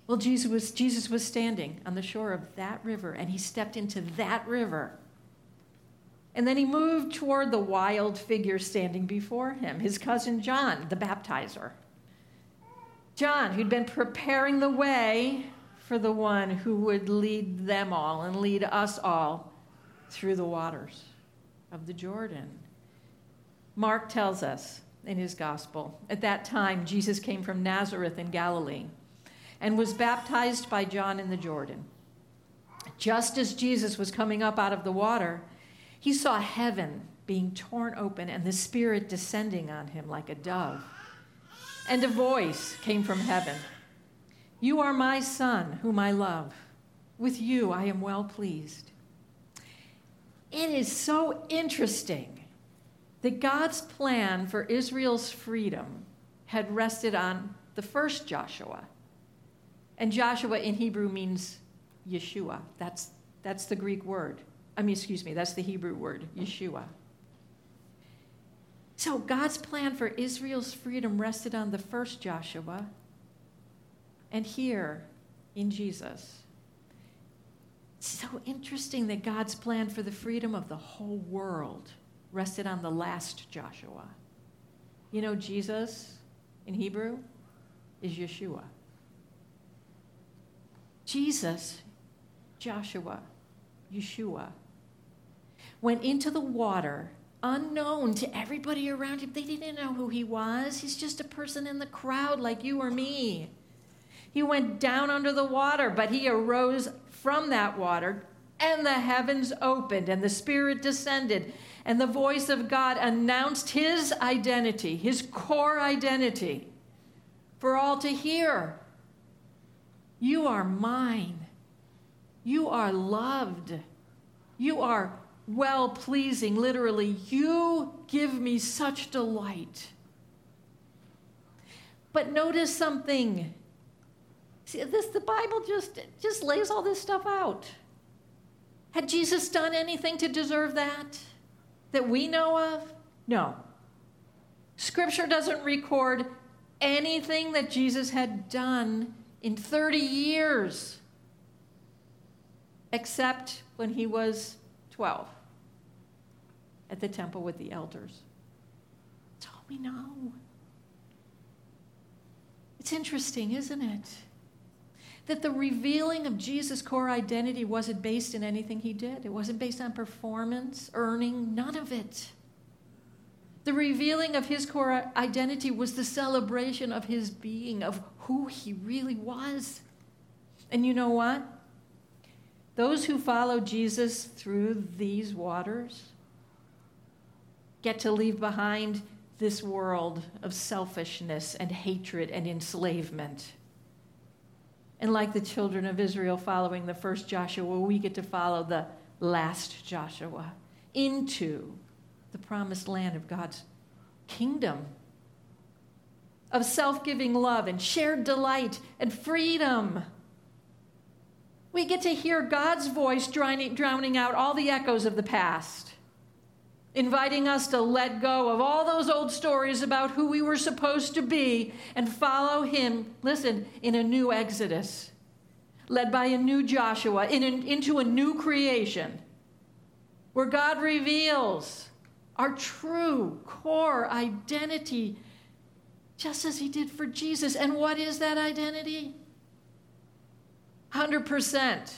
Well, 0.08 0.18
Jesus 0.18 0.52
was, 0.52 0.72
Jesus 0.72 1.10
was 1.10 1.24
standing 1.24 1.80
on 1.86 1.94
the 1.94 2.02
shore 2.02 2.34
of 2.34 2.56
that 2.56 2.82
river, 2.84 3.12
and 3.12 3.30
he 3.30 3.38
stepped 3.38 3.78
into 3.78 4.02
that 4.18 4.46
river. 4.48 4.98
And 6.34 6.48
then 6.48 6.58
he 6.58 6.66
moved 6.66 7.14
toward 7.14 7.52
the 7.52 7.60
wild 7.60 8.18
figure 8.18 8.58
standing 8.58 9.06
before 9.06 9.52
him, 9.52 9.80
his 9.80 9.98
cousin 9.98 10.42
John, 10.42 10.88
the 10.90 10.96
baptizer. 10.96 11.72
John, 13.22 13.52
who'd 13.52 13.70
been 13.70 13.86
preparing 13.86 14.60
the 14.60 14.72
way 14.72 15.46
for 15.78 16.00
the 16.00 16.12
one 16.12 16.50
who 16.50 16.76
would 16.78 17.08
lead 17.08 17.68
them 17.68 17.94
all 17.94 18.24
and 18.24 18.36
lead 18.36 18.64
us 18.64 18.98
all 18.98 19.54
through 20.10 20.38
the 20.38 20.44
waters 20.44 21.04
of 21.72 21.86
the 21.86 21.94
Jordan. 21.94 22.50
Mark 23.76 24.10
tells 24.10 24.42
us 24.42 24.82
in 25.06 25.20
his 25.20 25.36
gospel 25.36 26.02
at 26.10 26.22
that 26.22 26.46
time, 26.46 26.84
Jesus 26.84 27.20
came 27.20 27.44
from 27.44 27.62
Nazareth 27.62 28.18
in 28.18 28.32
Galilee 28.32 28.88
and 29.60 29.78
was 29.78 29.94
baptized 29.94 30.68
by 30.68 30.84
John 30.84 31.20
in 31.20 31.30
the 31.30 31.38
Jordan. 31.38 31.86
Just 32.98 33.38
as 33.38 33.54
Jesus 33.54 34.00
was 34.00 34.10
coming 34.10 34.42
up 34.42 34.58
out 34.58 34.74
of 34.74 34.84
the 34.84 34.92
water, 34.92 35.44
he 36.00 36.12
saw 36.12 36.40
heaven 36.40 37.08
being 37.28 37.52
torn 37.52 37.94
open 37.98 38.30
and 38.30 38.44
the 38.44 38.52
Spirit 38.52 39.08
descending 39.08 39.70
on 39.70 39.90
him 39.90 40.10
like 40.10 40.28
a 40.28 40.34
dove. 40.34 40.84
And 41.92 42.06
a 42.06 42.08
voice 42.08 42.78
came 42.78 43.04
from 43.04 43.20
heaven 43.20 43.58
You 44.62 44.80
are 44.80 44.94
my 44.94 45.20
Son, 45.20 45.78
whom 45.82 46.00
I 46.00 46.12
love. 46.12 46.54
With 47.18 47.42
you 47.42 47.74
I 47.74 47.84
am 47.84 48.00
well 48.00 48.24
pleased. 48.24 48.92
It 50.54 50.70
is 50.70 50.90
so 50.90 51.46
interesting 51.50 52.46
that 53.24 53.42
God's 53.42 53.82
plan 53.82 54.48
for 54.48 54.64
Israel's 54.64 55.32
freedom 55.32 56.06
had 56.46 56.74
rested 56.74 57.14
on 57.14 57.54
the 57.76 57.82
first 57.82 58.26
Joshua 58.26 58.86
and 59.98 60.14
Joshua 60.14 60.60
in 60.60 60.76
Hebrew 60.76 61.10
means 61.10 61.60
Yeshua. 62.10 62.62
That's, 62.78 63.10
that's 63.44 63.66
the 63.66 63.76
Greek 63.76 64.06
word. 64.06 64.40
I 64.78 64.82
mean, 64.82 64.94
excuse 64.94 65.26
me, 65.26 65.34
that's 65.34 65.56
the 65.56 65.62
Hebrew 65.62 65.96
word, 65.96 66.24
Yeshua. 66.38 66.84
So 69.02 69.18
God's 69.18 69.58
plan 69.58 69.96
for 69.96 70.10
Israel's 70.10 70.76
freedom 70.76 71.20
rested 71.20 71.56
on 71.56 71.72
the 71.72 71.80
first 71.80 72.22
Joshua 72.22 72.86
and 74.32 74.46
here 74.46 75.06
in 75.56 75.72
Jesus. 75.72 76.44
It's 77.98 78.08
so 78.08 78.28
interesting 78.46 79.08
that 79.08 79.24
God's 79.24 79.56
plan 79.56 79.90
for 79.90 80.04
the 80.04 80.12
freedom 80.12 80.54
of 80.54 80.70
the 80.70 80.76
whole 80.76 81.18
world 81.18 81.90
rested 82.32 82.68
on 82.68 82.84
the 82.84 82.92
last 82.92 83.50
Joshua. 83.50 84.08
You 85.10 85.24
know, 85.24 85.34
Jesus 85.34 86.14
in 86.68 86.76
Hebrew 86.76 87.18
is 88.04 88.12
Yeshua. 88.12 88.66
Jesus, 91.06 91.82
Joshua, 92.60 93.20
Yeshua, 93.92 94.50
went 95.82 96.04
into 96.04 96.30
the 96.30 96.40
water 96.40 97.10
unknown 97.44 98.14
to 98.16 98.38
everybody 98.38 98.90
around 98.90 99.22
him. 99.22 99.32
They 99.34 99.44
didn't 99.44 99.76
know 99.76 99.94
who 99.94 100.10
he 100.10 100.24
was. 100.24 100.82
He's 100.82 100.96
just 100.96 101.20
a 101.20 101.26
person 101.26 101.68
in 101.68 101.80
the 101.80 101.86
crowd 101.86 102.40
like 102.40 102.64
you 102.64 102.82
or 102.82 102.92
me. 102.92 103.50
He 104.32 104.44
went 104.44 104.80
down 104.80 105.10
under 105.10 105.32
the 105.32 105.44
water, 105.44 105.90
but 105.90 106.12
he 106.12 106.30
arose 106.30 106.90
from 107.10 107.50
that 107.50 107.78
water, 107.78 108.26
and 108.60 108.86
the 108.86 108.94
heavens 108.94 109.52
opened, 109.62 110.08
and 110.08 110.24
the 110.24 110.30
Spirit 110.30 110.82
descended, 110.82 111.54
and 111.84 112.00
the 112.00 112.08
voice 112.08 112.48
of 112.48 112.70
God 112.70 112.98
announced 112.98 113.72
his 113.72 114.14
identity, 114.22 114.96
his 114.96 115.22
core 115.22 115.80
identity, 115.82 116.68
for 117.60 117.76
all 117.76 117.98
to 117.98 118.10
hear. 118.10 118.80
You 120.20 120.48
are 120.48 120.64
mine. 120.64 121.48
You 122.44 122.70
are 122.70 122.94
loved. 122.94 123.74
You 124.58 124.82
are 124.82 125.14
well 125.48 125.90
pleasing. 125.90 126.56
Literally, 126.56 127.18
you 127.30 127.94
give 128.08 128.34
me 128.34 128.60
such 128.60 129.12
delight. 129.12 129.90
But 132.14 132.32
notice 132.32 132.76
something. 132.76 133.54
See, 134.66 134.84
this 134.84 135.08
the 135.08 135.20
Bible 135.20 135.62
just 135.68 136.00
just 136.22 136.44
lays 136.44 136.70
all 136.70 136.82
this 136.82 137.02
stuff 137.02 137.26
out. 137.26 137.66
Had 138.92 139.08
Jesus 139.08 139.50
done 139.50 139.74
anything 139.74 140.18
to 140.18 140.28
deserve 140.28 140.76
that 140.76 141.20
that 141.92 142.08
we 142.08 142.28
know 142.28 142.58
of? 142.58 142.94
No. 143.28 143.56
Scripture 144.76 145.28
doesn't 145.28 145.64
record 145.64 146.26
anything 146.80 147.54
that 147.54 147.70
Jesus 147.70 148.10
had 148.10 148.50
done 148.50 149.14
in 149.42 149.56
30 149.56 149.98
years, 149.98 151.00
except 152.92 153.64
when 153.76 153.94
he 153.94 154.06
was 154.06 154.58
12 154.92 155.28
at 156.90 157.00
the 157.00 157.08
temple 157.08 157.42
with 157.42 157.58
the 157.58 157.72
elders. 157.72 158.22
All 159.48 159.64
we 159.70 159.78
know. 159.78 160.34
It's 162.80 162.94
interesting, 162.94 163.52
isn't 163.54 163.82
it? 163.82 164.10
That 165.28 165.42
the 165.42 165.52
revealing 165.52 166.26
of 166.26 166.38
Jesus' 166.38 166.82
core 166.82 167.10
identity 167.10 167.64
wasn't 167.64 168.02
based 168.02 168.34
in 168.34 168.44
anything 168.44 168.80
he 168.80 168.94
did. 168.94 169.26
It 169.26 169.30
wasn't 169.30 169.60
based 169.60 169.80
on 169.80 169.94
performance, 169.94 170.90
earning, 170.94 171.54
none 171.56 171.76
of 171.76 171.92
it. 171.92 172.32
The 173.64 173.74
revealing 173.74 174.36
of 174.36 174.48
his 174.48 174.66
core 174.66 175.12
identity 175.16 175.70
was 175.70 175.94
the 175.94 176.04
celebration 176.04 176.92
of 176.92 177.06
his 177.06 177.30
being, 177.30 177.84
of 177.84 178.02
who 178.20 178.48
he 178.48 178.74
really 178.74 179.16
was. 179.16 179.82
And 180.72 180.86
you 180.86 180.94
know 180.94 181.10
what? 181.10 181.44
Those 182.76 183.06
who 183.06 183.18
follow 183.18 183.60
Jesus 183.60 184.26
through 184.26 184.88
these 184.98 185.34
waters 185.34 186.04
get 187.82 188.00
to 188.00 188.12
leave 188.12 188.40
behind 188.40 189.02
this 189.38 189.64
world 189.64 190.24
of 190.44 190.54
selfishness 190.54 191.56
and 191.56 191.72
hatred 191.72 192.30
and 192.30 192.48
enslavement. 192.48 193.54
And 195.00 195.12
like 195.12 195.34
the 195.34 195.42
children 195.42 195.86
of 195.86 196.00
Israel 196.00 196.38
following 196.38 196.86
the 196.86 196.94
first 196.94 197.28
Joshua, 197.28 197.80
we 197.80 197.98
get 197.98 198.16
to 198.16 198.24
follow 198.24 198.64
the 198.64 198.86
last 199.20 199.86
Joshua 199.86 200.54
into 200.94 201.74
the 202.32 202.38
promised 202.38 202.88
land 202.88 203.16
of 203.16 203.28
God's 203.28 203.64
kingdom 204.28 204.86
of 206.52 206.66
self 206.66 207.04
giving 207.04 207.34
love 207.34 207.68
and 207.68 207.82
shared 207.82 208.24
delight 208.24 208.80
and 209.00 209.12
freedom. 209.12 210.04
We 211.74 211.86
get 211.86 212.02
to 212.02 212.14
hear 212.14 212.42
God's 212.42 212.88
voice 212.88 213.28
drowning 213.28 214.18
out 214.18 214.36
all 214.36 214.54
the 214.54 214.70
echoes 214.70 215.06
of 215.06 215.16
the 215.16 215.24
past, 215.24 215.94
inviting 216.94 217.48
us 217.48 217.68
to 217.68 217.82
let 217.82 218.22
go 218.22 218.50
of 218.50 218.60
all 218.60 218.84
those 218.86 219.10
old 219.10 219.32
stories 219.32 219.82
about 219.82 220.12
who 220.12 220.28
we 220.28 220.42
were 220.42 220.58
supposed 220.58 221.14
to 221.14 221.22
be 221.22 221.74
and 221.96 222.12
follow 222.12 222.64
Him, 222.64 223.14
listen, 223.22 223.66
in 223.82 223.96
a 223.96 224.04
new 224.04 224.34
Exodus, 224.34 225.12
led 225.88 226.12
by 226.12 226.26
a 226.26 226.38
new 226.38 226.64
Joshua, 226.64 227.28
in 227.28 227.44
an, 227.44 227.64
into 227.64 228.00
a 228.00 228.04
new 228.04 228.34
creation, 228.36 229.22
where 230.34 230.46
God 230.46 230.82
reveals 230.82 231.90
our 232.36 232.54
true 232.54 233.40
core 233.46 234.10
identity 234.10 235.16
just 236.18 236.46
as 236.46 236.60
he 236.60 236.70
did 236.70 236.90
for 236.90 237.06
Jesus. 237.06 237.56
And 237.56 237.76
what 237.76 237.98
is 237.98 238.20
that 238.20 238.38
identity? 238.38 239.16
100%, 240.94 241.94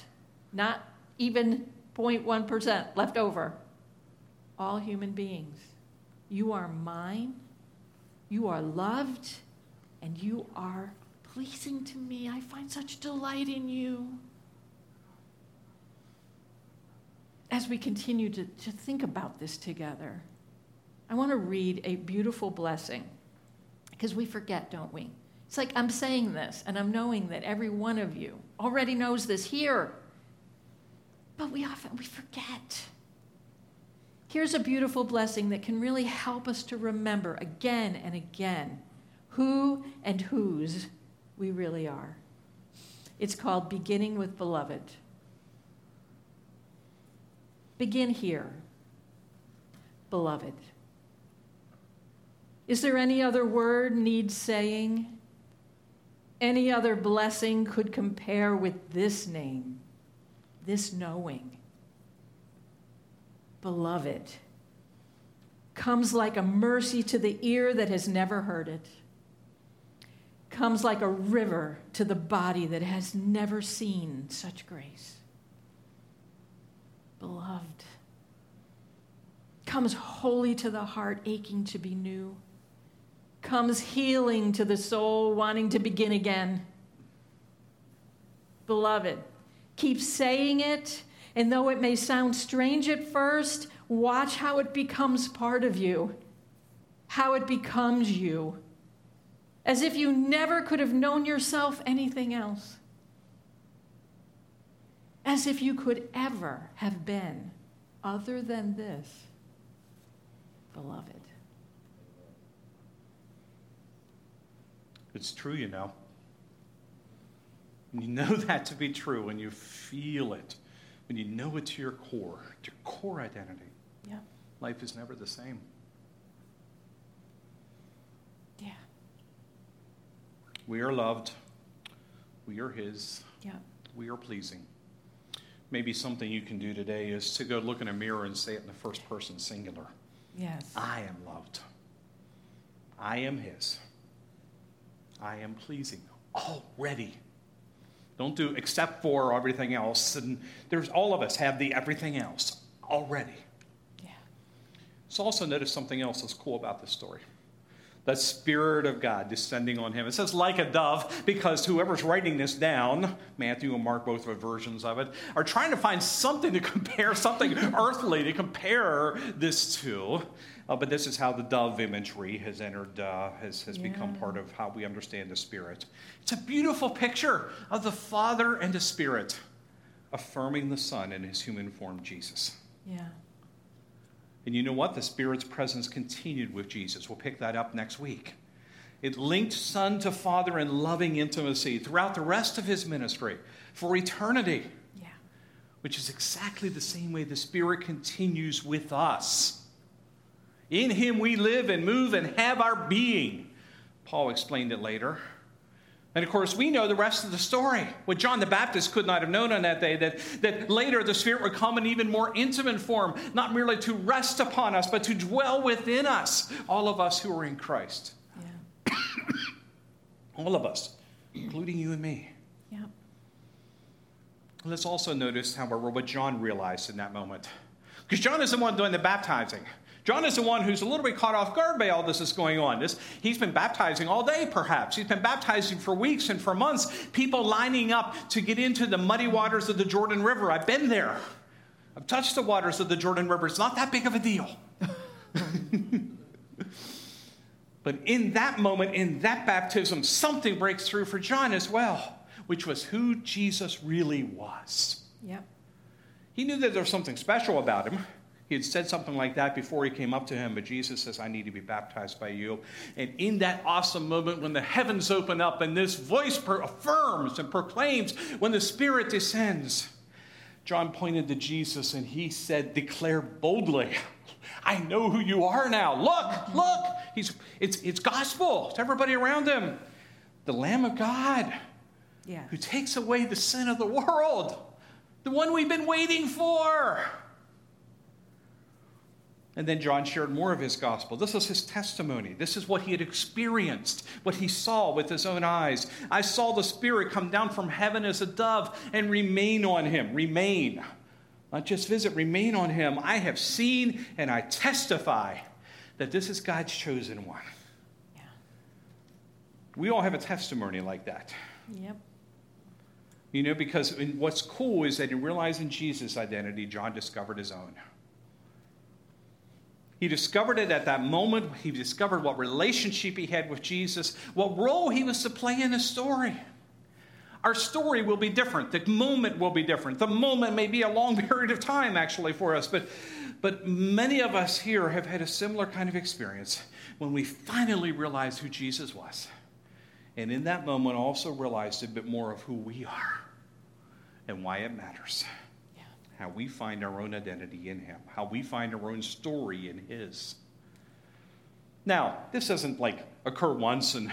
not 0.51 0.87
even 1.17 1.65
0.1% 1.95 2.95
left 2.95 3.17
over. 3.17 3.53
All 4.57 4.77
human 4.77 5.11
beings. 5.11 5.57
You 6.29 6.53
are 6.53 6.67
mine, 6.67 7.35
you 8.29 8.47
are 8.47 8.61
loved, 8.61 9.35
and 10.01 10.21
you 10.21 10.45
are 10.55 10.93
pleasing 11.23 11.83
to 11.85 11.97
me. 11.97 12.29
I 12.29 12.39
find 12.39 12.71
such 12.71 12.99
delight 12.99 13.49
in 13.49 13.67
you. 13.69 14.07
As 17.51 17.67
we 17.67 17.77
continue 17.77 18.29
to, 18.29 18.45
to 18.45 18.71
think 18.71 19.03
about 19.03 19.39
this 19.39 19.57
together, 19.57 20.21
I 21.09 21.13
want 21.15 21.31
to 21.31 21.37
read 21.37 21.81
a 21.83 21.97
beautiful 21.97 22.49
blessing 22.49 23.03
because 23.91 24.15
we 24.15 24.25
forget, 24.25 24.71
don't 24.71 24.91
we? 24.91 25.11
It's 25.47 25.57
like 25.57 25.71
I'm 25.75 25.89
saying 25.89 26.33
this, 26.33 26.63
and 26.65 26.79
I'm 26.79 26.91
knowing 26.91 27.27
that 27.29 27.43
every 27.43 27.69
one 27.69 27.99
of 27.99 28.17
you 28.17 28.39
already 28.63 28.95
knows 28.95 29.25
this 29.25 29.45
here. 29.45 29.93
But 31.37 31.51
we 31.51 31.65
often 31.65 31.95
we 31.97 32.05
forget. 32.05 32.83
Here's 34.27 34.53
a 34.53 34.59
beautiful 34.59 35.03
blessing 35.03 35.49
that 35.49 35.61
can 35.61 35.79
really 35.79 36.05
help 36.05 36.47
us 36.47 36.63
to 36.63 36.77
remember 36.77 37.37
again 37.39 37.95
and 37.95 38.15
again 38.15 38.81
who 39.29 39.83
and 40.03 40.21
whose 40.21 40.87
we 41.37 41.51
really 41.51 41.87
are. 41.87 42.17
It's 43.19 43.35
called 43.35 43.69
Beginning 43.69 44.17
with 44.17 44.37
Beloved. 44.37 44.81
Begin 47.77 48.11
here, 48.11 48.53
beloved. 50.09 50.53
Is 52.67 52.81
there 52.81 52.97
any 52.97 53.21
other 53.21 53.45
word 53.45 53.97
needs 53.97 54.35
saying? 54.35 55.12
Any 56.43 56.73
other 56.73 56.97
blessing 56.97 57.63
could 57.63 57.93
compare 57.93 58.53
with 58.53 58.91
this 58.91 59.27
name, 59.27 59.79
this 60.65 60.91
knowing? 60.91 61.55
Beloved 63.61 64.23
comes 65.73 66.13
like 66.13 66.35
a 66.35 66.41
mercy 66.41 67.01
to 67.01 67.17
the 67.17 67.39
ear 67.41 67.73
that 67.73 67.87
has 67.87 68.09
never 68.09 68.41
heard 68.41 68.67
it, 68.67 68.85
comes 70.49 70.83
like 70.83 70.99
a 70.99 71.07
river 71.07 71.79
to 71.93 72.03
the 72.03 72.13
body 72.13 72.65
that 72.65 72.83
has 72.83 73.15
never 73.15 73.61
seen 73.61 74.25
such 74.27 74.67
grace. 74.67 75.15
Beloved 77.19 77.85
comes 79.65 79.93
holy 79.93 80.55
to 80.55 80.69
the 80.69 80.83
heart, 80.83 81.21
aching 81.25 81.63
to 81.63 81.79
be 81.79 81.95
new 81.95 82.35
comes 83.43 83.79
healing 83.79 84.51
to 84.53 84.65
the 84.65 84.77
soul 84.77 85.33
wanting 85.33 85.69
to 85.69 85.79
begin 85.79 86.11
again. 86.11 86.65
Beloved, 88.65 89.19
keep 89.75 89.99
saying 89.99 90.61
it, 90.61 91.03
and 91.35 91.51
though 91.51 91.69
it 91.69 91.81
may 91.81 91.95
sound 91.95 92.35
strange 92.35 92.87
at 92.89 93.07
first, 93.07 93.67
watch 93.87 94.37
how 94.37 94.59
it 94.59 94.73
becomes 94.73 95.27
part 95.27 95.63
of 95.63 95.75
you, 95.75 96.15
how 97.07 97.33
it 97.33 97.45
becomes 97.45 98.11
you, 98.11 98.57
as 99.65 99.81
if 99.81 99.95
you 99.95 100.11
never 100.11 100.61
could 100.61 100.79
have 100.79 100.93
known 100.93 101.25
yourself 101.25 101.81
anything 101.85 102.33
else, 102.33 102.77
as 105.25 105.45
if 105.45 105.61
you 105.61 105.73
could 105.73 106.07
ever 106.13 106.69
have 106.75 107.05
been 107.05 107.51
other 108.03 108.41
than 108.41 108.75
this, 108.75 109.07
beloved. 110.73 111.22
It's 115.13 115.31
true, 115.31 115.53
you 115.53 115.67
know. 115.67 115.91
When 117.91 118.01
you 118.03 118.07
know 118.09 118.35
that 118.47 118.65
to 118.67 118.75
be 118.75 118.89
true, 118.91 119.23
when 119.25 119.37
you 119.39 119.51
feel 119.51 120.33
it, 120.33 120.55
when 121.07 121.17
you 121.17 121.25
know 121.25 121.55
it 121.57 121.65
to 121.67 121.81
your 121.81 121.91
core, 121.91 122.55
to 122.63 122.71
your 122.71 122.77
core 122.83 123.21
identity, 123.21 123.69
Yeah. 124.09 124.19
life 124.61 124.81
is 124.81 124.95
never 124.95 125.13
the 125.15 125.27
same. 125.27 125.59
Yeah. 128.59 128.71
We 130.67 130.81
are 130.81 130.91
loved. 130.93 131.31
We 132.47 132.59
are 132.59 132.69
His. 132.69 133.23
Yeah. 133.43 133.51
We 133.95 134.09
are 134.09 134.17
pleasing. 134.17 134.65
Maybe 135.71 135.93
something 135.93 136.29
you 136.31 136.41
can 136.41 136.57
do 136.59 136.73
today 136.73 137.09
is 137.09 137.33
to 137.35 137.43
go 137.43 137.59
look 137.59 137.81
in 137.81 137.87
a 137.87 137.93
mirror 137.93 138.25
and 138.25 138.35
say 138.37 138.53
it 138.53 138.61
in 138.61 138.67
the 138.67 138.73
first 138.73 139.07
person 139.09 139.39
singular 139.39 139.87
Yes. 140.35 140.71
I 140.75 141.01
am 141.01 141.17
loved. 141.27 141.59
I 142.97 143.17
am 143.17 143.37
His. 143.37 143.77
I 145.23 145.37
am 145.37 145.53
pleasing 145.53 146.01
already. 146.35 147.15
Don't 148.17 148.35
do 148.35 148.53
except 148.55 149.01
for 149.01 149.33
everything 149.33 149.73
else. 149.73 150.15
And 150.17 150.39
there's 150.69 150.89
all 150.89 151.13
of 151.13 151.21
us 151.21 151.37
have 151.37 151.57
the 151.57 151.73
everything 151.73 152.17
else 152.17 152.57
already. 152.83 153.33
Yeah. 154.03 154.09
So 155.07 155.23
also 155.23 155.45
notice 155.45 155.71
something 155.71 156.01
else 156.01 156.21
that's 156.21 156.33
cool 156.33 156.57
about 156.57 156.81
this 156.81 156.91
story. 156.91 157.21
The 158.05 158.15
Spirit 158.15 158.85
of 158.85 158.99
God 158.99 159.29
descending 159.29 159.79
on 159.79 159.93
him. 159.93 160.05
It 160.05 160.11
says 160.11 160.33
like 160.33 160.59
a 160.59 160.69
dove 160.69 161.23
because 161.25 161.65
whoever's 161.65 162.03
writing 162.03 162.35
this 162.35 162.53
down, 162.53 163.15
Matthew 163.37 163.73
and 163.73 163.81
Mark 163.83 164.05
both 164.05 164.25
have 164.25 164.41
versions 164.41 164.83
of 164.83 164.99
it, 164.99 165.07
are 165.37 165.43
trying 165.45 165.71
to 165.71 165.77
find 165.77 166.03
something 166.03 166.51
to 166.51 166.59
compare, 166.59 167.15
something 167.15 167.57
earthly 167.57 168.25
to 168.25 168.33
compare 168.33 169.17
this 169.37 169.77
to. 169.77 170.21
Uh, 170.69 170.75
but 170.75 170.89
this 170.89 171.07
is 171.07 171.17
how 171.17 171.33
the 171.33 171.43
dove 171.43 171.79
imagery 171.81 172.37
has 172.37 172.61
entered, 172.61 172.99
uh, 172.99 173.31
has, 173.41 173.63
has 173.63 173.77
become 173.77 174.13
part 174.15 174.37
of 174.37 174.51
how 174.53 174.71
we 174.73 174.85
understand 174.85 175.29
the 175.29 175.35
Spirit. 175.35 175.85
It's 176.21 176.31
a 176.31 176.37
beautiful 176.37 176.89
picture 176.89 177.49
of 177.69 177.83
the 177.83 177.91
Father 177.91 178.55
and 178.55 178.73
the 178.73 178.79
Spirit 178.79 179.37
affirming 180.13 180.69
the 180.69 180.77
Son 180.77 181.11
in 181.11 181.23
his 181.23 181.41
human 181.41 181.69
form, 181.69 182.01
Jesus. 182.01 182.55
Yeah. 182.85 183.07
And 184.45 184.55
you 184.55 184.63
know 184.63 184.73
what? 184.73 184.93
The 184.93 185.01
Spirit's 185.01 185.43
presence 185.43 185.87
continued 185.87 186.53
with 186.53 186.69
Jesus. 186.69 187.09
We'll 187.09 187.17
pick 187.17 187.39
that 187.39 187.55
up 187.55 187.73
next 187.73 187.99
week. 187.99 188.35
It 189.01 189.17
linked 189.17 189.51
Son 189.51 189.99
to 189.99 190.11
Father 190.11 190.59
in 190.59 190.79
loving 190.79 191.17
intimacy 191.17 191.77
throughout 191.77 192.15
the 192.15 192.21
rest 192.21 192.57
of 192.57 192.63
his 192.65 192.85
ministry 192.85 193.37
for 193.73 193.97
eternity, 193.97 194.67
Yeah. 194.95 195.07
which 195.81 195.97
is 195.97 196.09
exactly 196.09 196.69
the 196.69 196.79
same 196.79 197.11
way 197.11 197.25
the 197.25 197.35
Spirit 197.35 197.81
continues 197.81 198.63
with 198.63 198.93
us. 198.93 199.62
In 200.73 200.89
him 200.89 201.19
we 201.19 201.35
live 201.35 201.69
and 201.69 201.85
move 201.85 202.15
and 202.15 202.35
have 202.39 202.59
our 202.59 202.75
being. 202.75 203.47
Paul 204.05 204.31
explained 204.31 204.71
it 204.71 204.79
later. 204.79 205.19
And 206.15 206.25
of 206.25 206.31
course, 206.31 206.55
we 206.55 206.71
know 206.71 206.87
the 206.87 206.95
rest 206.95 207.23
of 207.23 207.31
the 207.31 207.37
story. 207.37 207.87
What 208.05 208.17
John 208.17 208.39
the 208.39 208.47
Baptist 208.47 208.91
could 208.91 209.05
not 209.05 209.21
have 209.21 209.29
known 209.29 209.51
on 209.51 209.61
that 209.61 209.79
day, 209.79 209.97
that, 209.97 210.17
that 210.41 210.71
later 210.71 211.03
the 211.03 211.13
Spirit 211.13 211.43
would 211.43 211.53
come 211.53 211.77
in 211.77 211.85
even 211.85 212.09
more 212.09 212.31
intimate 212.35 212.81
form, 212.81 213.13
not 213.35 213.53
merely 213.53 213.77
to 213.77 213.93
rest 213.93 214.39
upon 214.39 214.73
us, 214.73 214.89
but 214.89 215.03
to 215.03 215.13
dwell 215.13 215.61
within 215.61 216.07
us, 216.07 216.51
all 216.67 216.87
of 216.87 216.99
us 216.99 217.19
who 217.19 217.31
are 217.37 217.45
in 217.45 217.55
Christ. 217.55 218.13
Yeah. 218.41 218.95
All 220.35 220.55
of 220.55 220.65
us, 220.65 220.95
including 221.35 221.77
you 221.77 221.91
and 221.91 222.01
me. 222.01 222.31
Yeah. 222.71 222.85
Let's 224.65 224.87
also 224.87 225.13
notice, 225.13 225.55
however, 225.55 225.89
what 225.89 226.05
John 226.07 226.41
realized 226.41 226.89
in 226.89 226.97
that 226.97 227.13
moment. 227.13 227.47
Because 228.07 228.23
John 228.23 228.41
is 228.41 228.49
the 228.49 228.57
one 228.57 228.75
doing 228.75 228.91
the 228.91 228.99
baptizing. 228.99 229.61
John 230.03 230.25
is 230.25 230.35
the 230.35 230.41
one 230.41 230.63
who's 230.63 230.81
a 230.81 230.85
little 230.85 231.03
bit 231.03 231.15
caught 231.15 231.33
off 231.33 231.55
guard 231.55 231.79
by 231.79 231.89
all 231.89 232.03
this 232.03 232.19
is 232.19 232.33
going 232.33 232.59
on. 232.59 232.79
This, 232.79 232.99
he's 233.21 233.37
been 233.37 233.51
baptizing 233.51 234.09
all 234.09 234.23
day, 234.23 234.47
perhaps. 234.51 234.97
He's 234.97 235.07
been 235.07 235.21
baptizing 235.21 235.77
for 235.77 235.95
weeks 235.95 236.29
and 236.29 236.41
for 236.41 236.53
months. 236.53 237.07
People 237.13 237.45
lining 237.45 237.93
up 237.93 238.15
to 238.29 238.41
get 238.41 238.59
into 238.59 238.85
the 238.85 238.97
muddy 238.97 239.27
waters 239.27 239.69
of 239.69 239.77
the 239.77 239.85
Jordan 239.85 240.21
River. 240.21 240.51
I've 240.51 240.67
been 240.67 240.89
there. 240.89 241.17
I've 241.95 242.05
touched 242.07 242.35
the 242.35 242.41
waters 242.41 242.81
of 242.81 242.89
the 242.89 242.97
Jordan 242.97 243.29
River. 243.29 243.47
It's 243.47 243.59
not 243.59 243.75
that 243.77 243.93
big 243.93 244.05
of 244.05 244.13
a 244.13 244.19
deal. 244.19 244.49
but 247.83 247.95
in 248.05 248.33
that 248.33 248.59
moment, 248.59 248.93
in 248.95 249.19
that 249.19 249.45
baptism, 249.45 250.03
something 250.03 250.59
breaks 250.59 250.85
through 250.87 251.05
for 251.05 251.19
John 251.19 251.53
as 251.53 251.69
well, 251.69 252.19
which 252.47 252.67
was 252.67 252.83
who 252.83 253.15
Jesus 253.15 253.81
really 253.81 254.23
was. 254.23 255.01
Yep. 255.25 255.45
He 256.33 256.43
knew 256.43 256.57
that 256.57 256.73
there 256.73 256.81
was 256.81 256.89
something 256.89 257.15
special 257.15 257.57
about 257.59 257.89
him. 257.89 258.05
He 258.49 258.55
had 258.55 258.65
said 258.65 258.87
something 258.89 259.15
like 259.15 259.35
that 259.35 259.55
before 259.55 259.85
he 259.85 259.89
came 259.89 260.13
up 260.13 260.27
to 260.27 260.35
him, 260.35 260.53
but 260.53 260.65
Jesus 260.65 261.01
says, 261.01 261.19
I 261.19 261.27
need 261.27 261.45
to 261.45 261.51
be 261.51 261.59
baptized 261.61 262.19
by 262.19 262.27
you. 262.29 262.59
And 262.97 263.13
in 263.17 263.39
that 263.39 263.63
awesome 263.65 264.07
moment 264.07 264.41
when 264.41 264.53
the 264.53 264.61
heavens 264.61 265.09
open 265.09 265.41
up 265.41 265.61
and 265.61 265.75
this 265.75 265.95
voice 265.95 266.37
affirms 266.45 267.39
and 267.39 267.49
proclaims, 267.49 268.11
when 268.39 268.51
the 268.51 268.61
Spirit 268.61 269.09
descends, 269.09 269.89
John 270.65 270.91
pointed 270.91 271.27
to 271.29 271.35
Jesus 271.35 271.93
and 271.93 272.05
he 272.05 272.29
said, 272.29 272.73
Declare 272.73 273.21
boldly, 273.21 273.89
I 274.63 274.79
know 274.79 275.09
who 275.09 275.19
you 275.19 275.45
are 275.45 275.69
now. 275.69 275.95
Look, 275.95 276.53
look. 276.53 276.85
He's, 277.15 277.33
it's, 277.59 277.77
it's 277.81 277.99
gospel 277.99 278.71
to 278.71 278.81
everybody 278.81 279.13
around 279.13 279.47
him. 279.47 279.79
The 280.45 280.53
Lamb 280.53 280.83
of 280.85 280.95
God 280.97 281.53
Yeah. 282.25 282.43
who 282.49 282.57
takes 282.57 282.97
away 282.97 283.25
the 283.25 283.35
sin 283.35 283.67
of 283.69 283.77
the 283.77 283.85
world, 283.85 284.57
the 285.23 285.31
one 285.31 285.53
we've 285.53 285.69
been 285.69 285.85
waiting 285.85 286.27
for. 286.27 286.99
And 289.55 289.67
then 289.67 289.79
John 289.79 290.03
shared 290.03 290.31
more 290.31 290.51
of 290.51 290.59
his 290.59 290.75
gospel. 290.75 291.15
This 291.15 291.33
was 291.33 291.47
his 291.47 291.61
testimony. 291.63 292.33
This 292.33 292.57
is 292.57 292.67
what 292.67 292.81
he 292.81 292.91
had 292.91 293.01
experienced, 293.01 294.05
what 294.23 294.35
he 294.35 294.47
saw 294.47 294.91
with 294.91 295.09
his 295.09 295.27
own 295.27 295.43
eyes. 295.43 295.85
I 296.09 296.21
saw 296.21 296.53
the 296.53 296.63
Spirit 296.63 297.11
come 297.11 297.29
down 297.29 297.49
from 297.49 297.69
heaven 297.69 298.03
as 298.03 298.21
a 298.21 298.25
dove 298.25 298.75
and 298.93 299.11
remain 299.11 299.63
on 299.63 299.85
him. 299.85 300.13
Remain. 300.13 300.83
Not 301.51 301.67
just 301.67 301.87
visit, 301.87 302.15
remain 302.15 302.55
on 302.55 302.71
him. 302.71 302.97
I 303.03 303.17
have 303.17 303.37
seen 303.37 304.07
and 304.17 304.31
I 304.31 304.41
testify 304.41 305.37
that 305.97 306.11
this 306.11 306.29
is 306.29 306.41
God's 306.41 306.73
chosen 306.73 307.23
one. 307.25 307.41
Yeah. 308.15 308.21
We 309.75 309.91
all 309.91 310.01
have 310.01 310.15
a 310.15 310.19
testimony 310.19 310.81
like 310.81 311.05
that. 311.05 311.31
Yep. 311.71 311.97
You 313.31 313.43
know, 313.43 313.53
because 313.53 313.95
what's 314.17 314.41
cool 314.41 314.83
is 314.83 314.97
that 314.97 315.11
in 315.11 315.21
realizing 315.21 315.69
Jesus' 315.69 316.17
identity, 316.17 316.65
John 316.65 316.93
discovered 316.93 317.37
his 317.37 317.51
own. 317.51 317.75
He 319.99 320.07
discovered 320.07 320.59
it 320.59 320.71
at 320.71 320.85
that 320.85 321.03
moment. 321.03 321.55
He 321.63 321.71
discovered 321.71 322.23
what 322.23 322.37
relationship 322.37 323.17
he 323.17 323.25
had 323.25 323.49
with 323.49 323.61
Jesus, 323.61 324.15
what 324.33 324.57
role 324.57 324.89
he 324.89 325.03
was 325.03 325.23
to 325.23 325.29
play 325.29 325.61
in 325.61 325.71
the 325.71 325.79
story. 325.79 326.35
Our 327.43 327.53
story 327.53 328.01
will 328.01 328.17
be 328.17 328.29
different. 328.29 328.71
The 328.71 328.85
moment 328.89 329.37
will 329.37 329.51
be 329.51 329.63
different. 329.63 329.99
The 329.99 330.07
moment 330.07 330.55
may 330.55 330.67
be 330.67 330.81
a 330.81 330.89
long 330.89 331.17
period 331.27 331.51
of 331.51 331.59
time, 331.59 331.97
actually, 331.97 332.33
for 332.33 332.55
us, 332.55 332.67
but, 332.67 332.87
but 333.41 333.67
many 333.67 334.21
of 334.21 334.33
us 334.33 334.59
here 334.59 334.89
have 334.89 335.05
had 335.05 335.21
a 335.21 335.27
similar 335.27 335.65
kind 335.65 335.89
of 335.89 335.95
experience 335.95 336.63
when 336.97 337.11
we 337.11 337.23
finally 337.23 337.91
realized 337.91 338.39
who 338.39 338.49
Jesus 338.49 338.95
was. 338.95 339.27
And 340.15 340.31
in 340.31 340.45
that 340.45 340.65
moment, 340.65 340.95
also 340.95 341.31
realized 341.31 341.83
a 341.83 341.87
bit 341.87 342.05
more 342.05 342.31
of 342.31 342.41
who 342.41 342.53
we 342.53 342.85
are 342.85 343.21
and 344.27 344.43
why 344.43 344.59
it 344.59 344.75
matters. 344.75 345.25
Yeah. 346.23 346.29
How 346.29 346.35
we 346.35 346.47
find 346.47 346.83
our 346.83 347.01
own 347.01 347.13
identity 347.13 347.69
in 347.69 347.79
Him, 347.79 347.97
how 348.07 348.25
we 348.25 348.41
find 348.41 348.73
our 348.73 348.91
own 348.91 349.01
story 349.01 349.69
in 349.69 349.79
His. 349.87 350.35
Now, 351.85 352.17
this 352.31 352.47
doesn't 352.47 352.79
like 352.79 353.05
occur 353.25 353.53
once 353.53 353.95
and, 353.95 354.11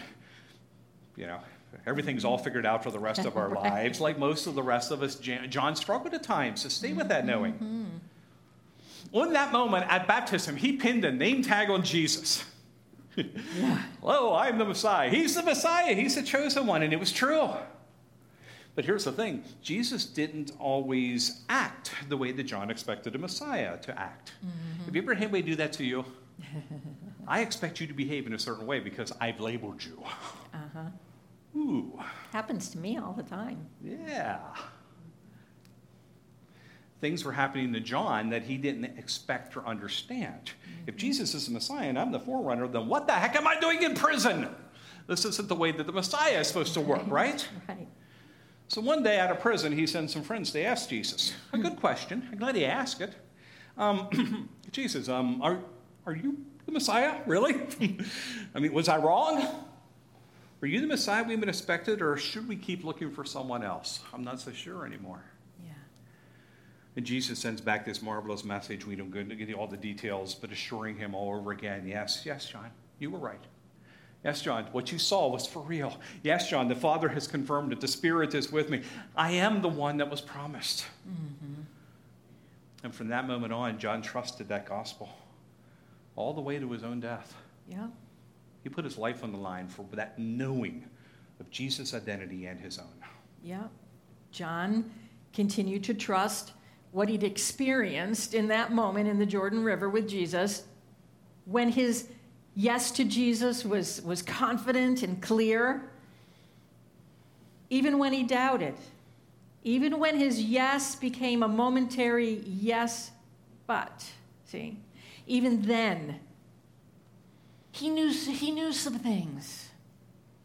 you 1.17 1.27
know, 1.27 1.41
everything's 1.87 2.25
all 2.25 2.39
figured 2.39 2.67
out 2.67 2.83
for 2.83 2.91
the 2.91 2.99
rest 2.99 3.25
of 3.25 3.37
our 3.37 3.49
Right. 3.49 3.73
lives. 3.73 4.01
Like 4.01 4.19
most 4.19 4.47
of 4.47 4.55
the 4.55 4.63
rest 4.63 4.91
of 4.91 5.03
us, 5.03 5.15
John 5.17 5.77
struggled 5.77 6.15
at 6.15 6.23
times, 6.23 6.63
so 6.63 6.69
stay 6.69 6.93
with 6.93 7.09
that 7.09 7.25
mm-hmm. 7.25 7.31
knowing. 7.31 8.01
Well, 9.13 9.25
in 9.25 9.33
that 9.33 9.53
moment 9.53 9.87
at 9.89 10.07
baptism, 10.07 10.57
he 10.57 10.73
pinned 10.73 11.05
a 11.05 11.13
name 11.13 11.43
tag 11.43 11.71
on 11.71 11.83
Jesus. 11.85 12.45
Hello, 14.01 14.35
I'm 14.35 14.59
the 14.59 14.65
Messiah. 14.65 15.11
He's 15.11 15.35
the 15.35 15.43
Messiah. 15.43 15.95
He's 15.95 16.15
the 16.15 16.23
chosen 16.23 16.67
one. 16.67 16.83
And 16.83 16.93
it 16.93 17.01
was 17.01 17.13
true. 17.13 17.51
But 18.75 18.85
here's 18.85 19.05
the 19.05 19.13
thing 19.13 19.43
Jesus 19.63 20.07
didn't 20.07 20.53
always 20.59 21.43
act 21.49 21.93
the 22.09 22.17
way 22.17 22.33
that 22.33 22.45
John 22.45 22.71
expected 22.71 23.15
a 23.15 23.19
Messiah 23.19 23.77
to 23.79 23.99
act. 23.99 24.33
Have 24.87 24.95
you 24.95 25.03
ever 25.03 25.15
had 25.15 25.25
anybody 25.25 25.43
do 25.43 25.57
that 25.57 25.73
to 25.75 25.85
you? 25.85 26.05
I 27.29 27.41
expect 27.41 27.81
you 27.81 27.87
to 27.87 27.93
behave 27.95 28.27
in 28.27 28.33
a 28.33 28.39
certain 28.39 28.67
way 28.67 28.81
because 28.81 29.13
I've 29.21 29.41
labeled 29.41 29.85
you. 29.85 30.03
Uh-huh. 30.55 31.59
Ooh, 31.59 32.01
Happens 32.33 32.69
to 32.71 32.79
me 32.79 32.97
all 32.97 33.13
the 33.13 33.23
time. 33.25 33.67
yeah. 33.85 34.39
Things 37.01 37.25
were 37.25 37.33
happening 37.33 37.73
to 37.73 37.81
John 37.81 38.29
that 38.31 38.43
he 38.43 38.59
didn't 38.59 38.85
expect 38.85 39.57
or 39.57 39.67
understand. 39.67 40.51
If 40.87 40.97
Jesus 40.97 41.35
is 41.35 41.47
the 41.47 41.53
Messiah 41.53 41.89
and 41.89 41.99
I'm 41.99 42.13
the 42.13 42.21
forerunner, 42.21 42.69
then 42.69 42.89
what 42.89 43.07
the 43.07 43.15
heck 43.15 43.37
am 43.37 43.47
I 43.47 43.59
doing 43.59 43.83
in 43.83 43.95
prison? 43.95 44.49
This 45.07 45.25
isn't 45.25 45.49
the 45.49 45.55
way 45.55 45.73
that 45.73 45.87
the 45.87 45.93
Messiah 45.93 46.41
is 46.41 46.49
supposed 46.49 46.75
to 46.75 46.81
work, 46.83 47.03
right? 47.07 47.47
Right. 47.69 47.89
So 48.71 48.81
one 48.81 49.03
day 49.03 49.19
out 49.19 49.33
of 49.33 49.41
prison, 49.41 49.73
he 49.73 49.85
sends 49.85 50.13
some 50.13 50.23
friends 50.23 50.53
to 50.53 50.63
ask 50.63 50.89
Jesus. 50.89 51.33
A 51.53 51.59
good 51.59 51.75
question. 51.75 52.29
I'm 52.31 52.39
glad 52.39 52.55
he 52.55 52.65
asked 52.65 53.01
it. 53.01 53.13
Um, 53.77 54.49
Jesus, 54.71 55.09
um, 55.09 55.43
are, 55.43 55.59
are 56.07 56.15
you 56.15 56.39
the 56.67 56.71
Messiah? 56.71 57.17
Really? 57.27 57.67
I 58.55 58.61
mean, 58.61 58.73
was 58.73 58.89
I 58.89 58.99
wrong? 58.99 59.45
Are 60.63 60.69
you 60.69 60.81
the 60.81 60.87
Messiah 60.87 61.25
we've 61.25 61.41
been 61.41 61.49
expected, 61.49 62.01
or 62.01 62.17
should 62.17 62.47
we 62.47 62.55
keep 62.55 62.85
looking 62.85 63.11
for 63.11 63.25
someone 63.25 63.65
else? 63.65 64.03
I'm 64.15 64.23
not 64.23 64.39
so 64.39 64.53
sure 64.53 64.87
anymore. 64.87 65.25
Yeah. 65.65 65.73
And 66.95 67.05
Jesus 67.05 67.41
sends 67.41 67.61
back 67.61 67.85
this 67.85 68.01
marvelous 68.01 68.45
message. 68.45 68.87
We 68.87 68.95
don't 68.95 69.11
go 69.11 69.19
into 69.19 69.53
all 69.55 69.67
the 69.67 69.77
details, 69.77 70.33
but 70.37 70.53
assuring 70.53 70.97
him 70.97 71.17
all 71.17 71.35
over 71.35 71.51
again 71.51 71.89
yes, 71.89 72.23
yes, 72.25 72.47
John, 72.47 72.71
you 73.01 73.11
were 73.11 73.19
right. 73.19 73.43
Yes, 74.25 74.43
John, 74.43 74.67
what 74.73 74.93
you 74.93 74.99
saw 74.99 75.29
was 75.29 75.47
for 75.47 75.61
real. 75.63 75.99
Yes, 76.23 76.51
John, 76.51 76.69
the 76.69 76.75
Father 76.75 77.09
has 77.09 77.27
confirmed 77.27 77.73
it. 77.73 77.81
The 77.81 77.89
Spirit 77.89 78.35
is 78.35 78.53
with 78.53 78.69
me. 78.69 78.83
I 79.17 79.33
am 79.33 79.63
the 79.63 79.69
one 79.69 79.97
that 79.97 80.11
was 80.11 80.21
promised. 80.21 80.85
Mm-hmm. 81.09 81.63
And 82.83 82.95
from 82.95 83.09
that 83.09 83.27
moment 83.27 83.53
on, 83.53 83.79
John 83.79 84.03
trusted 84.03 84.49
that 84.49 84.67
gospel 84.67 85.09
all 86.17 86.35
the 86.35 86.41
way 86.41 86.59
to 86.59 86.71
his 86.71 86.83
own 86.83 87.01
death. 87.01 87.35
Yeah. 87.67 87.87
He 88.63 88.69
put 88.69 88.85
his 88.85 88.99
life 88.99 89.25
on 89.25 89.33
the 89.33 89.39
line 89.39 89.69
for 89.69 89.87
that 89.93 90.19
knowing 90.19 90.85
of 91.39 91.51
Jesus' 91.51 91.95
identity 91.95 92.47
and 92.47 92.61
his 92.61 92.79
own. 92.79 92.87
Yeah. 93.43 93.65
John 94.33 94.91
continued 95.33 95.85
to 95.85 95.95
trust 95.95 96.53
what 96.93 97.09
he'd 97.09 97.23
experienced 97.23 98.35
in 98.35 98.49
that 98.49 98.73
moment 98.73 99.09
in 99.09 99.19
the 99.19 99.27
Jordan 99.27 99.65
River 99.65 99.89
with 99.89 100.09
Jesus 100.09 100.65
when 101.47 101.71
his 101.71 102.09
yes 102.61 102.91
to 102.91 103.05
Jesus 103.05 103.65
was, 103.65 104.03
was 104.03 104.21
confident 104.21 105.03
and 105.03 105.23
clear, 105.23 105.83
even 107.71 107.99
when 107.99 108.13
he 108.13 108.23
doubted, 108.23 108.75
even 109.65 109.99
when 109.99 110.19
his 110.19 110.43
yes 110.43 110.95
became 110.95 111.43
a 111.43 111.49
momentary 111.49 112.43
yes, 112.45 113.13
but, 113.67 114.05
see, 114.45 114.79
even 115.27 115.63
then, 115.63 116.21
he 117.73 117.89
knew, 117.89 118.11
he 118.11 118.51
knew 118.51 118.73
some 118.73 118.99
things. 118.99 119.71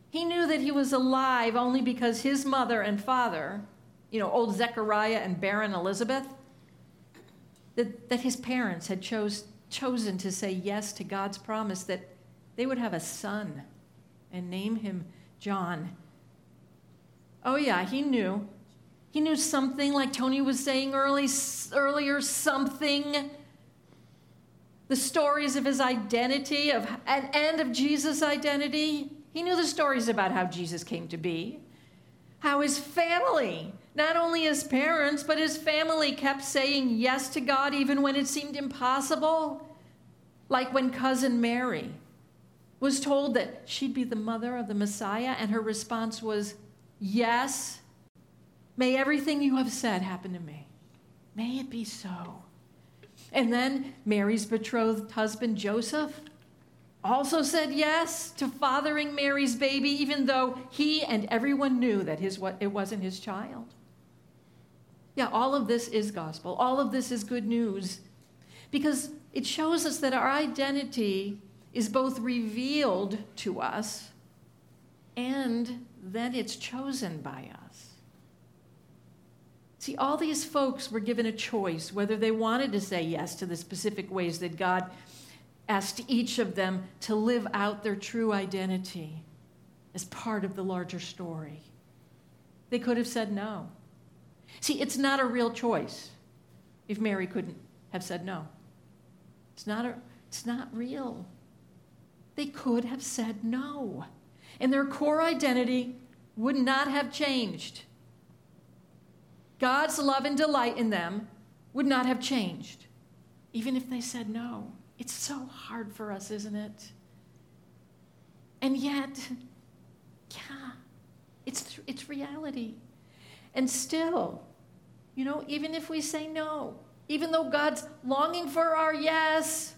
He 0.09 0.23
knew 0.23 0.47
that 0.47 0.61
he 0.61 0.71
was 0.71 0.93
alive 0.93 1.57
only 1.57 1.81
because 1.81 2.21
his 2.21 2.45
mother 2.45 2.81
and 2.81 3.03
father, 3.03 3.61
you 4.09 4.19
know, 4.19 4.31
old 4.31 4.55
Zechariah 4.55 5.17
and 5.17 5.41
barren 5.41 5.73
Elizabeth, 5.73 6.25
that, 7.75 8.07
that 8.07 8.21
his 8.21 8.37
parents 8.37 8.87
had 8.87 9.01
chose, 9.01 9.43
chosen 9.69 10.17
to 10.19 10.31
say 10.31 10.51
yes 10.51 10.93
to 10.93 11.03
God's 11.03 11.37
promise 11.37 11.83
that 11.83 12.07
they 12.55 12.65
would 12.65 12.77
have 12.77 12.93
a 12.93 12.99
son 12.99 13.63
and 14.31 14.49
name 14.49 14.77
him 14.77 15.05
John. 15.39 15.95
Oh, 17.43 17.55
yeah, 17.55 17.85
he 17.85 18.01
knew. 18.01 18.47
He 19.11 19.21
knew 19.21 19.35
something, 19.35 19.93
like 19.93 20.11
Tony 20.11 20.41
was 20.41 20.61
saying 20.61 20.93
early, 20.93 21.27
earlier, 21.73 22.19
something. 22.21 23.29
The 24.87 24.95
stories 24.95 25.55
of 25.55 25.65
his 25.65 25.79
identity 25.79 26.71
of, 26.71 26.87
and, 27.05 27.33
and 27.35 27.59
of 27.61 27.71
Jesus' 27.71 28.21
identity. 28.21 29.11
He 29.33 29.43
knew 29.43 29.55
the 29.55 29.65
stories 29.65 30.09
about 30.09 30.31
how 30.31 30.45
Jesus 30.45 30.83
came 30.83 31.07
to 31.09 31.17
be, 31.17 31.59
how 32.39 32.61
his 32.61 32.79
family, 32.79 33.73
not 33.95 34.17
only 34.17 34.41
his 34.41 34.63
parents, 34.63 35.23
but 35.23 35.37
his 35.37 35.55
family 35.55 36.11
kept 36.11 36.43
saying 36.43 36.89
yes 36.97 37.29
to 37.29 37.41
God 37.41 37.73
even 37.73 38.01
when 38.01 38.15
it 38.15 38.27
seemed 38.27 38.55
impossible. 38.57 39.67
Like 40.49 40.73
when 40.73 40.91
cousin 40.91 41.39
Mary 41.39 41.91
was 42.79 42.99
told 42.99 43.33
that 43.35 43.61
she'd 43.65 43.93
be 43.93 44.03
the 44.03 44.15
mother 44.15 44.57
of 44.57 44.67
the 44.67 44.73
Messiah, 44.73 45.35
and 45.39 45.49
her 45.49 45.61
response 45.61 46.21
was, 46.21 46.55
Yes, 46.99 47.79
may 48.77 48.97
everything 48.97 49.41
you 49.41 49.55
have 49.55 49.71
said 49.71 50.01
happen 50.01 50.33
to 50.33 50.39
me. 50.39 50.67
May 51.33 51.59
it 51.59 51.69
be 51.69 51.83
so. 51.83 52.43
And 53.31 53.51
then 53.51 53.93
Mary's 54.05 54.45
betrothed 54.45 55.11
husband, 55.11 55.57
Joseph, 55.57 56.21
also 57.03 57.43
said 57.43 57.71
yes 57.71 58.31
to 58.31 58.47
fathering 58.47 59.13
Mary's 59.13 59.55
baby, 59.55 59.89
even 59.89 60.25
though 60.25 60.57
he 60.69 61.03
and 61.03 61.27
everyone 61.29 61.79
knew 61.79 62.03
that 62.03 62.19
his, 62.19 62.39
it 62.59 62.67
wasn't 62.67 63.03
his 63.03 63.19
child. 63.19 63.74
Yeah, 65.15 65.29
all 65.31 65.55
of 65.55 65.67
this 65.67 65.87
is 65.87 66.11
gospel. 66.11 66.55
All 66.55 66.79
of 66.79 66.91
this 66.91 67.11
is 67.11 67.23
good 67.23 67.45
news 67.45 68.01
because 68.71 69.09
it 69.33 69.45
shows 69.45 69.85
us 69.85 69.99
that 69.99 70.13
our 70.13 70.29
identity 70.29 71.41
is 71.73 71.89
both 71.89 72.19
revealed 72.19 73.17
to 73.37 73.61
us 73.61 74.09
and 75.15 75.85
then 76.03 76.35
it's 76.35 76.55
chosen 76.55 77.21
by 77.21 77.49
us. 77.65 77.91
See, 79.79 79.95
all 79.95 80.17
these 80.17 80.43
folks 80.43 80.91
were 80.91 80.99
given 80.99 81.25
a 81.25 81.31
choice 81.31 81.93
whether 81.93 82.15
they 82.15 82.31
wanted 82.31 82.71
to 82.71 82.81
say 82.81 83.03
yes 83.03 83.35
to 83.35 83.45
the 83.45 83.55
specific 83.55 84.11
ways 84.11 84.39
that 84.39 84.57
God 84.57 84.89
asked 85.69 86.01
each 86.07 86.39
of 86.39 86.55
them 86.55 86.83
to 87.01 87.15
live 87.15 87.47
out 87.53 87.83
their 87.83 87.95
true 87.95 88.33
identity 88.33 89.23
as 89.93 90.05
part 90.05 90.43
of 90.43 90.55
the 90.55 90.63
larger 90.63 90.99
story. 90.99 91.61
They 92.69 92.79
could 92.79 92.97
have 92.97 93.07
said 93.07 93.31
no. 93.31 93.69
See, 94.59 94.81
it's 94.81 94.97
not 94.97 95.19
a 95.19 95.25
real 95.25 95.51
choice 95.51 96.09
if 96.87 96.99
Mary 96.99 97.27
couldn't 97.27 97.57
have 97.89 98.03
said 98.03 98.25
no. 98.25 98.47
It's 99.53 99.67
not, 99.67 99.85
a, 99.85 99.95
it's 100.27 100.45
not 100.45 100.67
real. 100.73 101.25
They 102.35 102.47
could 102.47 102.85
have 102.85 103.01
said 103.01 103.43
no. 103.43 104.05
And 104.59 104.71
their 104.71 104.85
core 104.85 105.21
identity 105.21 105.95
would 106.35 106.55
not 106.55 106.89
have 106.89 107.11
changed. 107.11 107.83
God's 109.59 109.97
love 109.97 110.25
and 110.25 110.37
delight 110.37 110.77
in 110.77 110.89
them 110.89 111.27
would 111.73 111.85
not 111.85 112.05
have 112.05 112.19
changed, 112.19 112.85
even 113.53 113.75
if 113.75 113.89
they 113.89 114.01
said 114.01 114.29
no. 114.29 114.71
It's 114.97 115.13
so 115.13 115.45
hard 115.45 115.93
for 115.93 116.11
us, 116.11 116.31
isn't 116.31 116.55
it? 116.55 116.91
And 118.61 118.77
yet, 118.77 119.29
yeah, 120.31 120.71
it's, 121.45 121.79
it's 121.87 122.09
reality. 122.09 122.75
And 123.55 123.69
still, 123.69 124.43
you 125.15 125.25
know, 125.25 125.43
even 125.47 125.73
if 125.73 125.89
we 125.89 126.01
say 126.01 126.27
no, 126.27 126.77
even 127.07 127.31
though 127.31 127.49
God's 127.49 127.87
longing 128.05 128.49
for 128.49 128.75
our 128.75 128.93
yes, 128.93 129.73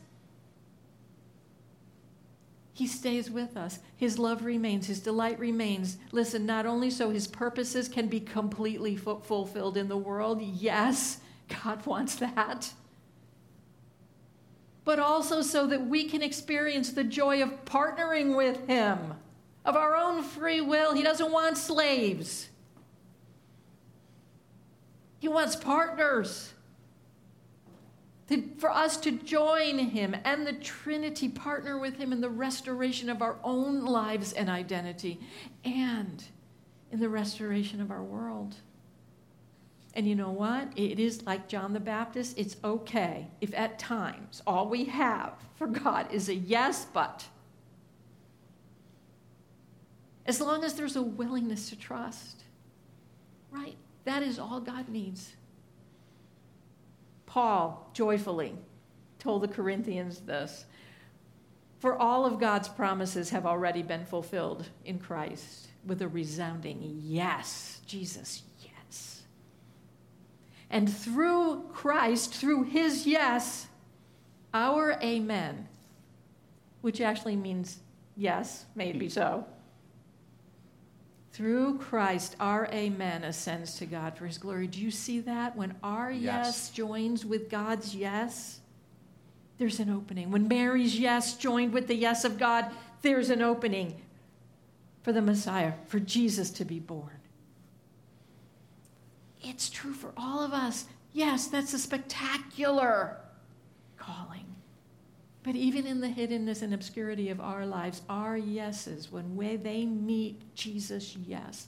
He 2.73 2.87
stays 2.87 3.29
with 3.29 3.55
us. 3.55 3.79
His 3.95 4.17
love 4.17 4.43
remains, 4.43 4.87
His 4.87 4.99
delight 4.99 5.39
remains. 5.39 5.97
Listen, 6.11 6.45
not 6.45 6.65
only 6.65 6.89
so 6.89 7.11
His 7.11 7.27
purposes 7.27 7.87
can 7.87 8.07
be 8.07 8.19
completely 8.19 8.95
fu- 8.95 9.19
fulfilled 9.19 9.77
in 9.77 9.87
the 9.87 9.97
world, 9.97 10.41
yes, 10.41 11.19
God 11.63 11.85
wants 11.85 12.15
that, 12.15 12.73
but 14.83 14.99
also 14.99 15.41
so 15.41 15.67
that 15.67 15.85
we 15.85 16.05
can 16.05 16.23
experience 16.23 16.91
the 16.91 17.03
joy 17.03 17.43
of 17.43 17.65
partnering 17.65 18.35
with 18.35 18.67
Him 18.67 19.13
of 19.65 19.75
our 19.75 19.95
own 19.95 20.23
free 20.23 20.61
will. 20.61 20.95
He 20.95 21.03
doesn't 21.03 21.31
want 21.31 21.57
slaves, 21.57 22.49
He 25.19 25.27
wants 25.27 25.55
partners. 25.55 26.53
To, 28.29 28.43
for 28.57 28.69
us 28.69 28.97
to 28.97 29.11
join 29.11 29.79
Him 29.79 30.13
and 30.25 30.45
the 30.45 30.53
Trinity 30.53 31.29
partner 31.29 31.79
with 31.79 31.97
Him 31.97 32.11
in 32.11 32.19
the 32.19 32.29
restoration 32.29 33.09
of 33.09 33.21
our 33.21 33.37
own 33.43 33.85
lives 33.85 34.33
and 34.33 34.49
identity 34.49 35.19
and 35.63 36.23
in 36.91 36.99
the 36.99 37.07
restoration 37.07 37.79
of 37.79 37.89
our 37.89 38.03
world. 38.03 38.55
And 39.93 40.05
you 40.05 40.13
know 40.13 40.29
what? 40.29 40.73
It 40.75 40.99
is 40.99 41.25
like 41.25 41.47
John 41.47 41.73
the 41.73 41.79
Baptist. 41.79 42.37
It's 42.37 42.57
okay 42.63 43.27
if 43.41 43.53
at 43.55 43.79
times 43.79 44.41
all 44.45 44.69
we 44.69 44.85
have 44.85 45.33
for 45.55 45.65
God 45.65 46.11
is 46.11 46.29
a 46.29 46.35
yes, 46.35 46.85
but. 46.85 47.25
As 50.25 50.39
long 50.41 50.63
as 50.63 50.73
there's 50.73 50.97
a 50.97 51.01
willingness 51.01 51.69
to 51.69 51.75
trust, 51.77 52.43
right? 53.49 53.77
That 54.07 54.23
is 54.23 54.39
all 54.39 54.61
God 54.61 54.87
needs. 54.87 55.35
Paul 57.25 57.89
joyfully 57.93 58.55
told 59.19 59.43
the 59.43 59.49
Corinthians 59.49 60.21
this 60.21 60.63
For 61.79 61.97
all 61.97 62.25
of 62.25 62.39
God's 62.39 62.69
promises 62.69 63.31
have 63.31 63.45
already 63.45 63.81
been 63.81 64.05
fulfilled 64.05 64.69
in 64.85 64.97
Christ 64.97 65.67
with 65.85 66.01
a 66.01 66.07
resounding 66.07 67.01
yes. 67.03 67.81
Jesus, 67.85 68.43
yes. 68.61 69.23
And 70.69 70.89
through 70.89 71.63
Christ, 71.73 72.33
through 72.33 72.63
his 72.63 73.05
yes, 73.05 73.67
our 74.53 74.93
amen, 75.03 75.67
which 76.79 77.01
actually 77.01 77.35
means 77.35 77.79
yes, 78.15 78.67
may 78.73 78.91
it 78.91 78.99
be 78.99 79.09
so. 79.09 79.45
Through 81.37 81.77
Christ, 81.77 82.35
our 82.39 82.67
amen 82.73 83.23
ascends 83.23 83.75
to 83.75 83.85
God 83.85 84.17
for 84.17 84.25
his 84.25 84.39
glory. 84.39 84.65
Do 84.65 84.81
you 84.81 84.89
see 84.89 85.19
that? 85.19 85.55
When 85.55 85.75
our 85.83 86.09
yes, 86.09 86.23
Yes. 86.23 86.69
joins 86.71 87.23
with 87.27 87.47
God's 87.47 87.93
yes, 87.93 88.59
there's 89.59 89.79
an 89.79 89.91
opening. 89.91 90.31
When 90.31 90.47
Mary's 90.47 90.99
yes 90.99 91.37
joined 91.37 91.73
with 91.73 91.85
the 91.85 91.93
yes 91.93 92.25
of 92.25 92.39
God, 92.39 92.71
there's 93.03 93.29
an 93.29 93.43
opening 93.43 94.01
for 95.03 95.13
the 95.13 95.21
Messiah, 95.21 95.73
for 95.85 95.99
Jesus 95.99 96.49
to 96.49 96.65
be 96.65 96.79
born. 96.79 97.19
It's 99.43 99.69
true 99.69 99.93
for 99.93 100.13
all 100.17 100.43
of 100.43 100.53
us. 100.53 100.85
Yes, 101.13 101.45
that's 101.45 101.71
a 101.71 101.77
spectacular 101.79 103.15
calling. 103.95 104.36
But 105.47 105.55
even 105.55 105.87
in 105.87 106.01
the 106.01 106.09
hiddenness 106.09 106.61
and 106.61 106.73
obscurity 106.73 107.29
of 107.29 107.39
our 107.39 107.65
lives, 107.65 108.01
our 108.09 108.35
yeses, 108.35 109.09
when 109.09 109.37
we, 109.37 109.55
they 109.55 109.85
meet 109.85 110.41
Jesus' 110.55 111.15
yes, 111.15 111.67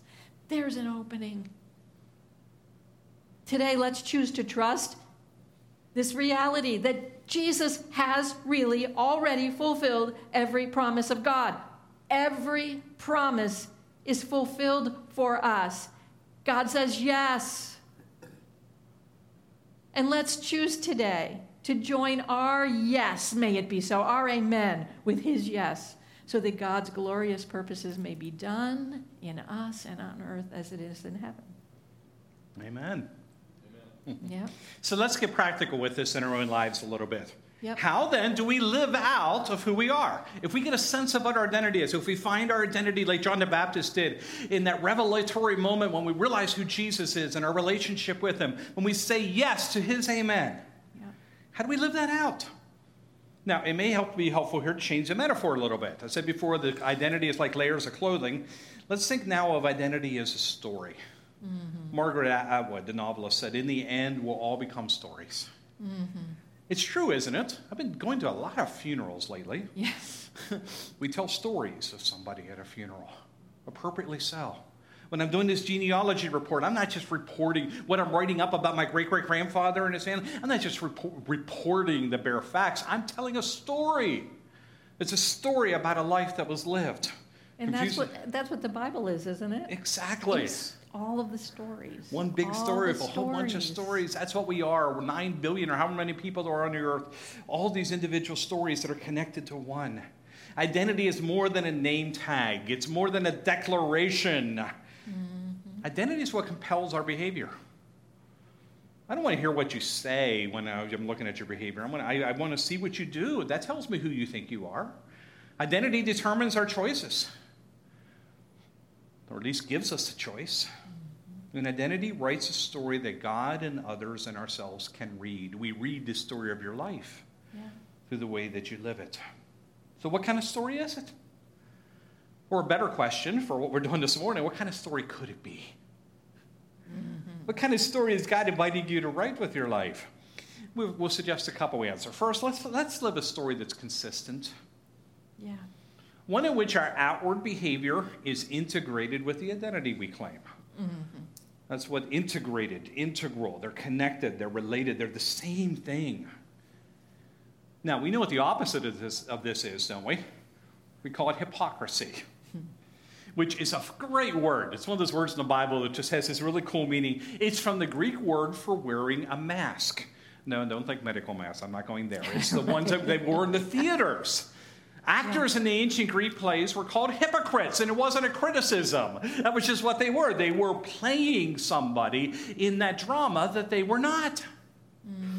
there's 0.49 0.75
an 0.75 0.85
opening. 0.85 1.49
Today, 3.45 3.77
let's 3.77 4.01
choose 4.01 4.31
to 4.31 4.43
trust 4.43 4.97
this 5.93 6.13
reality 6.13 6.75
that 6.75 7.25
Jesus 7.25 7.81
has 7.91 8.35
really 8.43 8.93
already 8.97 9.49
fulfilled 9.49 10.13
every 10.33 10.67
promise 10.67 11.09
of 11.09 11.23
God. 11.23 11.55
Every 12.09 12.83
promise 12.97 13.69
is 14.03 14.21
fulfilled 14.21 14.93
for 15.13 15.43
us. 15.45 15.87
God 16.43 16.69
says 16.69 17.01
yes. 17.01 17.77
And 19.93 20.09
let's 20.09 20.35
choose 20.35 20.75
today 20.75 21.39
to 21.63 21.75
join 21.75 22.21
our 22.21 22.65
yes, 22.65 23.33
may 23.33 23.57
it 23.57 23.69
be 23.69 23.81
so, 23.81 24.01
our 24.01 24.29
amen, 24.29 24.87
with 25.05 25.21
his 25.21 25.47
yes, 25.47 25.95
so 26.25 26.39
that 26.39 26.57
God's 26.57 26.89
glorious 26.89 27.43
purposes 27.43 27.97
may 27.97 28.15
be 28.15 28.31
done 28.31 29.03
in 29.21 29.39
us 29.39 29.85
and 29.85 29.99
on 29.99 30.21
earth 30.21 30.45
as 30.53 30.71
it 30.71 30.79
is 30.79 31.05
in 31.05 31.15
heaven. 31.15 31.43
Amen. 32.61 33.09
Yeah. 34.27 34.47
So 34.81 34.95
let's 34.95 35.17
get 35.17 35.33
practical 35.33 35.77
with 35.77 35.95
this 35.95 36.15
in 36.15 36.23
our 36.23 36.35
own 36.35 36.47
lives 36.47 36.83
a 36.83 36.85
little 36.85 37.07
bit. 37.07 37.33
Yep. 37.61 37.77
How 37.77 38.07
then 38.07 38.35
do 38.35 38.45
we 38.45 38.59
live 38.59 38.95
out 38.95 39.49
of 39.49 39.63
who 39.63 39.73
we 39.73 39.89
are? 39.89 40.25
If 40.41 40.53
we 40.53 40.61
get 40.61 40.73
a 40.73 40.77
sense 40.77 41.13
of 41.13 41.25
what 41.25 41.35
our 41.35 41.45
identity 41.45 41.81
is, 41.81 41.93
if 41.93 42.07
we 42.07 42.15
find 42.15 42.51
our 42.51 42.63
identity 42.63 43.03
like 43.03 43.21
John 43.21 43.39
the 43.39 43.45
Baptist 43.45 43.95
did 43.95 44.21
in 44.49 44.63
that 44.63 44.81
revelatory 44.81 45.57
moment 45.57 45.91
when 45.91 46.05
we 46.05 46.13
realize 46.13 46.53
who 46.53 46.63
Jesus 46.63 47.17
is 47.17 47.35
and 47.35 47.43
our 47.43 47.51
relationship 47.51 48.21
with 48.21 48.39
him, 48.39 48.57
when 48.75 48.85
we 48.85 48.93
say 48.93 49.21
yes 49.21 49.73
to 49.73 49.81
his 49.81 50.07
amen. 50.07 50.57
How 51.59 51.63
do 51.63 51.69
we 51.69 51.75
live 51.75 51.91
that 51.91 52.09
out? 52.09 52.47
Now, 53.45 53.61
it 53.63 53.73
may 53.73 53.91
help 53.91 54.15
be 54.15 54.29
helpful 54.29 54.61
here 54.61 54.73
to 54.73 54.79
change 54.79 55.09
the 55.09 55.15
metaphor 55.15 55.55
a 55.55 55.59
little 55.59 55.77
bit. 55.77 55.99
I 56.01 56.07
said 56.07 56.25
before 56.25 56.57
the 56.57 56.81
identity 56.81 57.27
is 57.27 57.37
like 57.37 57.53
layers 57.53 57.85
of 57.85 57.91
clothing. 57.91 58.45
Let's 58.87 59.05
think 59.09 59.27
now 59.27 59.53
of 59.57 59.65
identity 59.65 60.19
as 60.19 60.33
a 60.33 60.37
story. 60.37 60.95
Mm-hmm. 61.45 61.93
Margaret 61.93 62.29
Atwood, 62.29 62.85
the 62.85 62.93
novelist, 62.93 63.39
said, 63.39 63.55
In 63.55 63.67
the 63.67 63.85
end, 63.85 64.23
we'll 64.23 64.37
all 64.37 64.55
become 64.55 64.87
stories. 64.87 65.49
Mm-hmm. 65.83 66.19
It's 66.69 66.81
true, 66.81 67.11
isn't 67.11 67.35
it? 67.35 67.59
I've 67.69 67.77
been 67.77 67.91
going 67.91 68.21
to 68.21 68.29
a 68.29 68.31
lot 68.31 68.57
of 68.57 68.71
funerals 68.71 69.29
lately. 69.29 69.67
Yes. 69.75 70.29
we 70.99 71.09
tell 71.09 71.27
stories 71.27 71.91
of 71.91 71.99
somebody 71.99 72.47
at 72.49 72.59
a 72.59 72.63
funeral, 72.63 73.11
appropriately 73.67 74.19
so. 74.19 74.55
When 75.09 75.21
I'm 75.21 75.31
doing 75.31 75.47
this 75.47 75.63
genealogy 75.63 76.29
report, 76.29 76.63
I'm 76.63 76.75
not 76.75 76.89
just 76.89 77.09
reporting 77.09 77.71
what 77.87 77.99
I'm 77.99 78.11
writing 78.11 78.41
up 78.41 78.53
about 78.53 78.75
my 78.75 78.85
great 78.85 79.09
great 79.09 79.25
grandfather 79.25 79.85
and 79.85 79.93
his 79.93 80.03
family. 80.03 80.29
I'm 80.41 80.49
not 80.49 80.61
just 80.61 80.81
report, 80.81 81.13
reporting 81.27 82.09
the 82.09 82.17
bare 82.17 82.41
facts. 82.41 82.83
I'm 82.87 83.05
telling 83.07 83.37
a 83.37 83.43
story. 83.43 84.29
It's 84.99 85.13
a 85.13 85.17
story 85.17 85.73
about 85.73 85.97
a 85.97 86.01
life 86.01 86.37
that 86.37 86.47
was 86.47 86.67
lived. 86.67 87.11
And 87.57 87.73
that's 87.73 87.97
what, 87.97 88.31
that's 88.31 88.49
what 88.49 88.61
the 88.61 88.69
Bible 88.69 89.07
is, 89.07 89.27
isn't 89.27 89.51
it? 89.51 89.65
Exactly. 89.69 90.43
It's 90.43 90.75
all 90.93 91.19
of 91.19 91.31
the 91.31 91.37
stories. 91.37 92.07
One 92.09 92.29
big 92.29 92.47
All 92.47 92.53
story 92.53 92.91
of 92.91 93.01
a 93.01 93.03
whole 93.03 93.31
bunch 93.31 93.53
of 93.53 93.63
stories. 93.63 94.13
That's 94.13 94.33
what 94.33 94.47
we 94.47 94.61
are. 94.61 94.93
We're 94.93 95.01
nine 95.01 95.33
billion 95.33 95.69
or 95.69 95.75
however 95.75 95.95
many 95.95 96.13
people 96.13 96.43
there 96.43 96.53
are 96.53 96.65
on 96.65 96.71
the 96.71 96.79
earth. 96.79 97.37
All 97.47 97.69
these 97.69 97.91
individual 97.91 98.35
stories 98.35 98.81
that 98.81 98.91
are 98.91 98.95
connected 98.95 99.47
to 99.47 99.55
one. 99.55 100.01
Identity 100.57 101.07
is 101.07 101.21
more 101.21 101.47
than 101.47 101.65
a 101.65 101.71
name 101.71 102.11
tag, 102.11 102.69
it's 102.69 102.87
more 102.87 103.09
than 103.09 103.25
a 103.25 103.31
declaration. 103.31 104.63
Identity 105.85 106.21
is 106.21 106.33
what 106.33 106.45
compels 106.47 106.93
our 106.93 107.03
behavior. 107.03 107.49
I 109.07 109.15
don't 109.15 109.23
want 109.23 109.35
to 109.35 109.39
hear 109.39 109.51
what 109.51 109.73
you 109.73 109.79
say 109.79 110.47
when 110.47 110.67
I'm 110.67 111.07
looking 111.07 111.27
at 111.27 111.39
your 111.39 111.47
behavior. 111.47 111.83
I'm 111.83 111.91
gonna, 111.91 112.03
I, 112.03 112.19
I 112.19 112.31
want 112.33 112.51
to 112.51 112.57
see 112.57 112.77
what 112.77 112.99
you 112.99 113.05
do. 113.05 113.43
That 113.43 113.61
tells 113.61 113.89
me 113.89 113.97
who 113.97 114.09
you 114.09 114.25
think 114.25 114.51
you 114.51 114.67
are. 114.67 114.91
Identity 115.59 116.03
determines 116.03 116.55
our 116.55 116.65
choices, 116.65 117.29
or 119.29 119.37
at 119.37 119.43
least 119.43 119.67
gives 119.67 119.91
us 119.91 120.11
a 120.11 120.15
choice. 120.15 120.67
An 121.53 121.65
identity 121.65 122.11
writes 122.11 122.49
a 122.49 122.53
story 122.53 122.99
that 122.99 123.21
God 123.21 123.63
and 123.63 123.83
others 123.85 124.27
and 124.27 124.37
ourselves 124.37 124.87
can 124.87 125.17
read. 125.17 125.55
We 125.55 125.71
read 125.71 126.05
the 126.05 126.13
story 126.13 126.51
of 126.51 126.61
your 126.61 126.75
life 126.75 127.23
Yeah. 127.55 127.61
through 128.07 128.19
the 128.19 128.27
way 128.27 128.47
that 128.49 128.69
you 128.69 128.77
live 128.77 128.99
it. 128.99 129.19
So, 130.03 130.09
what 130.09 130.23
kind 130.23 130.37
of 130.37 130.43
story 130.43 130.77
is 130.77 130.97
it? 130.97 131.11
Or 132.49 132.61
a 132.61 132.63
better 132.63 132.87
question 132.87 133.41
for 133.41 133.57
what 133.59 133.71
we're 133.71 133.79
doing 133.79 134.01
this 134.01 134.17
morning 134.19 134.43
what 134.43 134.55
kind 134.55 134.67
of 134.69 134.75
story 134.75 135.03
could 135.03 135.29
it 135.29 135.43
be? 135.43 135.63
What 137.45 137.57
kind 137.57 137.73
of 137.73 137.81
story 137.81 138.13
is 138.13 138.27
God 138.27 138.47
inviting 138.47 138.87
you 138.87 139.01
to 139.01 139.07
write 139.07 139.39
with 139.39 139.55
your 139.55 139.67
life? 139.67 140.07
We'll, 140.75 140.91
we'll 140.99 141.09
suggest 141.09 141.47
a 141.47 141.51
couple 141.51 141.83
answers. 141.83 142.13
First, 142.13 142.43
let's, 142.43 142.63
let's 142.63 143.01
live 143.01 143.17
a 143.17 143.23
story 143.23 143.55
that's 143.55 143.73
consistent, 143.73 144.53
Yeah. 145.39 145.55
one 146.27 146.45
in 146.45 146.55
which 146.55 146.75
our 146.75 146.93
outward 146.95 147.43
behavior 147.43 148.05
is 148.23 148.47
integrated 148.49 149.23
with 149.23 149.39
the 149.39 149.51
identity 149.51 149.93
we 149.95 150.07
claim. 150.07 150.39
Mm-hmm. 150.79 151.19
That's 151.69 151.89
what 151.89 152.05
integrated, 152.11 152.91
integral. 152.95 153.57
They're 153.59 153.71
connected, 153.71 154.37
they're 154.37 154.47
related, 154.47 154.99
they're 154.99 155.07
the 155.07 155.19
same 155.19 155.75
thing. 155.75 156.27
Now, 157.83 157.99
we 157.99 158.11
know 158.11 158.19
what 158.19 158.29
the 158.29 158.39
opposite 158.39 158.85
of 158.85 158.99
this, 158.99 159.23
of 159.23 159.41
this 159.41 159.63
is, 159.63 159.87
don't 159.87 160.03
we? 160.03 160.19
We 161.01 161.09
call 161.09 161.29
it 161.31 161.37
hypocrisy, 161.37 162.13
which 163.35 163.59
is 163.59 163.73
a 163.73 163.83
great 163.97 164.35
word. 164.35 164.73
It's 164.73 164.87
one 164.87 164.93
of 164.93 164.99
those 164.99 165.13
words 165.13 165.33
in 165.33 165.37
the 165.37 165.43
Bible 165.43 165.81
that 165.83 165.93
just 165.93 166.11
has 166.11 166.27
this 166.27 166.41
really 166.41 166.61
cool 166.61 166.87
meaning. 166.87 167.21
It's 167.39 167.59
from 167.59 167.79
the 167.79 167.87
Greek 167.87 168.19
word 168.19 168.55
for 168.55 168.75
wearing 168.75 169.25
a 169.25 169.37
mask. 169.37 170.05
No, 170.45 170.65
don't 170.65 170.85
think 170.87 171.03
medical 171.03 171.33
mask. 171.33 171.63
I'm 171.63 171.71
not 171.71 171.85
going 171.85 172.09
there. 172.09 172.23
It's 172.33 172.49
the 172.49 172.61
ones 172.61 172.89
that 172.91 173.05
they 173.05 173.17
wore 173.17 173.43
in 173.43 173.51
the 173.51 173.59
theaters. 173.59 174.51
Actors 175.05 175.55
in 175.55 175.63
the 175.63 175.71
ancient 175.71 176.09
Greek 176.09 176.37
plays 176.37 176.75
were 176.75 176.83
called 176.83 177.11
hypocrites, 177.11 177.79
and 177.79 177.89
it 177.89 177.95
wasn't 177.95 178.25
a 178.25 178.29
criticism. 178.29 179.19
That 179.39 179.53
was 179.53 179.65
just 179.65 179.83
what 179.83 179.97
they 179.97 180.09
were. 180.09 180.33
They 180.33 180.51
were 180.51 180.75
playing 180.75 181.57
somebody 181.57 182.33
in 182.57 182.79
that 182.79 182.99
drama 182.99 183.49
that 183.53 183.69
they 183.69 183.81
were 183.81 183.97
not. 183.97 184.45
Mm. 185.07 185.38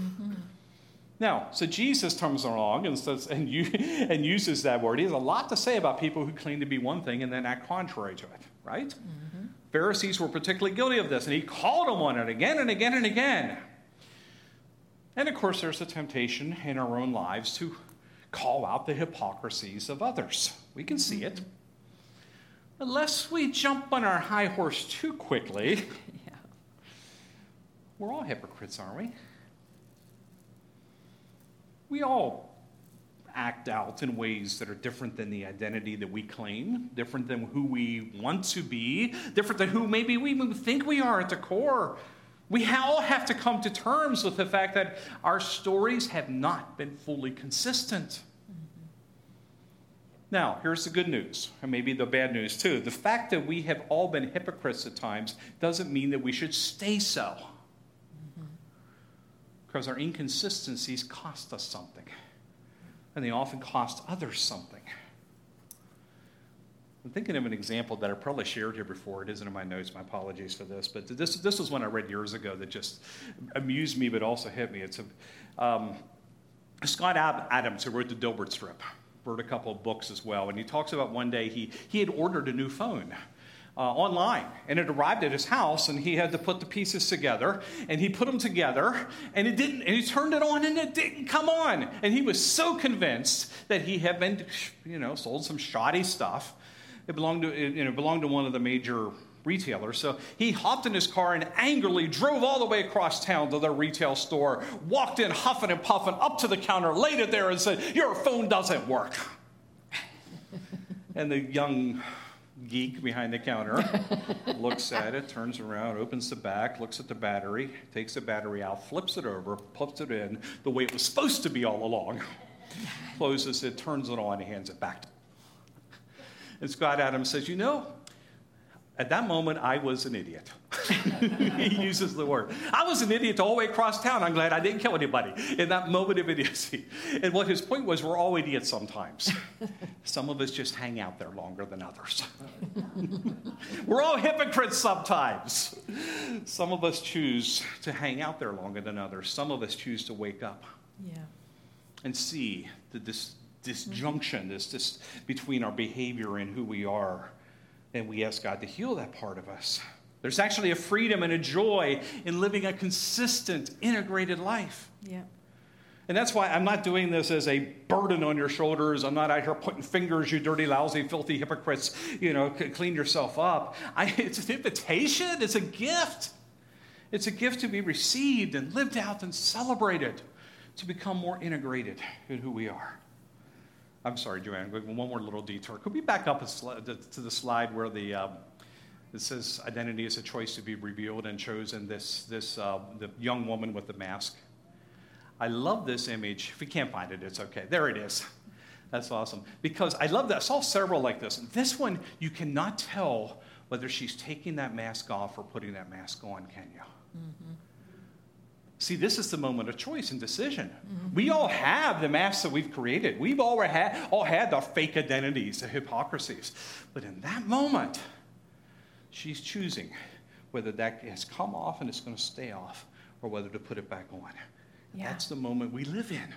Now, 1.21 1.49
so 1.53 1.67
Jesus 1.67 2.19
comes 2.19 2.45
along 2.45 2.87
and, 2.87 2.99
says, 2.99 3.27
and, 3.27 3.47
you, 3.47 3.71
and 3.75 4.25
uses 4.25 4.63
that 4.63 4.83
word. 4.83 4.99
He 4.99 5.05
has 5.05 5.13
a 5.13 5.19
lot 5.19 5.51
to 5.51 5.57
say 5.57 5.77
about 5.77 6.01
people 6.01 6.25
who 6.25 6.33
claim 6.33 6.61
to 6.61 6.67
be 6.67 6.79
one 6.79 7.03
thing 7.05 7.23
and 7.23 7.31
then 7.31 7.45
act 7.45 7.69
contrary 7.69 8.15
to 8.17 8.25
it, 8.25 8.41
right? 8.65 8.89
Mm-hmm. 8.89 9.47
Pharisees 9.71 10.19
were 10.19 10.29
particularly 10.29 10.75
guilty 10.75 10.99
of 10.99 11.11
this, 11.11 11.27
and 11.27 11.35
he 11.35 11.43
called 11.43 11.89
them 11.89 12.01
on 12.03 12.19
it 12.19 12.29
again 12.31 12.59
and 12.59 12.71
again 12.71 12.95
and 12.95 13.05
again. 13.05 13.59
And 15.15 15.29
of 15.29 15.35
course, 15.35 15.61
there's 15.61 15.81
a 15.83 15.87
temptation 15.87 16.57
in 16.65 16.79
our 16.79 16.99
own 16.99 17.13
lives 17.13 17.55
to 17.59 17.77
call 18.33 18.65
out 18.65 18.87
the 18.87 18.95
hypocrisies 18.95 19.91
of 19.91 20.03
others. 20.03 20.55
We 20.75 20.85
can 20.85 20.99
see 20.99 21.23
it. 21.23 21.35
Mm-hmm. 21.37 22.83
Unless 22.83 23.31
we 23.31 23.53
jump 23.53 23.93
on 23.93 24.05
our 24.05 24.19
high 24.19 24.47
horse 24.47 24.87
too 24.87 25.13
quickly, 25.13 25.75
Yeah. 26.27 26.33
we're 27.99 28.11
all 28.11 28.23
hypocrites, 28.23 28.81
aren't 28.81 28.97
we? 28.97 29.13
We 31.91 32.03
all 32.03 32.51
act 33.35 33.69
out 33.69 34.03
in 34.03 34.17
ways 34.17 34.59
that 34.59 34.69
are 34.71 34.75
different 34.75 35.17
than 35.17 35.31
the 35.31 35.45
identity 35.45 35.97
that 35.97 36.11
we 36.11 36.23
claim, 36.23 36.91
different 36.95 37.29
than 37.29 37.45
who 37.47 37.65
we 37.67 38.13
want 38.15 38.45
to 38.45 38.63
be, 38.63 39.15
different 39.35 39.59
than 39.59 39.69
who 39.69 39.87
maybe 39.87 40.17
we 40.17 40.31
even 40.31 40.55
think 40.55 40.87
we 40.87 41.01
are 41.01 41.21
at 41.21 41.29
the 41.29 41.37
core. 41.37 41.99
We 42.49 42.67
all 42.67 43.01
have 43.01 43.27
to 43.27 43.35
come 43.35 43.61
to 43.63 43.71
terms 43.71 44.25
with 44.25 44.37
the 44.37 44.47
fact 44.47 44.75
that 44.75 44.99
our 45.23 45.39
stories 45.39 46.09
have 46.09 46.29
not 46.29 46.77
been 46.77 46.97
fully 46.97 47.31
consistent. 47.31 48.21
Mm-hmm. 48.51 48.81
Now, 50.33 50.59
here's 50.63 50.85
the 50.85 50.91
good 50.91 51.09
news, 51.09 51.51
and 51.63 51.71
maybe 51.71 51.93
the 51.93 52.07
bad 52.07 52.33
news 52.33 52.57
too. 52.57 52.81
The 52.81 52.91
fact 52.91 53.31
that 53.31 53.47
we 53.47 53.63
have 53.63 53.83
all 53.89 54.09
been 54.09 54.31
hypocrites 54.31 54.85
at 54.87 54.97
times 54.97 55.37
doesn't 55.61 55.93
mean 55.93 56.11
that 56.11 56.23
we 56.23 56.33
should 56.33 56.55
stay 56.55 56.99
so. 56.99 57.37
Because 59.71 59.87
our 59.87 59.99
inconsistencies 59.99 61.05
cost 61.05 61.53
us 61.53 61.63
something, 61.63 62.05
and 63.15 63.25
they 63.25 63.31
often 63.31 63.61
cost 63.61 64.03
others 64.09 64.41
something. 64.41 64.81
I'm 67.05 67.11
thinking 67.11 67.37
of 67.37 67.47
an 67.47 67.53
example 67.53 67.97
that 67.97 68.11
I 68.11 68.15
probably 68.15 68.45
shared 68.45 68.75
here 68.75 68.85
before. 68.85 69.23
It 69.23 69.31
isn't 69.31 69.47
in 69.47 69.53
my 69.53 69.63
notes. 69.63 69.95
My 69.95 70.01
apologies 70.01 70.55
for 70.55 70.65
this. 70.65 70.87
But 70.89 71.07
this, 71.07 71.37
this 71.37 71.59
was 71.59 71.71
one 71.71 71.83
I 71.83 71.87
read 71.87 72.11
years 72.11 72.35
ago 72.35 72.55
that 72.57 72.69
just 72.69 73.03
amused 73.55 73.97
me 73.97 74.09
but 74.09 74.23
also 74.23 74.49
hit 74.49 74.71
me. 74.71 74.81
It's 74.81 74.99
a, 74.99 75.65
um, 75.65 75.95
Scott 76.85 77.17
Adams, 77.17 77.85
who 77.85 77.91
wrote 77.91 78.09
the 78.09 78.15
Dilbert 78.15 78.53
strip, 78.53 78.83
wrote 79.25 79.41
a 79.41 79.45
couple 79.45 79.73
of 79.73 79.83
books 79.83 80.11
as 80.11 80.25
well. 80.25 80.51
And 80.51 80.59
he 80.59 80.65
talks 80.65 80.93
about 80.93 81.11
one 81.11 81.31
day 81.31 81.49
he, 81.49 81.71
he 81.89 82.01
had 82.01 82.11
ordered 82.11 82.49
a 82.49 82.53
new 82.53 82.69
phone. 82.69 83.15
Uh, 83.81 83.95
online 83.95 84.45
and 84.69 84.79
it 84.79 84.91
arrived 84.91 85.25
at 85.25 85.33
his 85.33 85.47
house 85.47 85.89
and 85.89 86.01
he 86.01 86.15
had 86.15 86.31
to 86.31 86.37
put 86.37 86.61
the 86.61 86.67
pieces 86.67 87.09
together 87.09 87.63
and 87.89 87.99
he 87.99 88.11
put 88.11 88.27
them 88.27 88.37
together 88.37 89.07
and 89.35 89.49
it 89.49 89.57
didn't 89.57 89.81
and 89.81 89.97
he 89.97 90.05
turned 90.05 90.35
it 90.35 90.43
on 90.43 90.67
and 90.67 90.77
it 90.77 90.93
didn't 90.93 91.25
come 91.25 91.49
on 91.49 91.89
and 92.03 92.13
he 92.13 92.21
was 92.21 92.45
so 92.45 92.75
convinced 92.75 93.51
that 93.69 93.81
he 93.81 93.97
had 93.97 94.21
been 94.21 94.45
you 94.85 94.99
know 94.99 95.15
sold 95.15 95.47
some 95.47 95.57
shoddy 95.57 96.03
stuff 96.03 96.53
it 97.11 97.15
belonged 97.17 97.43
to, 97.43 97.53
you 97.53 97.85
know, 97.85 97.91
belonged 97.91 98.23
to 98.23 98.29
one 98.29 98.47
of 98.47 98.53
the 98.53 98.61
major 98.61 99.11
retailers. 99.45 99.99
So 99.99 100.19
he 100.37 100.53
hopped 100.53 100.87
in 100.87 100.95
his 100.95 101.09
car 101.09 101.35
and 101.35 101.45
angrily 101.57 102.07
drove 102.07 102.45
all 102.45 102.61
the 102.61 102.67
way 102.67 102.81
across 102.81 103.25
town 103.25 103.51
to 103.51 103.59
their 103.59 103.73
retail 103.73 104.15
store, 104.15 104.63
walked 104.89 105.19
in 105.19 105.33
huffing 105.33 105.73
and 105.73 105.83
puffing 105.83 106.15
up 106.21 106.39
to 106.39 106.49
the 106.49 106.57
counter, 106.57 106.95
laid 106.95 107.19
it 107.19 107.33
there, 107.33 107.51
and 107.51 107.61
said, 107.61 107.97
Your 107.97 108.15
phone 108.15 108.49
doesn't 108.49 108.87
work. 108.87 109.19
and 111.17 111.33
the 111.33 111.41
young 111.41 112.01
geek 112.69 113.03
behind 113.03 113.33
the 113.33 113.39
counter 113.39 113.83
looks 114.59 114.93
at 114.93 115.15
it, 115.15 115.29
turns 115.29 115.61
around, 115.61 115.97
opens 115.99 116.31
the 116.31 116.37
back, 116.37 116.81
looks 116.81 117.01
at 117.01 117.09
the 117.09 117.15
battery, 117.15 117.71
takes 117.93 118.15
the 118.15 118.21
battery 118.21 118.63
out, 118.63 118.89
flips 118.89 119.17
it 119.17 119.25
over, 119.25 119.57
puts 119.57 120.01
it 120.01 120.11
in 120.11 120.39
the 120.63 120.71
way 120.71 120.85
it 120.85 120.93
was 120.93 121.03
supposed 121.03 121.43
to 121.43 121.51
be 121.51 121.65
all 121.65 121.85
along, 121.85 122.21
closes 123.19 123.65
it, 123.65 123.79
turns 123.79 124.09
it 124.09 124.19
on, 124.19 124.41
and 124.41 124.49
hands 124.49 124.71
it 124.71 124.79
back 124.81 125.03
to 125.03 125.09
and 126.61 126.71
Scott 126.71 127.01
Adams 127.01 127.31
says, 127.31 127.49
You 127.49 127.57
know, 127.57 127.87
at 128.99 129.09
that 129.09 129.27
moment, 129.27 129.59
I 129.59 129.79
was 129.79 130.05
an 130.05 130.15
idiot. 130.15 130.51
he 131.57 131.83
uses 131.83 132.15
the 132.15 132.27
word. 132.27 132.51
I 132.71 132.85
was 132.85 133.01
an 133.01 133.11
idiot 133.11 133.41
all 133.41 133.51
the 133.51 133.55
way 133.55 133.65
across 133.65 134.03
town. 134.03 134.23
I'm 134.23 134.35
glad 134.35 134.53
I 134.53 134.61
didn't 134.61 134.81
kill 134.81 134.95
anybody 134.95 135.33
in 135.59 135.71
that 135.71 135.89
moment 135.89 136.19
of 136.19 136.29
idiocy. 136.29 136.85
And 137.23 137.33
what 137.33 137.49
his 137.49 137.63
point 137.63 137.87
was, 137.87 138.03
we're 138.03 138.19
all 138.19 138.37
idiots 138.37 138.69
sometimes. 138.69 139.33
Some 140.05 140.29
of 140.29 140.41
us 140.43 140.51
just 140.51 140.75
hang 140.75 141.01
out 141.01 141.19
there 141.19 141.31
longer 141.31 141.65
than 141.65 141.83
others. 141.83 142.25
we're 143.87 144.03
all 144.03 144.19
hypocrites 144.19 144.77
sometimes. 144.77 145.77
Some 146.45 146.73
of 146.73 146.85
us 146.85 147.01
choose 147.01 147.63
to 147.83 147.93
hang 147.93 148.21
out 148.21 148.39
there 148.39 148.53
longer 148.53 148.83
than 148.83 148.99
others. 148.99 149.31
Some 149.31 149.51
of 149.51 149.63
us 149.63 149.75
choose 149.75 150.05
to 150.05 150.15
wake 150.15 150.43
up 150.43 150.65
Yeah. 151.03 151.23
and 152.05 152.15
see 152.15 152.69
the 152.91 152.99
dis- 152.99 153.31
mm-hmm. 153.31 153.71
disjunction, 153.71 154.49
this, 154.49 154.67
this 154.67 154.99
between 155.27 155.65
our 155.65 155.73
behavior 155.73 156.37
and 156.37 156.55
who 156.55 156.65
we 156.65 156.85
are. 156.85 157.31
And 157.95 158.09
we 158.09 158.25
ask 158.25 158.43
God 158.43 158.61
to 158.61 158.67
heal 158.67 158.95
that 158.97 159.13
part 159.13 159.39
of 159.39 159.49
us. 159.49 159.81
There's 160.23 160.39
actually 160.39 160.71
a 160.71 160.77
freedom 160.77 161.23
and 161.23 161.33
a 161.33 161.39
joy 161.39 162.03
in 162.25 162.41
living 162.41 162.67
a 162.67 162.73
consistent, 162.73 163.71
integrated 163.81 164.39
life. 164.39 164.91
Yeah. 165.03 165.23
And 166.09 166.17
that's 166.17 166.35
why 166.35 166.49
I'm 166.49 166.65
not 166.65 166.83
doing 166.83 167.11
this 167.11 167.31
as 167.31 167.47
a 167.47 167.61
burden 167.89 168.25
on 168.25 168.37
your 168.37 168.49
shoulders. 168.49 169.05
I'm 169.05 169.15
not 169.15 169.31
out 169.31 169.45
here 169.45 169.55
putting 169.55 169.83
fingers, 169.83 170.33
you 170.33 170.41
dirty, 170.41 170.67
lousy, 170.67 171.07
filthy 171.07 171.39
hypocrites. 171.39 171.95
You 172.21 172.33
know, 172.33 172.51
clean 172.75 172.95
yourself 172.95 173.39
up. 173.39 173.77
I, 173.95 174.07
it's 174.17 174.45
an 174.49 174.57
invitation, 174.57 175.41
it's 175.41 175.55
a 175.55 175.61
gift. 175.61 176.31
It's 177.13 177.27
a 177.27 177.31
gift 177.31 177.61
to 177.61 177.69
be 177.69 177.81
received 177.81 178.55
and 178.55 178.73
lived 178.75 178.97
out 178.97 179.23
and 179.23 179.35
celebrated 179.35 180.21
to 180.77 180.87
become 180.87 181.17
more 181.17 181.41
integrated 181.43 182.01
in 182.29 182.39
who 182.39 182.51
we 182.51 182.69
are. 182.69 182.99
I'm 184.05 184.17
sorry, 184.17 184.41
Joanne, 184.41 184.71
one 184.71 185.09
more 185.09 185.21
little 185.21 185.43
detour. 185.43 185.79
Could 185.79 185.93
we 185.93 186.01
back 186.01 186.27
up 186.27 186.41
sli- 186.43 187.11
to 187.11 187.21
the 187.21 187.31
slide 187.31 187.75
where 187.75 187.91
the 187.91 188.15
um, 188.15 188.31
it 189.13 189.21
says 189.21 189.61
identity 189.67 190.07
is 190.07 190.17
a 190.17 190.23
choice 190.23 190.55
to 190.55 190.63
be 190.63 190.75
revealed 190.75 191.27
and 191.27 191.39
chosen? 191.39 191.87
This 191.87 192.25
this 192.25 192.57
uh, 192.57 192.79
the 192.99 193.11
young 193.19 193.47
woman 193.47 193.75
with 193.75 193.87
the 193.87 193.93
mask. 193.95 194.37
I 195.39 195.49
love 195.49 195.87
this 195.87 196.09
image. 196.09 196.53
If 196.55 196.61
you 196.61 196.67
can't 196.67 196.91
find 196.91 197.13
it, 197.13 197.23
it's 197.23 197.41
okay. 197.41 197.65
There 197.69 197.89
it 197.89 197.97
is. 197.97 198.25
That's 198.91 199.11
awesome. 199.11 199.43
Because 199.63 199.95
I 199.95 200.07
love 200.07 200.29
that. 200.29 200.39
I 200.39 200.41
saw 200.41 200.61
several 200.61 201.01
like 201.01 201.21
this. 201.21 201.37
This 201.53 201.79
one, 201.79 201.99
you 202.19 202.29
cannot 202.29 202.79
tell 202.79 203.41
whether 203.69 203.89
she's 203.89 204.17
taking 204.17 204.57
that 204.57 204.75
mask 204.75 205.11
off 205.11 205.39
or 205.39 205.45
putting 205.45 205.73
that 205.75 205.89
mask 205.89 206.25
on, 206.25 206.47
can 206.47 206.69
you? 206.75 206.81
Mm-hmm. 207.17 207.53
See, 208.81 208.97
this 208.97 209.19
is 209.19 209.31
the 209.31 209.37
moment 209.37 209.69
of 209.69 209.77
choice 209.77 210.11
and 210.11 210.19
decision. 210.19 210.71
Mm-hmm. 210.71 211.15
We 211.15 211.29
all 211.29 211.49
have 211.49 212.01
the 212.01 212.09
masks 212.09 212.43
that 212.45 212.51
we've 212.51 212.73
created. 212.73 213.21
We've 213.21 213.39
all 213.39 213.61
had, 213.61 214.09
all 214.11 214.25
had 214.25 214.51
the 214.51 214.61
fake 214.63 214.97
identities, 214.97 215.61
the 215.61 215.69
hypocrisies. 215.69 216.53
But 216.95 217.05
in 217.05 217.21
that 217.21 217.47
moment, 217.47 218.01
she's 219.11 219.43
choosing 219.43 219.91
whether 220.53 220.73
that 220.73 221.03
has 221.05 221.27
come 221.27 221.55
off 221.55 221.83
and 221.83 221.91
it's 221.91 222.01
going 222.01 222.17
to 222.17 222.23
stay 222.23 222.53
off 222.53 222.87
or 223.21 223.29
whether 223.29 223.51
to 223.51 223.59
put 223.59 223.77
it 223.77 223.91
back 223.91 224.07
on. 224.15 224.33
Yeah. 224.95 225.11
That's 225.11 225.27
the 225.27 225.37
moment 225.37 225.75
we 225.75 225.85
live 225.85 226.11
in. 226.11 226.35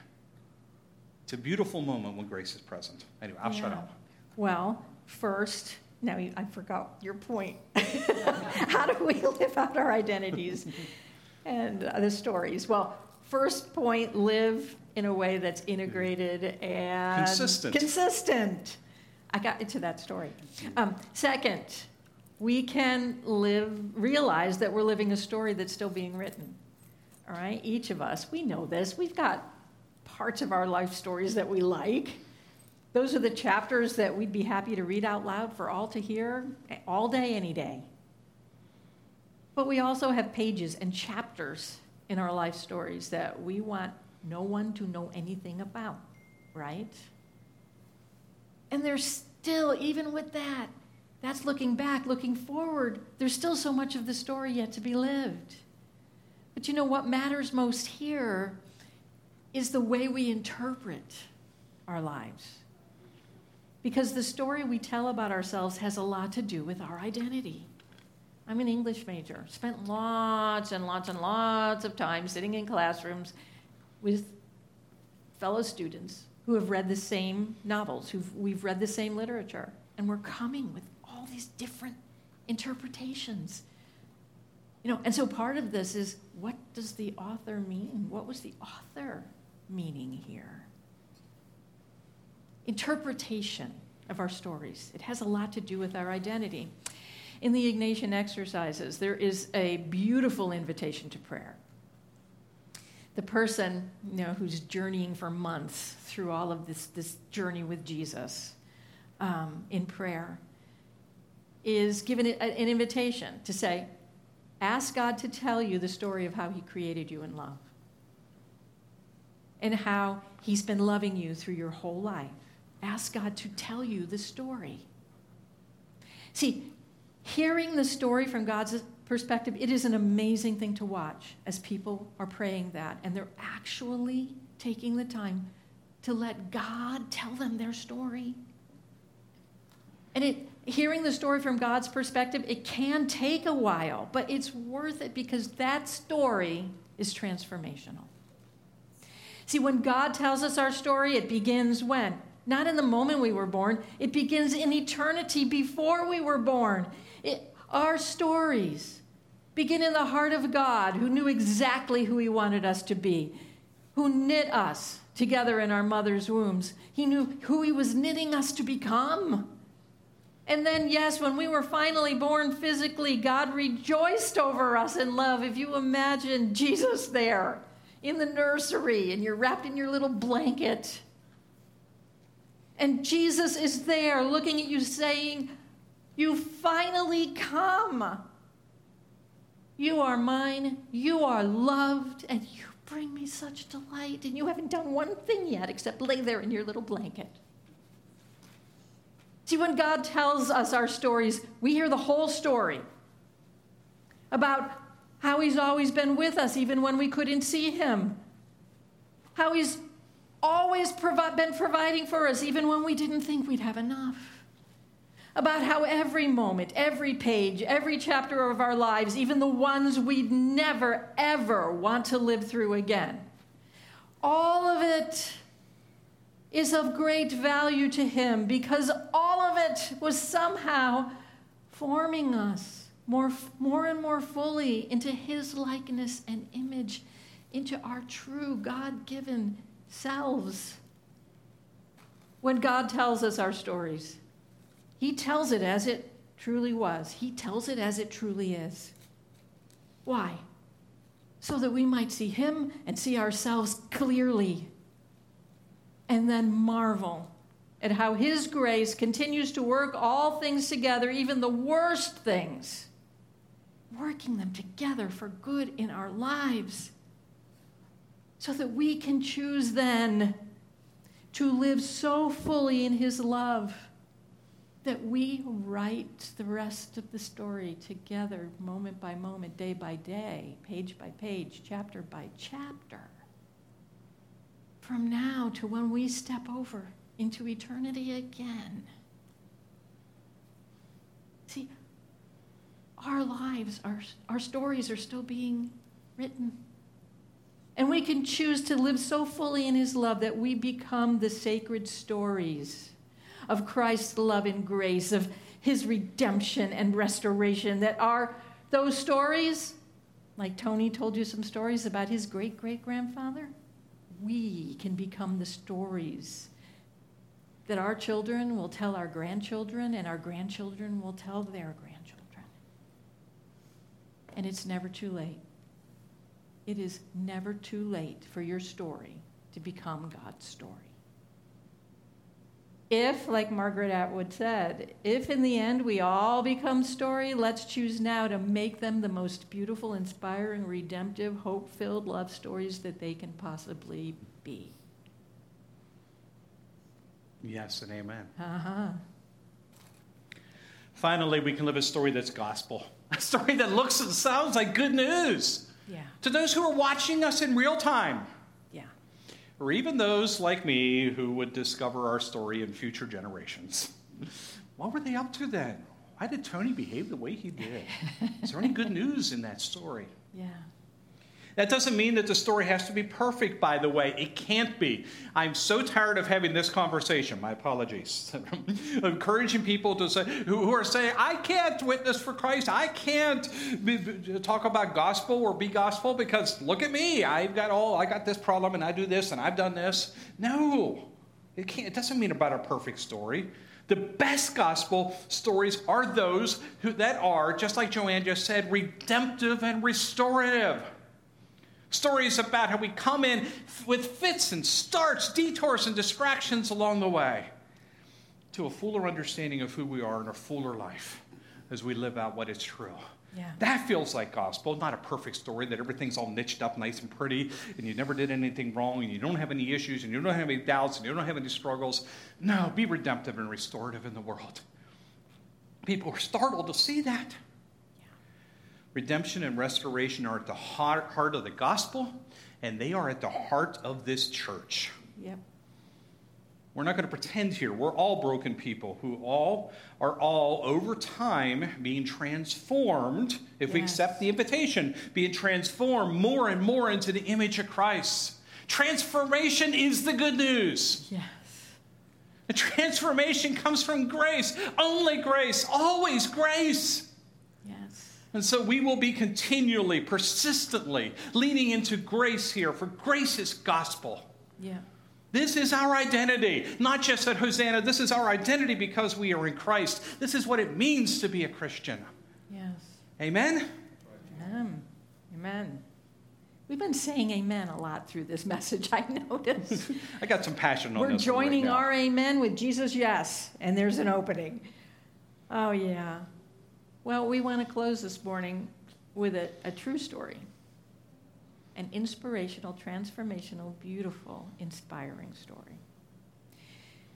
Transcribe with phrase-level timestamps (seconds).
[1.23, 3.05] It's a beautiful moment when grace is present.
[3.21, 3.93] Anyway, I'll shut up.
[4.35, 7.55] Well, first, now you- I forgot your point.
[7.75, 10.67] How do we live out our identities
[11.45, 12.67] and the stories?
[12.67, 17.75] Well, first point, live in a way that's integrated and Consistent.
[17.75, 18.77] Consistent.
[19.31, 20.29] I got into that story.
[20.77, 21.65] Um, second,
[22.39, 26.53] we can live, realize that we're living a story that's still being written.
[27.27, 28.97] All right, each of us, we know this.
[28.97, 29.43] We've got
[30.03, 32.09] parts of our life stories that we like.
[32.91, 35.99] Those are the chapters that we'd be happy to read out loud for all to
[35.99, 36.45] hear
[36.87, 37.81] all day, any day.
[39.55, 41.77] But we also have pages and chapters
[42.09, 43.93] in our life stories that we want
[44.23, 45.99] no one to know anything about,
[46.53, 46.93] right?
[48.71, 50.67] And there's still, even with that,
[51.21, 54.95] that's looking back, looking forward, there's still so much of the story yet to be
[54.95, 55.55] lived.
[56.53, 58.57] But you know what matters most here
[59.53, 61.13] is the way we interpret
[61.87, 62.59] our lives.
[63.83, 67.67] Because the story we tell about ourselves has a lot to do with our identity.
[68.47, 73.33] I'm an English major, spent lots and lots and lots of time sitting in classrooms
[74.01, 74.25] with
[75.39, 80.07] fellow students who have read the same novels, who we've read the same literature, and
[80.07, 81.95] we're coming with all these different
[82.47, 83.63] interpretations.
[84.83, 88.07] You know, and so part of this is what does the author mean?
[88.09, 89.23] What was the author
[89.69, 90.65] meaning here?
[92.67, 93.73] Interpretation
[94.09, 94.91] of our stories.
[94.93, 96.67] It has a lot to do with our identity.
[97.43, 101.57] In the Ignatian exercises, there is a beautiful invitation to prayer.
[103.15, 107.83] The person, you know, who's journeying for months through all of this, this journey with
[107.83, 108.53] Jesus
[109.19, 110.39] um, in prayer
[111.65, 113.87] is given an invitation to say,
[114.61, 117.57] ask God to tell you the story of how He created you in love
[119.61, 122.31] and how He's been loving you through your whole life.
[122.81, 124.79] Ask God to tell you the story.
[126.31, 126.71] See,
[127.23, 132.11] hearing the story from God's perspective, it is an amazing thing to watch as people
[132.19, 135.49] are praying that and they're actually taking the time
[136.03, 138.35] to let God tell them their story.
[140.15, 144.53] And it, hearing the story from God's perspective, it can take a while, but it's
[144.53, 148.05] worth it because that story is transformational.
[149.45, 152.21] See, when God tells us our story, it begins when?
[152.45, 156.85] Not in the moment we were born, it begins in eternity before we were born.
[157.23, 158.99] It, our stories
[159.55, 163.33] begin in the heart of God, who knew exactly who He wanted us to be,
[163.95, 166.73] who knit us together in our mother's wombs.
[166.91, 169.49] He knew who He was knitting us to become.
[170.45, 175.43] And then, yes, when we were finally born physically, God rejoiced over us in love.
[175.43, 177.59] If you imagine Jesus there
[178.01, 180.99] in the nursery and you're wrapped in your little blanket,
[182.77, 185.49] and Jesus is there looking at you saying,
[186.15, 188.19] You finally come.
[189.77, 194.23] You are mine, you are loved, and you bring me such delight.
[194.23, 197.27] And you haven't done one thing yet except lay there in your little blanket.
[199.45, 202.81] See, when God tells us our stories, we hear the whole story
[204.31, 204.71] about
[205.19, 208.17] how He's always been with us, even when we couldn't see Him,
[209.33, 209.79] how He's
[210.41, 214.32] always provi- been providing for us, even when we didn't think we'd have enough.
[215.35, 220.31] About how every moment, every page, every chapter of our lives, even the ones we'd
[220.31, 223.19] never, ever want to live through again,
[224.21, 225.33] all of it
[226.51, 231.09] is of great value to Him because all of it was somehow
[231.71, 237.01] forming us more, more and more fully into His likeness and image,
[237.51, 239.57] into our true God given
[239.89, 240.75] selves.
[242.41, 244.17] When God tells us our stories,
[244.97, 248.91] He tells it as it truly was, He tells it as it truly is.
[250.05, 250.39] Why?
[251.39, 254.67] So that we might see Him and see ourselves clearly
[256.09, 257.29] and then marvel
[257.81, 262.87] at how His grace continues to work all things together, even the worst things,
[263.99, 266.91] working them together for good in our lives,
[268.39, 270.33] so that we can choose then
[271.33, 273.73] to live so fully in His love
[274.83, 280.57] that we write the rest of the story together, moment by moment, day by day,
[280.67, 282.99] page by page, chapter by chapter
[284.83, 286.87] from now to when we step over
[287.17, 288.83] into eternity again.
[291.47, 291.69] See,
[293.05, 295.71] our lives, our, our stories are still being
[296.17, 296.51] written.
[297.77, 301.29] And we can choose to live so fully in His love that we become the
[301.29, 302.92] sacred stories
[303.49, 305.27] of Christ's love and grace, of
[305.59, 308.35] His redemption and restoration, that are
[308.69, 309.73] those stories,
[310.37, 313.49] like Tony told you some stories about his great great grandfather
[314.23, 316.49] we can become the stories
[317.67, 322.43] that our children will tell our grandchildren, and our grandchildren will tell their grandchildren.
[324.35, 325.39] And it's never too late.
[326.65, 329.15] It is never too late for your story
[329.53, 330.71] to become God's story.
[332.95, 337.99] If, like Margaret Atwood said, if in the end we all become story, let's choose
[337.99, 343.15] now to make them the most beautiful, inspiring, redemptive, hope filled love stories that they
[343.15, 344.73] can possibly be.
[347.41, 348.27] Yes and amen.
[348.39, 348.87] Uh huh.
[350.93, 354.75] Finally, we can live a story that's gospel, a story that looks and sounds like
[354.75, 356.03] good news Yeah.
[356.21, 358.27] to those who are watching us in real time.
[359.59, 363.91] Or even those like me who would discover our story in future generations.
[364.75, 365.85] What were they up to then?
[366.17, 367.85] Why did Tony behave the way he did?
[368.41, 370.07] Is there any good news in that story?
[370.33, 370.47] Yeah.
[371.55, 374.15] That doesn't mean that the story has to be perfect, by the way.
[374.17, 375.05] It can't be.
[375.35, 377.39] I'm so tired of having this conversation.
[377.39, 378.35] My apologies.
[379.03, 382.69] Encouraging people to say, who, are saying, I can't witness for Christ.
[382.69, 383.47] I can't
[383.85, 387.23] be, be- talk about gospel or be gospel because look at me.
[387.23, 390.15] I've got all, I got this problem and I do this and I've done this.
[390.39, 391.09] No,
[391.55, 391.87] it can't.
[391.87, 393.51] It doesn't mean about a perfect story.
[393.87, 399.61] The best gospel stories are those who, that are, just like Joanne just said, redemptive
[399.61, 400.81] and restorative.
[401.93, 403.45] Stories about how we come in
[403.85, 407.45] with fits and starts, detours, and distractions along the way
[408.53, 411.21] to a fuller understanding of who we are and a fuller life
[411.69, 412.95] as we live out what is true.
[413.37, 413.51] Yeah.
[413.59, 417.11] That feels like gospel, not a perfect story that everything's all niched up nice and
[417.11, 420.19] pretty and you never did anything wrong and you don't have any issues and you
[420.19, 422.07] don't have any doubts and you don't have any struggles.
[422.39, 424.61] No, be redemptive and restorative in the world.
[425.85, 427.35] People are startled to see that.
[428.93, 432.13] Redemption and restoration are at the heart, of the gospel
[432.61, 434.91] and they are at the heart of this church.
[435.21, 435.37] Yep.
[436.73, 437.71] We're not going to pretend here.
[437.71, 439.71] We're all broken people who all
[440.01, 446.61] are all over time being transformed, if we accept the invitation, being transformed more and
[446.61, 448.37] more into the image of Christ.
[448.67, 451.07] Transformation is the good news.
[451.11, 451.21] Yes.
[452.47, 457.12] The transformation comes from grace, only grace, always grace.
[458.33, 464.27] And so we will be continually, persistently leaning into grace here, for grace is gospel.
[464.59, 464.79] Yeah.
[465.31, 466.65] This is our identity.
[466.79, 470.03] Not just at Hosanna, this is our identity because we are in Christ.
[470.19, 472.03] This is what it means to be a Christian.
[472.51, 472.69] Yes.
[473.21, 473.67] Amen?
[474.41, 474.83] Amen.
[475.35, 475.83] Amen.
[476.67, 479.91] We've been saying amen a lot through this message, I noticed.
[480.21, 481.27] I got some passion on We're this.
[481.27, 481.75] right joining now.
[481.75, 484.61] our amen with Jesus, yes, and there's an opening.
[485.51, 486.19] Oh, yeah.
[487.05, 488.67] Well, we want to close this morning
[489.13, 490.37] with a, a true story
[491.75, 495.79] an inspirational, transformational, beautiful, inspiring story.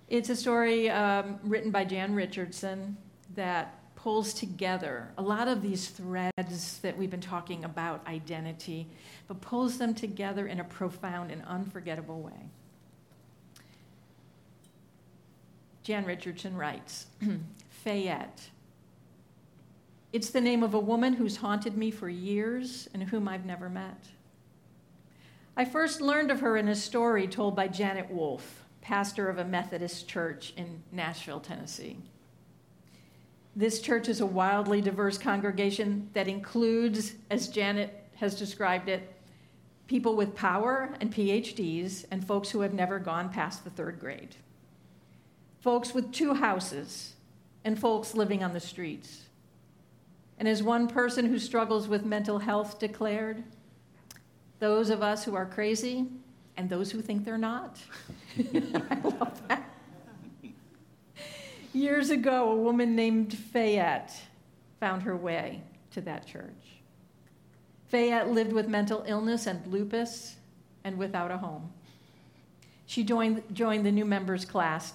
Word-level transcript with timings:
It's 0.08 0.30
a 0.30 0.36
story 0.36 0.90
um, 0.90 1.40
written 1.44 1.70
by 1.70 1.86
Jan 1.86 2.16
Richardson 2.16 2.98
that 3.36 3.76
pulls 3.96 4.34
together 4.34 5.10
a 5.18 5.22
lot 5.22 5.48
of 5.48 5.62
these 5.62 5.90
threads 5.90 6.80
that 6.80 6.98
we've 6.98 7.12
been 7.12 7.22
talking 7.22 7.66
about 7.66 8.06
identity, 8.08 8.88
but 9.28 9.40
pulls 9.42 9.78
them 9.78 9.94
together 9.94 10.48
in 10.48 10.60
a 10.60 10.64
profound 10.64 11.30
and 11.30 11.44
unforgettable 11.46 12.22
way. 12.22 12.50
Jan 15.84 16.04
Richardson 16.04 16.56
writes 16.58 17.06
Fayette. 17.70 18.50
It's 20.14 20.30
the 20.30 20.42
name 20.42 20.64
of 20.64 20.74
a 20.74 20.80
woman 20.80 21.14
who's 21.14 21.38
haunted 21.38 21.78
me 21.78 21.92
for 21.92 22.08
years 22.08 22.88
and 22.94 23.04
whom 23.04 23.28
I've 23.28 23.46
never 23.46 23.70
met. 23.70 24.08
I 25.58 25.66
first 25.66 26.02
learned 26.02 26.32
of 26.32 26.40
her 26.40 26.56
in 26.56 26.70
a 26.70 26.76
story 26.76 27.28
told 27.28 27.56
by 27.56 27.68
Janet 27.68 28.10
Wolf, 28.10 28.64
pastor 28.82 29.28
of 29.28 29.38
a 29.38 29.44
Methodist 29.44 30.08
church 30.08 30.54
in 30.56 30.82
Nashville, 30.92 31.42
Tennessee. 31.42 31.98
This 33.56 33.82
church 33.82 34.08
is 34.08 34.22
a 34.22 34.26
wildly 34.26 34.82
diverse 34.82 35.18
congregation 35.18 36.10
that 36.14 36.28
includes, 36.28 37.16
as 37.30 37.50
Janet 37.50 38.08
has 38.16 38.36
described 38.36 38.88
it, 38.88 39.14
people 39.88 40.16
with 40.16 40.36
power 40.36 40.96
and 41.02 41.14
PhDs 41.14 42.06
and 42.12 42.26
folks 42.26 42.52
who 42.52 42.62
have 42.62 42.74
never 42.74 43.00
gone 43.00 43.30
past 43.30 43.64
the 43.64 43.70
third 43.70 44.00
grade, 44.00 44.36
folks 45.60 45.94
with 45.94 46.14
two 46.14 46.36
houses, 46.36 47.16
and 47.66 47.78
folks 47.80 48.14
living 48.14 48.44
on 48.44 48.54
the 48.54 48.60
streets. 48.60 49.27
And 50.40 50.48
as 50.48 50.62
one 50.62 50.88
person 50.88 51.26
who 51.26 51.40
struggles 51.40 51.88
with 51.88 52.06
mental 52.06 52.40
health 52.40 52.80
declared, 52.80 53.44
those 54.60 54.90
of 54.90 55.02
us 55.02 55.24
who 55.24 55.36
are 55.36 55.46
crazy 55.46 56.08
and 56.58 56.70
those 56.70 56.92
who 56.92 57.02
think 57.02 57.26
they're 57.26 57.38
not. 57.38 57.78
I 58.38 59.00
love 59.04 59.48
that. 59.48 59.74
Years 61.74 62.10
ago, 62.10 62.52
a 62.52 62.56
woman 62.56 62.96
named 62.96 63.34
Fayette 63.34 64.12
found 64.80 65.04
her 65.04 65.16
way 65.16 65.62
to 65.92 66.02
that 66.02 66.26
church. 66.26 66.54
Fayette 67.88 68.32
lived 68.32 68.52
with 68.52 68.68
mental 68.68 69.04
illness 69.08 69.48
and 69.48 69.66
lupus 69.68 70.36
and 70.84 70.98
without 70.98 71.32
a 71.32 71.38
home. 71.38 71.72
She 72.86 73.04
joined, 73.04 73.44
joined 73.54 73.86
the 73.86 73.92
new 73.92 74.06
members 74.06 74.46
class. 74.46 74.94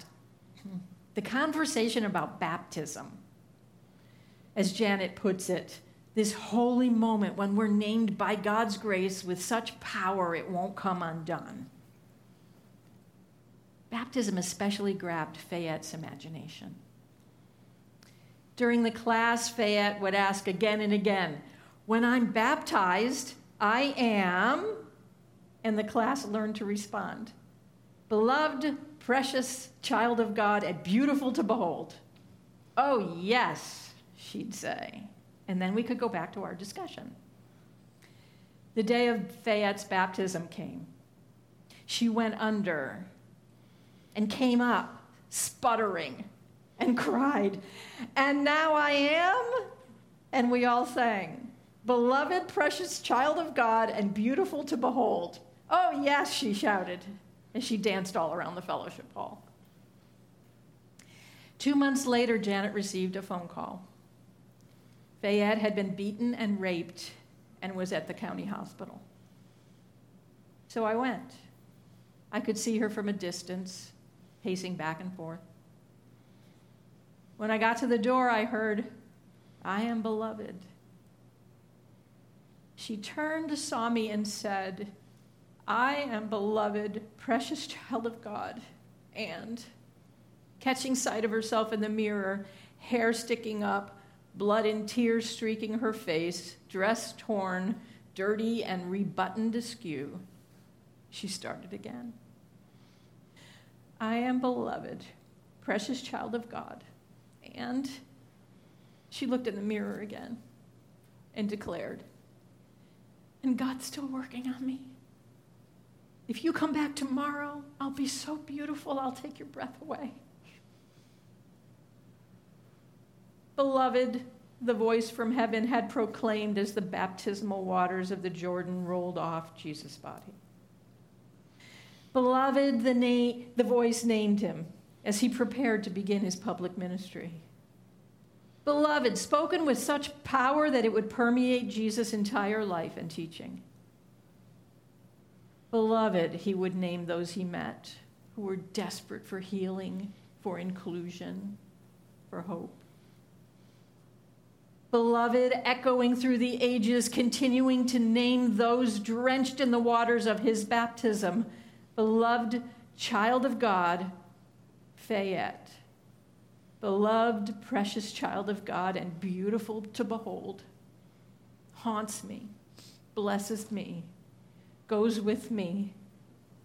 The 1.15 1.23
conversation 1.23 2.05
about 2.05 2.41
baptism, 2.41 3.13
as 4.57 4.73
Janet 4.73 5.17
puts 5.17 5.49
it, 5.49 5.81
this 6.15 6.33
holy 6.33 6.91
moment 6.91 7.37
when 7.37 7.57
we're 7.57 7.69
named 7.69 8.19
by 8.19 8.35
God's 8.35 8.77
grace 8.77 9.25
with 9.25 9.43
such 9.43 9.81
power 9.81 10.35
it 10.35 10.51
won't 10.51 10.77
come 10.77 11.03
undone. 11.03 11.71
Baptism 13.91 14.39
especially 14.39 14.95
grabbed 14.95 15.37
Fayette's 15.37 15.95
imagination. 15.95 16.75
During 18.57 18.83
the 18.83 18.91
class, 18.91 19.49
Fayette 19.49 20.01
would 20.01 20.15
ask 20.15 20.47
again 20.47 20.81
and 20.81 20.93
again, 20.93 21.43
When 21.87 22.05
I'm 22.05 22.33
baptized, 22.33 23.35
I 23.61 23.95
am, 23.97 24.77
and 25.65 25.79
the 25.79 25.85
class 25.85 26.27
learned 26.27 26.57
to 26.57 26.65
respond, 26.65 27.33
Beloved, 28.09 28.77
precious 28.99 29.71
child 29.81 30.21
of 30.21 30.35
God, 30.35 30.65
and 30.65 30.83
beautiful 30.83 31.33
to 31.33 31.43
behold. 31.43 31.95
Oh, 32.77 33.17
yes, 33.21 33.92
she'd 34.33 34.55
say. 34.55 35.03
And 35.49 35.61
then 35.61 35.75
we 35.75 35.83
could 35.83 35.99
go 35.99 36.09
back 36.09 36.33
to 36.33 36.43
our 36.43 36.55
discussion. 36.55 37.15
The 38.75 38.83
day 38.83 39.09
of 39.09 39.31
Fayette's 39.31 39.85
baptism 39.85 40.49
came. 40.49 40.87
She 41.85 42.09
went 42.09 42.41
under 42.41 43.05
and 44.17 44.31
came 44.31 44.61
up, 44.61 45.03
sputtering, 45.29 46.25
and 46.79 46.97
cried, 46.97 47.61
And 48.17 48.45
now 48.45 48.75
I 48.75 48.91
am? 48.91 49.65
And 50.33 50.51
we 50.51 50.65
all 50.65 50.87
sang, 50.87 51.51
Beloved, 51.85 52.49
precious 52.49 53.01
child 53.01 53.39
of 53.39 53.55
God, 53.55 53.91
and 53.91 54.15
beautiful 54.15 54.65
to 54.65 54.77
behold. 54.77 55.41
Oh, 55.69 56.01
yes, 56.03 56.33
she 56.33 56.55
shouted 56.55 57.01
as 57.55 57.65
she 57.65 57.77
danced 57.77 58.17
all 58.17 58.33
around 58.33 58.55
the 58.55 58.63
fellowship 58.63 59.13
hall. 59.13 59.45
Two 61.59 61.75
months 61.75 62.07
later, 62.07 62.39
Janet 62.39 62.73
received 62.73 63.17
a 63.17 63.23
phone 63.23 63.49
call. 63.49 63.87
Fayette 65.23 65.59
had 65.59 65.77
been 65.77 65.95
beaten 65.95 66.35
and 66.35 66.61
raped 66.61 67.13
and 67.63 67.75
was 67.77 67.93
at 67.93 68.09
the 68.09 68.15
county 68.15 68.45
hospital. 68.45 69.01
So 70.67 70.85
I 70.85 70.97
went. 70.97 71.33
I 72.33 72.41
could 72.41 72.59
see 72.59 72.79
her 72.79 72.91
from 72.91 73.09
a 73.09 73.13
distance, 73.13 73.93
pacing 74.43 74.75
back 74.75 75.01
and 75.01 75.15
forth. 75.15 75.41
When 77.37 77.53
I 77.53 77.59
got 77.59 77.77
to 77.79 77.87
the 77.87 77.99
door, 77.99 78.29
I 78.29 78.45
heard, 78.45 78.85
I 79.65 79.83
am 79.83 80.03
beloved. 80.03 80.57
She 82.75 82.97
turned, 82.97 83.57
saw 83.57 83.89
me, 83.89 84.11
and 84.11 84.27
said, 84.27 84.89
I 85.69 85.95
am 85.95 86.29
beloved, 86.29 87.01
precious 87.17 87.69
child 87.69 88.07
of 88.07 88.23
God. 88.23 88.61
And, 89.15 89.63
catching 90.59 90.97
sight 90.97 91.25
of 91.25 91.31
herself 91.31 91.73
in 91.73 91.81
the 91.81 91.89
mirror, 91.89 92.47
hair 92.79 93.13
sticking 93.13 93.63
up, 93.63 94.02
blood 94.35 94.67
and 94.67 94.89
tears 94.89 95.29
streaking 95.29 95.79
her 95.79 95.93
face, 95.93 96.57
dress 96.69 97.15
torn, 97.19 97.81
dirty, 98.15 98.65
and 98.65 98.91
rebuttoned 98.91 99.55
askew, 99.55 100.21
she 101.11 101.29
started 101.29 101.73
again. 101.73 102.15
I 104.01 104.17
am 104.17 104.41
beloved, 104.41 105.05
precious 105.61 106.03
child 106.03 106.35
of 106.35 106.49
God. 106.49 106.85
And 107.55 107.89
she 109.11 109.27
looked 109.27 109.47
in 109.47 109.55
the 109.55 109.63
mirror 109.63 110.01
again 110.01 110.39
and 111.35 111.49
declared, 111.49 112.03
And 113.43 113.57
God's 113.57 113.85
still 113.85 114.07
working 114.07 114.49
on 114.49 114.65
me. 114.65 114.81
If 116.29 116.45
you 116.45 116.53
come 116.53 116.73
back 116.73 116.97
tomorrow, 116.97 117.63
I'll 117.81 117.91
be 117.91 118.09
so 118.09 118.37
beautiful, 118.37 118.99
I'll 118.99 119.13
take 119.13 119.39
your 119.39 119.49
breath 119.49 119.81
away. 119.83 120.15
Beloved, 123.57 124.23
the 124.61 124.75
voice 124.75 125.11
from 125.11 125.33
heaven 125.33 125.67
had 125.67 125.91
proclaimed 125.91 126.57
as 126.57 126.73
the 126.73 126.81
baptismal 126.81 127.65
waters 127.65 128.11
of 128.11 128.23
the 128.23 128.31
Jordan 128.31 128.85
rolled 128.85 129.19
off 129.19 129.57
Jesus' 129.57 129.97
body. 129.97 130.35
Beloved, 132.13 132.85
the, 132.85 132.95
na- 132.95 133.45
the 133.57 133.65
voice 133.65 134.05
named 134.05 134.41
him 134.41 134.67
as 135.05 135.21
he 135.21 135.29
prepared 135.29 135.83
to 135.85 135.91
begin 135.91 136.21
his 136.21 136.37
public 136.37 136.79
ministry. 136.79 137.33
Beloved, 138.65 139.19
spoken 139.19 139.67
with 139.67 139.79
such 139.79 140.23
power 140.23 140.71
that 140.71 140.85
it 140.85 140.93
would 140.93 141.11
permeate 141.11 141.69
Jesus' 141.69 142.13
entire 142.13 142.65
life 142.65 142.97
and 142.97 143.11
teaching. 143.11 143.63
Beloved, 145.73 146.35
he 146.35 146.55
would 146.55 146.77
name 146.77 147.07
those 147.07 147.33
he 147.33 147.45
met 147.45 147.93
who 148.37 148.43
were 148.43 148.57
desperate 148.57 149.27
for 149.27 149.41
healing, 149.41 150.13
for 150.41 150.59
inclusion, 150.59 151.59
for 152.31 152.43
hope. 152.43 152.77
Beloved, 154.93 155.55
echoing 155.65 156.15
through 156.15 156.37
the 156.37 156.63
ages, 156.63 157.09
continuing 157.09 157.87
to 157.87 157.99
name 157.99 158.59
those 158.59 158.99
drenched 158.99 159.59
in 159.59 159.71
the 159.71 159.79
waters 159.79 160.27
of 160.27 160.41
his 160.41 160.67
baptism. 160.67 161.47
Beloved 161.97 162.63
child 162.95 163.47
of 163.47 163.59
God, 163.59 164.13
Fayette. 164.95 165.71
Beloved, 166.83 167.63
precious 167.63 168.13
child 168.13 168.51
of 168.51 168.67
God, 168.67 168.99
and 168.99 169.19
beautiful 169.19 169.81
to 169.81 170.05
behold, 170.05 170.63
haunts 171.73 172.23
me, 172.23 172.49
blesses 173.15 173.71
me, 173.71 174.05
goes 174.89 175.23
with 175.23 175.51
me. 175.51 175.95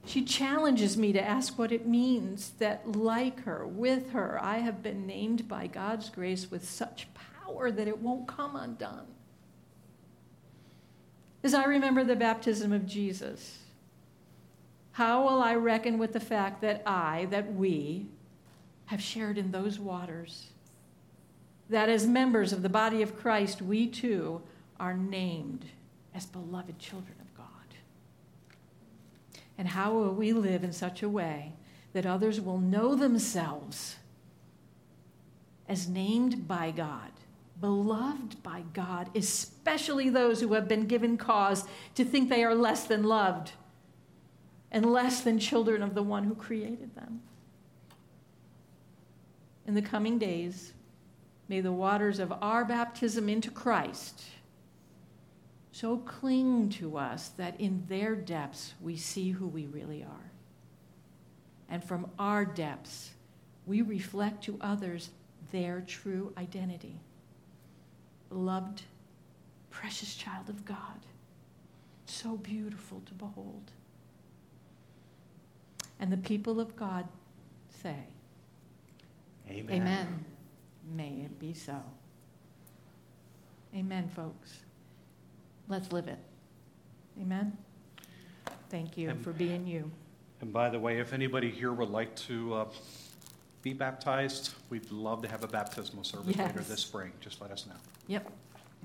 She 0.05 0.25
challenges 0.25 0.97
me 0.97 1.13
to 1.13 1.21
ask 1.21 1.57
what 1.57 1.71
it 1.71 1.87
means 1.87 2.51
that, 2.59 2.91
like 2.91 3.43
her, 3.43 3.65
with 3.65 4.11
her, 4.11 4.37
I 4.43 4.57
have 4.57 4.83
been 4.83 5.07
named 5.07 5.47
by 5.47 5.67
God's 5.67 6.09
grace 6.09 6.51
with 6.51 6.67
such 6.67 7.07
power 7.47 7.71
that 7.71 7.87
it 7.87 7.99
won't 7.99 8.27
come 8.27 8.55
undone. 8.55 9.07
As 11.43 11.53
I 11.53 11.65
remember 11.65 12.03
the 12.03 12.15
baptism 12.15 12.73
of 12.73 12.85
Jesus, 12.85 13.59
how 14.91 15.23
will 15.23 15.41
I 15.41 15.55
reckon 15.55 15.97
with 15.97 16.13
the 16.13 16.19
fact 16.19 16.61
that 16.61 16.81
I, 16.85 17.27
that 17.29 17.53
we, 17.53 18.07
have 18.87 19.01
shared 19.01 19.37
in 19.37 19.51
those 19.51 19.79
waters? 19.79 20.47
That 21.69 21.89
as 21.89 22.07
members 22.07 22.53
of 22.53 22.63
the 22.63 22.69
body 22.69 23.01
of 23.01 23.17
Christ, 23.17 23.61
we 23.61 23.87
too 23.87 24.41
are 24.79 24.95
named 24.95 25.65
as 26.15 26.25
beloved 26.25 26.79
children 26.79 27.15
of 27.21 27.37
God. 27.37 27.45
And 29.57 29.67
how 29.67 29.93
will 29.93 30.13
we 30.13 30.33
live 30.33 30.63
in 30.63 30.73
such 30.73 31.03
a 31.03 31.09
way 31.09 31.53
that 31.93 32.05
others 32.05 32.41
will 32.41 32.59
know 32.59 32.95
themselves 32.95 33.97
as 35.69 35.87
named 35.87 36.47
by 36.47 36.71
God, 36.71 37.11
beloved 37.59 38.41
by 38.43 38.63
God, 38.73 39.09
especially 39.15 40.09
those 40.09 40.41
who 40.41 40.53
have 40.53 40.67
been 40.67 40.85
given 40.85 41.17
cause 41.17 41.65
to 41.95 42.05
think 42.05 42.29
they 42.29 42.43
are 42.43 42.55
less 42.55 42.85
than 42.85 43.03
loved 43.03 43.51
and 44.71 44.85
less 44.85 45.21
than 45.21 45.39
children 45.39 45.81
of 45.81 45.95
the 45.95 46.03
one 46.03 46.23
who 46.23 46.35
created 46.35 46.95
them? 46.95 47.21
In 49.65 49.73
the 49.73 49.81
coming 49.81 50.17
days, 50.17 50.73
may 51.49 51.61
the 51.61 51.71
waters 51.71 52.19
of 52.19 52.33
our 52.41 52.63
baptism 52.63 53.27
into 53.27 53.51
Christ 53.51 54.23
so 55.77 55.97
cling 55.97 56.69
to 56.69 56.97
us 56.97 57.29
that 57.37 57.59
in 57.61 57.83
their 57.87 58.15
depths 58.15 58.73
we 58.81 58.95
see 58.95 59.29
who 59.29 59.47
we 59.47 59.67
really 59.67 60.01
are. 60.01 60.31
And 61.69 61.83
from 61.83 62.09
our 62.17 62.45
depths, 62.45 63.11
we 63.67 63.83
reflect 63.83 64.43
to 64.45 64.57
others 64.59 65.11
their 65.51 65.81
true 65.81 66.33
identity. 66.35 66.99
Beloved, 68.29 68.81
precious 69.69 70.15
child 70.15 70.49
of 70.49 70.65
God, 70.65 70.99
so 72.05 72.37
beautiful 72.37 73.01
to 73.05 73.13
behold. 73.13 73.71
And 75.99 76.11
the 76.11 76.17
people 76.17 76.59
of 76.59 76.75
God 76.75 77.07
say, 77.81 77.95
Amen. 79.49 79.81
Amen. 79.81 80.25
May 80.95 81.21
it 81.25 81.39
be 81.39 81.53
so. 81.53 81.81
Amen, 83.75 84.09
folks. 84.15 84.59
Let's 85.67 85.91
live 85.91 86.07
it. 86.07 86.19
Amen. 87.21 87.57
Thank 88.69 88.97
you 88.97 89.09
And- 89.09 89.23
for 89.23 89.31
being 89.31 89.65
you. 89.67 89.89
And 90.39 90.53
by 90.53 90.69
the 90.69 90.77
way, 90.79 90.99
if 90.99 91.13
anybody 91.13 91.49
here 91.49 91.73
would 91.73 91.89
like 91.89 92.15
to 92.27 92.53
uh, 92.53 92.65
be 93.67 93.73
baptized, 93.73 94.51
we'd 94.69 94.89
love 94.91 95.21
to 95.21 95.27
have 95.27 95.43
a 95.43 95.47
baptismal 95.47 96.03
service 96.03 96.37
later 96.37 96.53
Yes. 96.57 96.67
this 96.69 96.79
spring. 96.81 97.11
Just 97.19 97.41
let 97.41 97.51
us 97.51 97.65
know. 97.67 97.75
Yep. 98.07 98.31